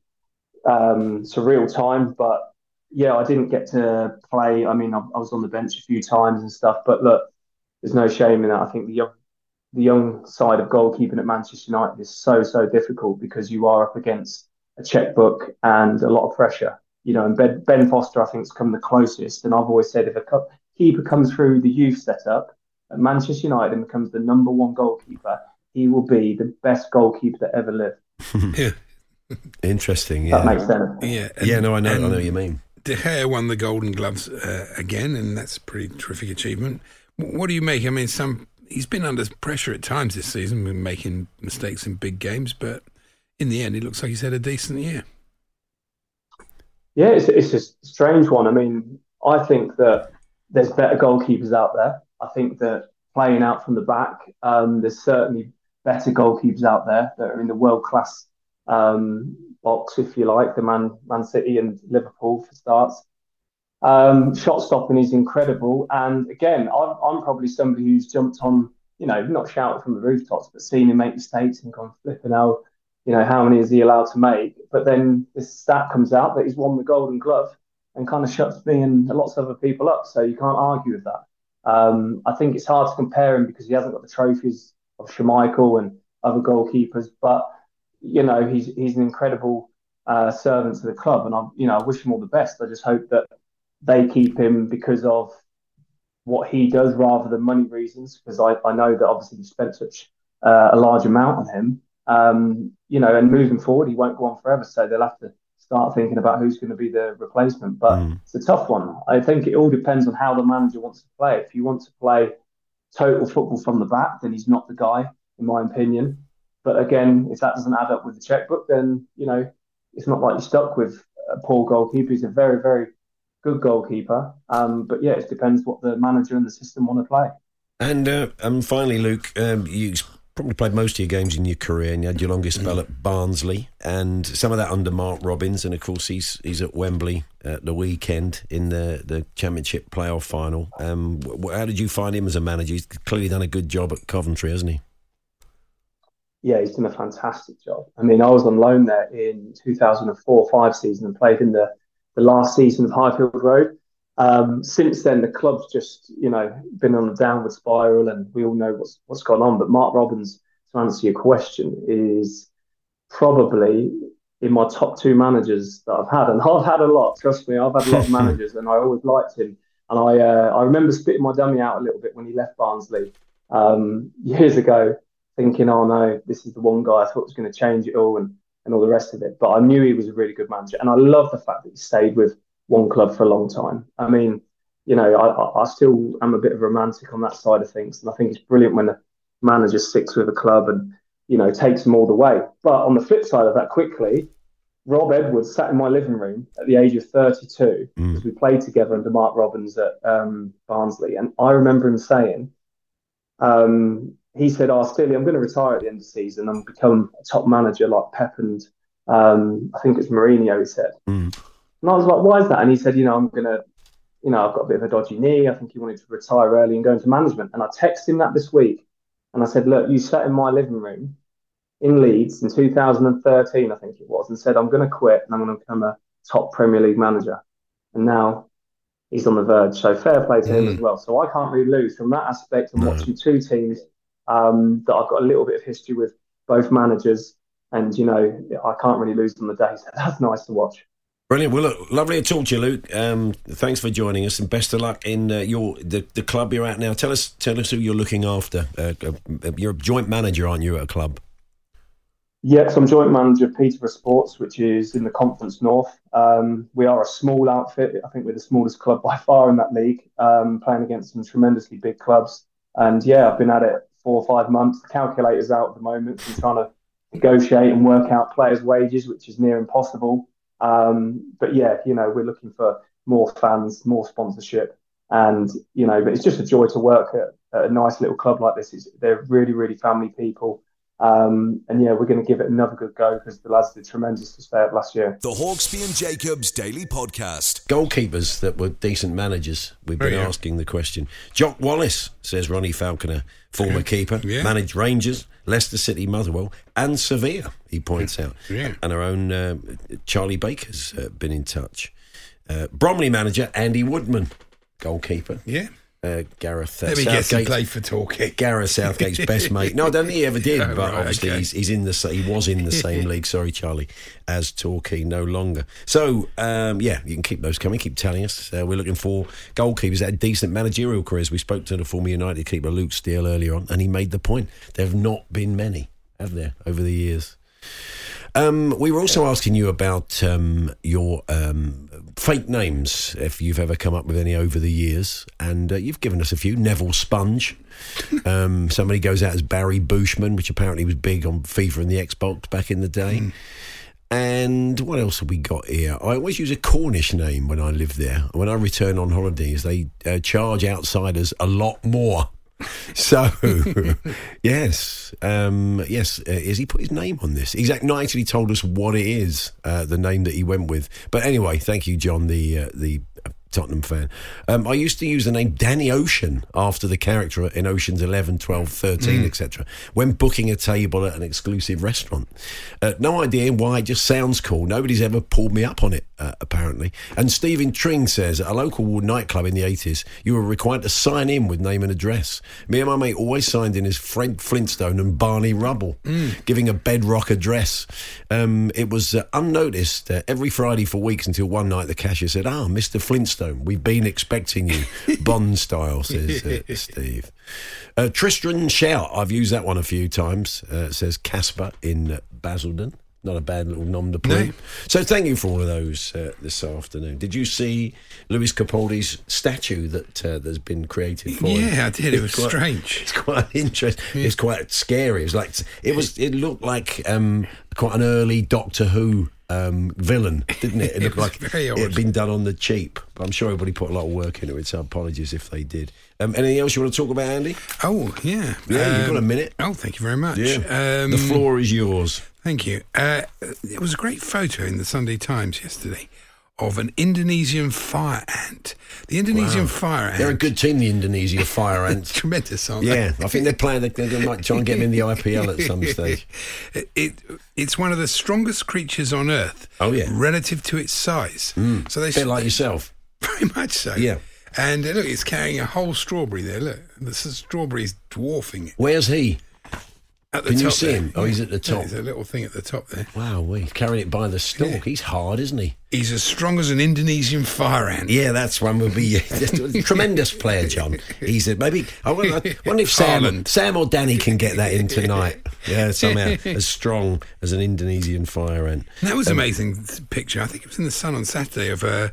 [0.66, 2.14] um, surreal time.
[2.14, 2.42] But
[2.92, 4.66] yeah, I didn't get to play.
[4.66, 6.78] I mean, I, I, was on the bench a few times and stuff.
[6.86, 7.24] But look,
[7.82, 8.62] there's no shame in that.
[8.62, 9.12] I think the young,
[9.74, 13.88] the young side of goalkeeping at Manchester United is so so difficult because you are
[13.88, 14.48] up against
[14.78, 16.80] a checkbook and a lot of pressure.
[17.04, 19.46] You know, and Ben, ben Foster, I think, has come the closest.
[19.46, 20.24] And I've always said if a
[20.78, 22.58] keeper comes through the youth setup
[22.92, 25.40] Manchester United and becomes the number one goalkeeper,
[25.74, 28.58] he will be the best goalkeeper that ever lived.
[28.58, 28.72] yeah,
[29.64, 30.28] Interesting.
[30.28, 30.38] Yeah.
[30.38, 30.92] That makes sense.
[31.02, 31.30] Yeah.
[31.38, 31.60] And, yeah.
[31.60, 31.94] No, I know.
[31.94, 32.62] I know what you mean.
[32.84, 36.82] De Gea won the Golden Gloves uh, again, and that's a pretty terrific achievement.
[37.16, 37.86] What do you make?
[37.86, 41.96] I mean, some he's been under pressure at times this season, been making mistakes in
[41.96, 42.84] big games, but
[43.40, 45.04] in the end, it looks like he's had a decent year.
[46.94, 48.48] Yeah, it's, it's a strange one.
[48.48, 50.12] I mean, I think that
[50.52, 52.02] there's better goalkeepers out there.
[52.22, 55.52] I think that playing out from the back, um, there's certainly
[55.84, 58.28] better goalkeepers out there that are in the world class
[58.68, 63.04] um, box, if you like, the Man Man City and Liverpool for starts.
[63.82, 69.06] Um, shot stopping is incredible, and again, I'm, I'm, probably somebody who's jumped on, you
[69.06, 72.64] know, not shouted from the rooftops, but seen him make mistakes and gone flipping out.
[73.06, 74.56] You know, how many is he allowed to make?
[74.72, 77.56] But then this stat comes out that he's won the Golden Glove
[77.94, 80.06] and kind of shuts me and lots of other people up.
[80.06, 81.26] So you can't argue with that.
[81.66, 85.10] Um, I think it's hard to compare him because he hasn't got the trophies of
[85.10, 87.50] Schmeichel and other goalkeepers, but
[88.02, 89.70] you know he's he's an incredible
[90.08, 92.62] uh, servant to the club, and I you know I wish him all the best.
[92.62, 93.28] I just hope that
[93.82, 95.32] they keep him because of
[96.24, 99.76] what he does rather than money reasons, because I, I know that obviously he spent
[99.76, 100.10] such
[100.44, 101.82] uh, a large amount on him.
[102.08, 105.32] Um, you know, and moving forward, he won't go on forever, so they'll have to
[105.66, 107.80] start thinking about who's going to be the replacement.
[107.80, 108.20] But mm.
[108.22, 108.96] it's a tough one.
[109.08, 111.38] I think it all depends on how the manager wants to play.
[111.38, 112.30] If you want to play
[112.96, 115.06] total football from the back, then he's not the guy,
[115.40, 116.20] in my opinion.
[116.64, 119.52] But again, if that doesn't add up with the checkbook, then you know
[119.94, 122.12] it's not like you're stuck with a poor goalkeeper.
[122.12, 122.88] He's a very, very
[123.44, 124.34] good goalkeeper.
[124.50, 127.30] Um, but yeah, it depends what the manager and the system want to play.
[127.80, 129.94] And uh, and finally, Luke, um, you
[130.36, 132.80] probably played most of your games in your career, and you had your longest spell
[132.80, 136.76] at Barnsley, and some of that under Mark Robins, and of course he's he's at
[136.76, 140.70] Wembley at the weekend in the the Championship playoff final.
[140.78, 141.22] Um,
[141.52, 142.74] how did you find him as a manager?
[142.74, 144.82] He's clearly done a good job at Coventry, hasn't he?
[146.42, 147.86] Yeah, he's done a fantastic job.
[147.98, 151.72] I mean, I was on loan there in 2004-5 season and played in the
[152.16, 153.78] the last season of Highfield Road.
[154.18, 158.46] Um, since then, the club's just you know been on a downward spiral, and we
[158.46, 159.58] all know what's what's gone on.
[159.58, 160.40] But Mark Robins,
[160.72, 162.50] to answer your question, is
[163.10, 163.92] probably
[164.42, 167.18] in my top two managers that I've had, and I've had a lot.
[167.20, 169.58] Trust me, I've had a lot of managers, and I always liked him.
[169.90, 172.58] And I uh, I remember spitting my dummy out a little bit when he left
[172.58, 173.12] Barnsley
[173.50, 174.96] um, years ago,
[175.36, 177.96] thinking, oh no, this is the one guy I thought was going to change it
[177.96, 179.38] all, and and all the rest of it.
[179.40, 181.72] But I knew he was a really good manager, and I love the fact that
[181.72, 182.38] he stayed with
[182.68, 183.86] one club for a long time.
[183.98, 184.42] I mean,
[184.86, 187.72] you know, I, I still am a bit of a romantic on that side of
[187.72, 189.00] things, and I think it's brilliant when a
[189.42, 190.94] manager sticks with a club and
[191.28, 192.42] you know takes them all the way.
[192.64, 194.28] But on the flip side of that, quickly,
[194.86, 197.90] Rob Edwards sat in my living room at the age of 32 mm.
[197.96, 202.52] because we played together under Mark Robins at um, Barnsley, and I remember him saying.
[203.40, 206.50] Um, he said, "Oh, Steely, I'm going to retire at the end of the season
[206.50, 208.62] and become a top manager like Pep and
[209.08, 211.36] um, I think it's Mourinho." He said, mm.
[211.86, 213.64] And I was like, "Why is that?" And he said, "You know, I'm going to,
[214.24, 215.48] you know, I've got a bit of a dodgy knee.
[215.48, 218.18] I think he wanted to retire early and go into management." And I texted him
[218.18, 218.88] that this week,
[219.36, 221.16] and I said, "Look, you sat in my living room
[221.82, 225.36] in Leeds in 2013, I think it was, and said I'm going to quit and
[225.36, 225.96] I'm going to become a
[226.28, 227.40] top Premier League manager."
[227.94, 228.48] And now
[229.12, 229.80] he's on the verge.
[229.80, 230.56] So fair play to mm.
[230.56, 230.98] him as well.
[230.98, 232.90] So I can't really lose from that aspect no.
[232.90, 233.80] watching two teams
[234.28, 236.16] um, that I've got a little bit of history with
[236.48, 237.36] both managers,
[237.72, 239.76] and you know I can't really lose on the day.
[239.76, 240.84] So that's nice to watch.
[241.28, 241.56] Brilliant.
[241.56, 242.96] Well, look, lovely to talk to you, Luke.
[242.96, 246.54] Um, thanks for joining us, and best of luck in uh, your the, the club
[246.54, 246.94] you're at now.
[246.94, 248.68] Tell us, tell us who you're looking after.
[248.78, 251.20] Uh, uh, you're a joint manager, aren't you, at a club?
[252.44, 256.00] Yes, I'm joint manager of Peterborough Sports, which is in the Conference North.
[256.14, 257.96] Um, we are a small outfit.
[258.06, 261.24] I think we're the smallest club by far in that league, um, playing against some
[261.24, 262.46] tremendously big clubs.
[262.76, 264.80] And yeah, I've been at it four or five months.
[264.84, 266.24] The calculator's out at the moment.
[266.28, 266.70] I'm trying to
[267.14, 270.30] negotiate and work out players' wages, which is near impossible.
[270.62, 274.78] Um, but yeah, you know, we're looking for more fans, more sponsorship,
[275.10, 278.16] and you know, but it's just a joy to work at, at a nice little
[278.16, 278.74] club like this.
[278.74, 280.64] It's, they're really, really family people.
[281.00, 283.86] Um, and yeah, we're going to give it another good go because the lads did
[283.86, 285.18] tremendous to stay up last year.
[285.22, 287.66] The Hawksbee and Jacobs Daily Podcast.
[287.68, 289.74] Goalkeepers that were decent managers.
[289.86, 290.28] We've been oh, yeah.
[290.28, 291.08] asking the question.
[291.34, 293.84] Jock Wallace says Ronnie Falconer, former yeah.
[293.84, 294.44] keeper, yeah.
[294.44, 297.52] managed Rangers, Leicester City, Motherwell, and Sevilla.
[297.70, 298.36] He points out.
[298.50, 299.58] And our own uh,
[300.06, 301.94] Charlie Baker's uh, been in touch.
[302.50, 304.28] Uh, Bromley manager Andy Woodman,
[304.80, 305.42] goalkeeper.
[305.46, 305.68] Yeah
[306.06, 307.48] uh, Gareth uh, Let me Southgate.
[307.48, 308.32] play for Torquay.
[308.32, 309.76] Gareth Southgate's best mate.
[309.76, 311.40] No, I don't think he ever did, but right, obviously okay.
[311.40, 313.26] he's, he's, in the he was in the same league.
[313.26, 313.88] Sorry, Charlie,
[314.28, 315.66] as Torquay no longer.
[315.86, 317.80] So um, yeah, you can keep those coming.
[317.80, 318.54] Keep telling us.
[318.54, 319.26] Uh, we're looking for
[319.56, 321.32] goalkeepers that had decent managerial careers.
[321.32, 324.20] We spoke to the former United keeper Luke Steele earlier on, and he made the
[324.20, 324.50] point.
[324.76, 325.90] There have not been many,
[326.20, 327.38] have there, over the years.
[328.36, 333.76] Um, we were also asking you about um, your um, fake names, if you've ever
[333.76, 336.56] come up with any over the years, and uh, you've given us a few.
[336.56, 337.56] Neville Sponge.
[338.26, 341.98] Um, somebody goes out as Barry Bushman, which apparently was big on FIFA and the
[341.98, 343.20] Xbox back in the day.
[343.20, 343.34] Mm.
[344.10, 345.98] And what else have we got here?
[346.02, 348.30] I always use a Cornish name when I live there.
[348.32, 352.30] When I return on holidays, they uh, charge outsiders a lot more
[352.94, 353.30] so,
[354.44, 357.54] yes, um, yes, uh, is he put his name on this?
[357.54, 360.90] He's not actually told us what it is, uh, the name that he went with.
[361.12, 363.02] But anyway, thank you, John, the uh, the
[363.56, 364.10] Tottenham fan.
[364.50, 368.40] Um, I used to use the name Danny Ocean after the character in Ocean's 11,
[368.40, 369.26] 12, 13, mm.
[369.26, 369.66] etc.
[369.94, 372.28] when booking a table at an exclusive restaurant.
[372.82, 374.66] Uh, no idea why, it just sounds cool.
[374.66, 376.06] Nobody's ever pulled me up on it.
[376.20, 376.92] Uh, apparently.
[377.18, 380.90] And Stephen Tring says at a local nightclub in the 80s, you were required to
[380.90, 382.42] sign in with name and address.
[382.68, 385.98] Me and my mate always signed in as Fred Flintstone and Barney Rubble,
[386.46, 387.88] giving a bedrock address.
[388.30, 392.28] Um, it was uh, unnoticed uh, every Friday for weeks until one night the cashier
[392.28, 393.02] said, Ah, Mr.
[393.02, 394.84] Flintstone, we've been expecting you.
[395.22, 397.32] Bond style, says uh, Steve.
[397.98, 402.20] Uh, Tristram Shout, I've used that one a few times, uh, says Casper in uh,
[402.42, 402.94] Basildon.
[403.26, 404.48] Not a bad little nom de plume.
[404.48, 404.54] No.
[404.88, 407.18] So thank you for all of those uh, this afternoon.
[407.18, 407.94] Did you see
[408.30, 411.68] Lewis Capaldi's statue that uh, that's been created for him?
[411.74, 412.14] Yeah, I did.
[412.14, 413.00] It was quite- strange.
[413.02, 414.04] It's quite interesting.
[414.22, 415.22] It's quite scary.
[415.22, 415.52] It was like
[415.84, 416.18] it was.
[416.20, 420.92] It looked like um, quite an early Doctor Who um, villain, didn't it?
[420.92, 423.00] It It looked was like it had been done on the cheap.
[423.16, 424.68] But I'm sure everybody put a lot of work into it.
[424.68, 425.92] So apologies if they did.
[426.20, 427.56] Um, anything else you want to talk about, Andy?
[427.84, 428.56] Oh, yeah.
[428.68, 429.54] Yeah, you've got a Um, minute.
[429.60, 430.38] Oh, thank you very much.
[430.38, 430.58] Yeah.
[431.04, 432.22] Um, the floor is yours.
[432.46, 432.82] Thank you.
[432.94, 433.24] Uh,
[433.64, 436.08] it was a great photo in the Sunday Times yesterday
[436.60, 438.76] of an Indonesian fire ant.
[439.08, 439.68] The Indonesian Wow.
[439.68, 440.18] fire ant.
[440.20, 442.14] They're a good team, the Indonesia Fire Ants.
[442.14, 443.02] Tremendous, aren't Yeah, they?
[443.02, 443.82] Yeah, I think they're playing.
[443.82, 446.28] They, they might try and get them in the IPL at some stage.
[446.76, 447.14] It, it
[447.56, 449.68] it's one of the strongest creatures on Earth.
[449.80, 450.06] Oh, yeah.
[450.06, 450.20] Mm.
[450.20, 451.56] relative to its size.
[451.90, 452.94] So they bit like yourself.
[453.22, 453.96] very much so.
[453.96, 454.20] Yeah.
[454.56, 456.62] And uh, look, it's carrying a whole strawberry there.
[456.62, 458.74] Look, the strawberry is dwarfing it.
[458.78, 459.40] Where's he?
[460.42, 460.96] Can you see there.
[460.98, 461.12] him?
[461.16, 461.80] Oh, he's at the Yeah, top.
[461.80, 463.08] there's a little thing at the top there.
[463.16, 464.84] Wow, we he's carrying it by the stalk.
[464.84, 465.76] He's hard, isn't he?
[465.92, 468.10] He's as strong as an Indonesian fire ant.
[468.10, 469.20] Yeah, that's one would be
[469.84, 470.98] tremendous player, John.
[471.20, 471.86] He's a, maybe.
[472.04, 473.46] I wonder, I wonder if Sam.
[473.46, 475.38] Sam or Danny can get that in tonight.
[475.68, 478.88] Yeah, somehow as strong as an Indonesian fire ant.
[479.02, 480.40] That was Um, an amazing picture.
[480.40, 482.12] I think it was in the Sun on Saturday of a,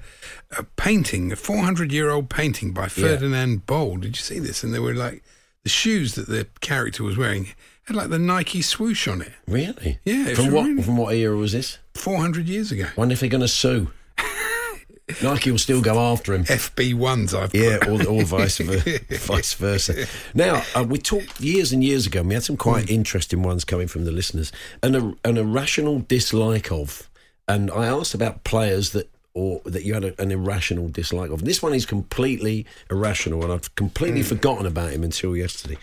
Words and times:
a 0.56 0.62
painting, 0.62 1.30
a 1.32 1.36
400 1.36 1.92
year 1.92 2.08
old 2.08 2.30
painting 2.30 2.72
by 2.72 2.88
Ferdinand 2.88 3.66
Bol. 3.66 3.98
Did 3.98 4.16
you 4.16 4.22
see 4.22 4.38
this? 4.38 4.64
And 4.64 4.72
they 4.72 4.78
were 4.78 4.94
like 4.94 5.22
the 5.64 5.68
shoes 5.68 6.14
that 6.14 6.28
the 6.28 6.46
character 6.62 7.02
was 7.04 7.18
wearing 7.18 7.48
had 7.84 7.96
like 7.96 8.10
the 8.10 8.18
Nike 8.18 8.62
swoosh 8.62 9.08
on 9.08 9.20
it. 9.22 9.32
Really? 9.46 9.98
Yeah, 10.04 10.34
From 10.34 10.52
what? 10.52 10.66
really- 10.66 10.82
From 10.82 10.96
what 10.96 11.14
era 11.14 11.36
was 11.36 11.52
this? 11.52 11.78
400 11.94 12.48
years 12.48 12.70
ago. 12.72 12.86
Wonder 12.96 13.12
if 13.14 13.20
they're 13.20 13.28
going 13.28 13.40
to 13.42 13.48
sue. 13.48 13.90
Nike 15.22 15.50
will 15.50 15.58
still 15.58 15.82
go 15.82 15.98
after 15.98 16.32
him. 16.32 16.44
FB1s, 16.44 17.34
I've 17.38 17.54
Yeah, 17.54 17.78
got. 17.80 18.06
or, 18.06 18.08
or 18.08 18.22
vice, 18.22 18.58
ver- 18.58 18.98
vice 19.10 19.52
versa. 19.54 20.06
Now, 20.32 20.62
uh, 20.74 20.84
we 20.88 20.98
talked 20.98 21.40
years 21.40 21.72
and 21.72 21.82
years 21.84 22.06
ago, 22.06 22.20
and 22.20 22.28
we 22.28 22.34
had 22.34 22.44
some 22.44 22.56
quite 22.56 22.88
interesting 22.88 23.42
ones 23.42 23.64
coming 23.64 23.88
from 23.88 24.04
the 24.04 24.12
listeners, 24.12 24.52
and 24.82 24.96
a, 24.96 25.14
an 25.24 25.36
irrational 25.36 25.98
dislike 26.00 26.70
of. 26.72 27.10
And 27.48 27.70
I 27.72 27.86
asked 27.86 28.14
about 28.14 28.44
players 28.44 28.90
that 28.92 29.10
or 29.34 29.60
that 29.64 29.82
you 29.82 29.94
had 29.94 30.04
a, 30.04 30.20
an 30.22 30.30
irrational 30.30 30.88
dislike 30.88 31.30
of. 31.30 31.44
This 31.44 31.62
one 31.62 31.74
is 31.74 31.84
completely 31.84 32.64
irrational, 32.90 33.42
and 33.42 33.52
I've 33.52 33.74
completely 33.74 34.22
forgotten 34.22 34.66
about 34.66 34.92
him 34.92 35.02
until 35.02 35.36
yesterday. 35.36 35.78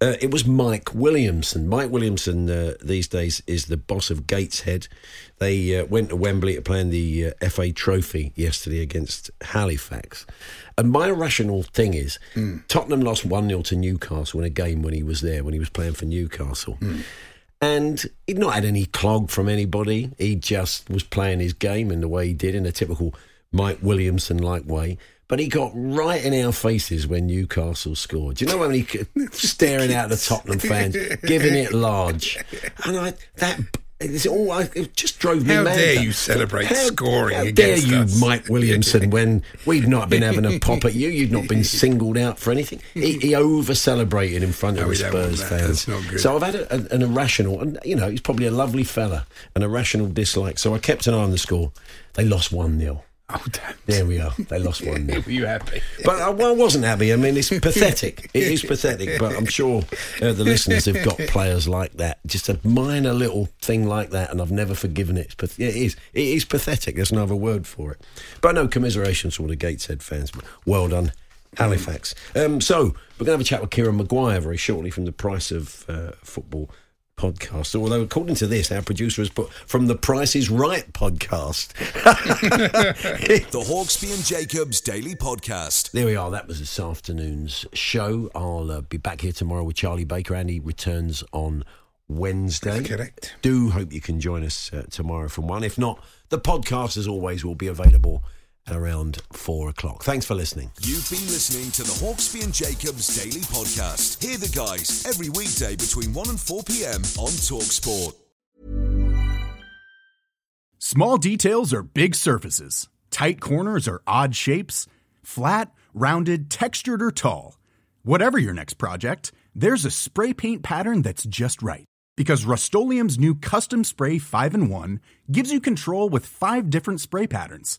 Uh, 0.00 0.14
it 0.20 0.30
was 0.30 0.46
Mike 0.46 0.94
Williamson. 0.94 1.68
Mike 1.68 1.90
Williamson 1.90 2.48
uh, 2.48 2.74
these 2.80 3.08
days 3.08 3.42
is 3.48 3.66
the 3.66 3.76
boss 3.76 4.10
of 4.10 4.28
Gateshead. 4.28 4.86
They 5.38 5.76
uh, 5.76 5.86
went 5.86 6.10
to 6.10 6.16
Wembley 6.16 6.54
to 6.54 6.62
play 6.62 6.80
in 6.80 6.90
the 6.90 7.32
uh, 7.42 7.48
FA 7.48 7.72
Trophy 7.72 8.32
yesterday 8.36 8.80
against 8.80 9.32
Halifax. 9.40 10.24
And 10.76 10.92
my 10.92 11.10
rational 11.10 11.64
thing 11.64 11.94
is 11.94 12.20
Tottenham 12.68 13.00
lost 13.00 13.24
1 13.24 13.48
0 13.48 13.62
to 13.62 13.76
Newcastle 13.76 14.38
in 14.38 14.46
a 14.46 14.50
game 14.50 14.82
when 14.82 14.94
he 14.94 15.02
was 15.02 15.20
there, 15.20 15.42
when 15.42 15.52
he 15.52 15.58
was 15.60 15.70
playing 15.70 15.94
for 15.94 16.04
Newcastle. 16.04 16.78
And 17.60 18.04
he'd 18.28 18.38
not 18.38 18.54
had 18.54 18.64
any 18.64 18.86
clog 18.86 19.30
from 19.30 19.48
anybody. 19.48 20.12
He 20.16 20.36
just 20.36 20.88
was 20.88 21.02
playing 21.02 21.40
his 21.40 21.52
game 21.52 21.90
in 21.90 22.00
the 22.00 22.06
way 22.06 22.28
he 22.28 22.34
did, 22.34 22.54
in 22.54 22.66
a 22.66 22.70
typical 22.70 23.14
Mike 23.50 23.78
Williamson 23.82 24.38
like 24.38 24.64
way. 24.64 24.96
But 25.28 25.38
he 25.40 25.48
got 25.48 25.72
right 25.74 26.24
in 26.24 26.32
our 26.44 26.52
faces 26.52 27.06
when 27.06 27.26
Newcastle 27.26 27.94
scored. 27.94 28.36
Do 28.36 28.46
you 28.46 28.50
know 28.50 28.56
when 28.58 28.72
he 28.72 28.86
staring 29.32 29.92
out 29.92 30.08
the 30.08 30.16
Tottenham 30.16 30.58
fans, 30.58 30.96
giving 31.22 31.54
it 31.54 31.72
large? 31.74 32.38
And 32.84 32.96
I 32.96 33.12
that 33.36 33.60
it's 34.00 34.26
all 34.26 34.52
I, 34.52 34.70
it 34.74 34.94
just 34.96 35.18
drove 35.18 35.44
me 35.46 35.52
How 35.54 35.64
mad. 35.64 35.72
How 35.72 35.76
dare 35.76 36.02
you 36.02 36.12
celebrate 36.12 36.66
how- 36.66 36.74
scoring 36.76 37.36
How 37.36 37.42
against 37.42 37.86
dare 37.88 37.96
you, 37.98 38.02
us? 38.04 38.20
Mike 38.20 38.48
Williamson, 38.48 39.10
when 39.10 39.42
we've 39.66 39.86
not 39.86 40.08
been 40.08 40.22
having 40.22 40.46
a 40.46 40.58
pop 40.60 40.84
at 40.86 40.94
you, 40.94 41.08
you've 41.08 41.32
not 41.32 41.46
been 41.46 41.64
singled 41.82 42.16
out 42.16 42.38
for 42.38 42.50
anything. 42.50 42.80
He, 42.94 43.18
he 43.18 43.34
over 43.34 43.74
celebrated 43.74 44.42
in 44.42 44.52
front 44.52 44.78
of 44.78 44.86
No, 44.86 44.94
the 44.94 44.96
we 44.96 45.10
don't 45.10 45.12
want 45.14 45.36
Spurs 45.36 45.48
fans. 45.48 45.84
That's 45.84 45.88
not 45.88 46.08
good. 46.10 46.20
So 46.20 46.36
I've 46.36 46.42
had 46.42 46.54
a, 46.54 46.72
an, 46.72 46.88
an 46.90 47.02
irrational, 47.02 47.60
and 47.60 47.78
you 47.84 47.96
know, 47.96 48.08
he's 48.08 48.20
probably 48.22 48.46
a 48.46 48.50
lovely 48.50 48.84
fella, 48.84 49.26
an 49.56 49.62
irrational 49.62 50.06
dislike. 50.06 50.58
So 50.58 50.74
I 50.74 50.78
kept 50.78 51.06
an 51.06 51.12
eye 51.12 51.18
on 51.18 51.32
the 51.32 51.38
score. 51.38 51.72
They 52.14 52.24
lost 52.24 52.50
1 52.52 52.78
0. 52.80 53.02
Oh, 53.30 53.44
damn. 53.52 53.74
There 53.84 54.06
we 54.06 54.18
are. 54.20 54.32
They 54.38 54.58
lost 54.58 54.84
1 54.86 55.06
0. 55.06 55.20
Were 55.26 55.30
you 55.30 55.44
happy? 55.44 55.82
But 56.02 56.18
I, 56.18 56.30
well, 56.30 56.48
I 56.48 56.56
wasn't 56.56 56.84
happy. 56.84 57.12
I 57.12 57.16
mean, 57.16 57.36
it's 57.36 57.50
pathetic. 57.50 58.30
It 58.32 58.44
is 58.44 58.62
pathetic. 58.62 59.18
But 59.18 59.36
I'm 59.36 59.44
sure 59.44 59.82
uh, 60.22 60.32
the 60.32 60.44
listeners 60.44 60.86
have 60.86 61.04
got 61.04 61.18
players 61.28 61.68
like 61.68 61.92
that. 61.94 62.20
Just 62.26 62.48
a 62.48 62.58
minor 62.64 63.12
little 63.12 63.46
thing 63.60 63.86
like 63.86 64.10
that, 64.10 64.30
and 64.30 64.40
I've 64.40 64.50
never 64.50 64.74
forgiven 64.74 65.18
it. 65.18 65.36
Path- 65.36 65.58
yeah, 65.58 65.68
it 65.68 65.76
is. 65.76 65.96
It 66.14 66.26
is 66.26 66.46
pathetic. 66.46 66.96
There's 66.96 67.12
no 67.12 67.24
other 67.24 67.36
word 67.36 67.66
for 67.66 67.92
it. 67.92 68.00
But 68.40 68.54
no 68.54 68.66
commiserations 68.66 69.34
for 69.34 69.42
all 69.42 69.48
the 69.48 69.56
Gateshead 69.56 70.02
fans. 70.02 70.30
But 70.30 70.44
well 70.64 70.88
done, 70.88 71.12
Halifax. 71.58 72.14
Um, 72.34 72.62
so 72.62 72.94
we're 73.18 73.26
going 73.26 73.26
to 73.26 73.32
have 73.32 73.40
a 73.40 73.44
chat 73.44 73.60
with 73.60 73.70
Kieran 73.70 73.98
Maguire 73.98 74.40
very 74.40 74.56
shortly 74.56 74.90
from 74.90 75.04
the 75.04 75.12
Price 75.12 75.50
of 75.50 75.84
uh, 75.88 76.12
Football 76.22 76.70
podcast. 77.18 77.74
Although, 77.74 78.00
according 78.00 78.36
to 78.36 78.46
this, 78.46 78.72
our 78.72 78.80
producer 78.80 79.20
has 79.20 79.28
put 79.28 79.52
from 79.52 79.88
the 79.88 79.96
Price 79.96 80.34
is 80.34 80.48
Right 80.48 80.90
podcast. 80.92 81.74
The 83.48 83.60
Hawksbee 83.60 84.14
and 84.14 84.24
Jacobs 84.24 84.80
Daily 84.80 85.14
Podcast. 85.14 85.90
There 85.90 86.06
we 86.06 86.16
are. 86.16 86.30
That 86.30 86.46
was 86.46 86.60
this 86.60 86.78
afternoon's 86.78 87.66
show. 87.72 88.30
I'll 88.34 88.70
uh, 88.70 88.80
be 88.82 88.96
back 88.96 89.22
here 89.22 89.32
tomorrow 89.32 89.64
with 89.64 89.76
Charlie 89.76 90.04
Baker. 90.04 90.34
Andy 90.34 90.60
returns 90.60 91.24
on 91.32 91.64
Wednesday. 92.08 92.84
Correct. 92.84 93.36
Do 93.42 93.70
hope 93.70 93.92
you 93.92 94.00
can 94.00 94.20
join 94.20 94.44
us 94.44 94.72
uh, 94.72 94.84
tomorrow 94.90 95.28
from 95.28 95.48
one. 95.48 95.64
If 95.64 95.76
not, 95.76 96.02
the 96.28 96.38
podcast, 96.38 96.96
as 96.96 97.08
always, 97.08 97.44
will 97.44 97.54
be 97.54 97.66
available 97.66 98.22
at 98.68 98.76
around 98.76 99.22
four 99.32 99.70
o'clock. 99.70 100.02
Thanks 100.02 100.26
for 100.26 100.34
listening. 100.34 100.70
You've 100.80 101.08
been 101.10 101.26
listening 101.26 101.70
to 101.72 101.82
the 101.82 101.92
Hawksbee 102.04 102.44
and 102.44 102.52
Jacobs 102.52 103.16
Daily 103.16 103.40
Podcast. 103.42 104.22
Hear 104.22 104.36
the 104.36 104.48
guys 104.54 105.06
every 105.06 105.28
weekday 105.30 105.76
between 105.76 106.12
1 106.12 106.28
and 106.28 106.40
4 106.40 106.62
p.m. 106.64 107.02
on 107.18 107.32
Talksport. 107.46 108.14
Small 110.78 111.18
details 111.18 111.74
are 111.74 111.82
big 111.82 112.14
surfaces. 112.14 112.88
Tight 113.10 113.40
corners 113.40 113.88
are 113.88 114.02
odd 114.06 114.34
shapes. 114.36 114.86
Flat, 115.22 115.72
rounded, 115.92 116.50
textured, 116.50 117.02
or 117.02 117.10
tall. 117.10 117.58
Whatever 118.02 118.38
your 118.38 118.54
next 118.54 118.74
project, 118.74 119.32
there's 119.54 119.84
a 119.84 119.90
spray 119.90 120.32
paint 120.32 120.62
pattern 120.62 121.02
that's 121.02 121.24
just 121.24 121.62
right. 121.62 121.84
Because 122.16 122.44
Rust 122.44 122.74
new 122.74 123.34
Custom 123.34 123.84
Spray 123.84 124.18
5 124.18 124.54
in 124.54 124.68
1 124.68 125.00
gives 125.30 125.52
you 125.52 125.60
control 125.60 126.08
with 126.08 126.26
five 126.26 126.70
different 126.70 127.00
spray 127.00 127.26
patterns. 127.26 127.78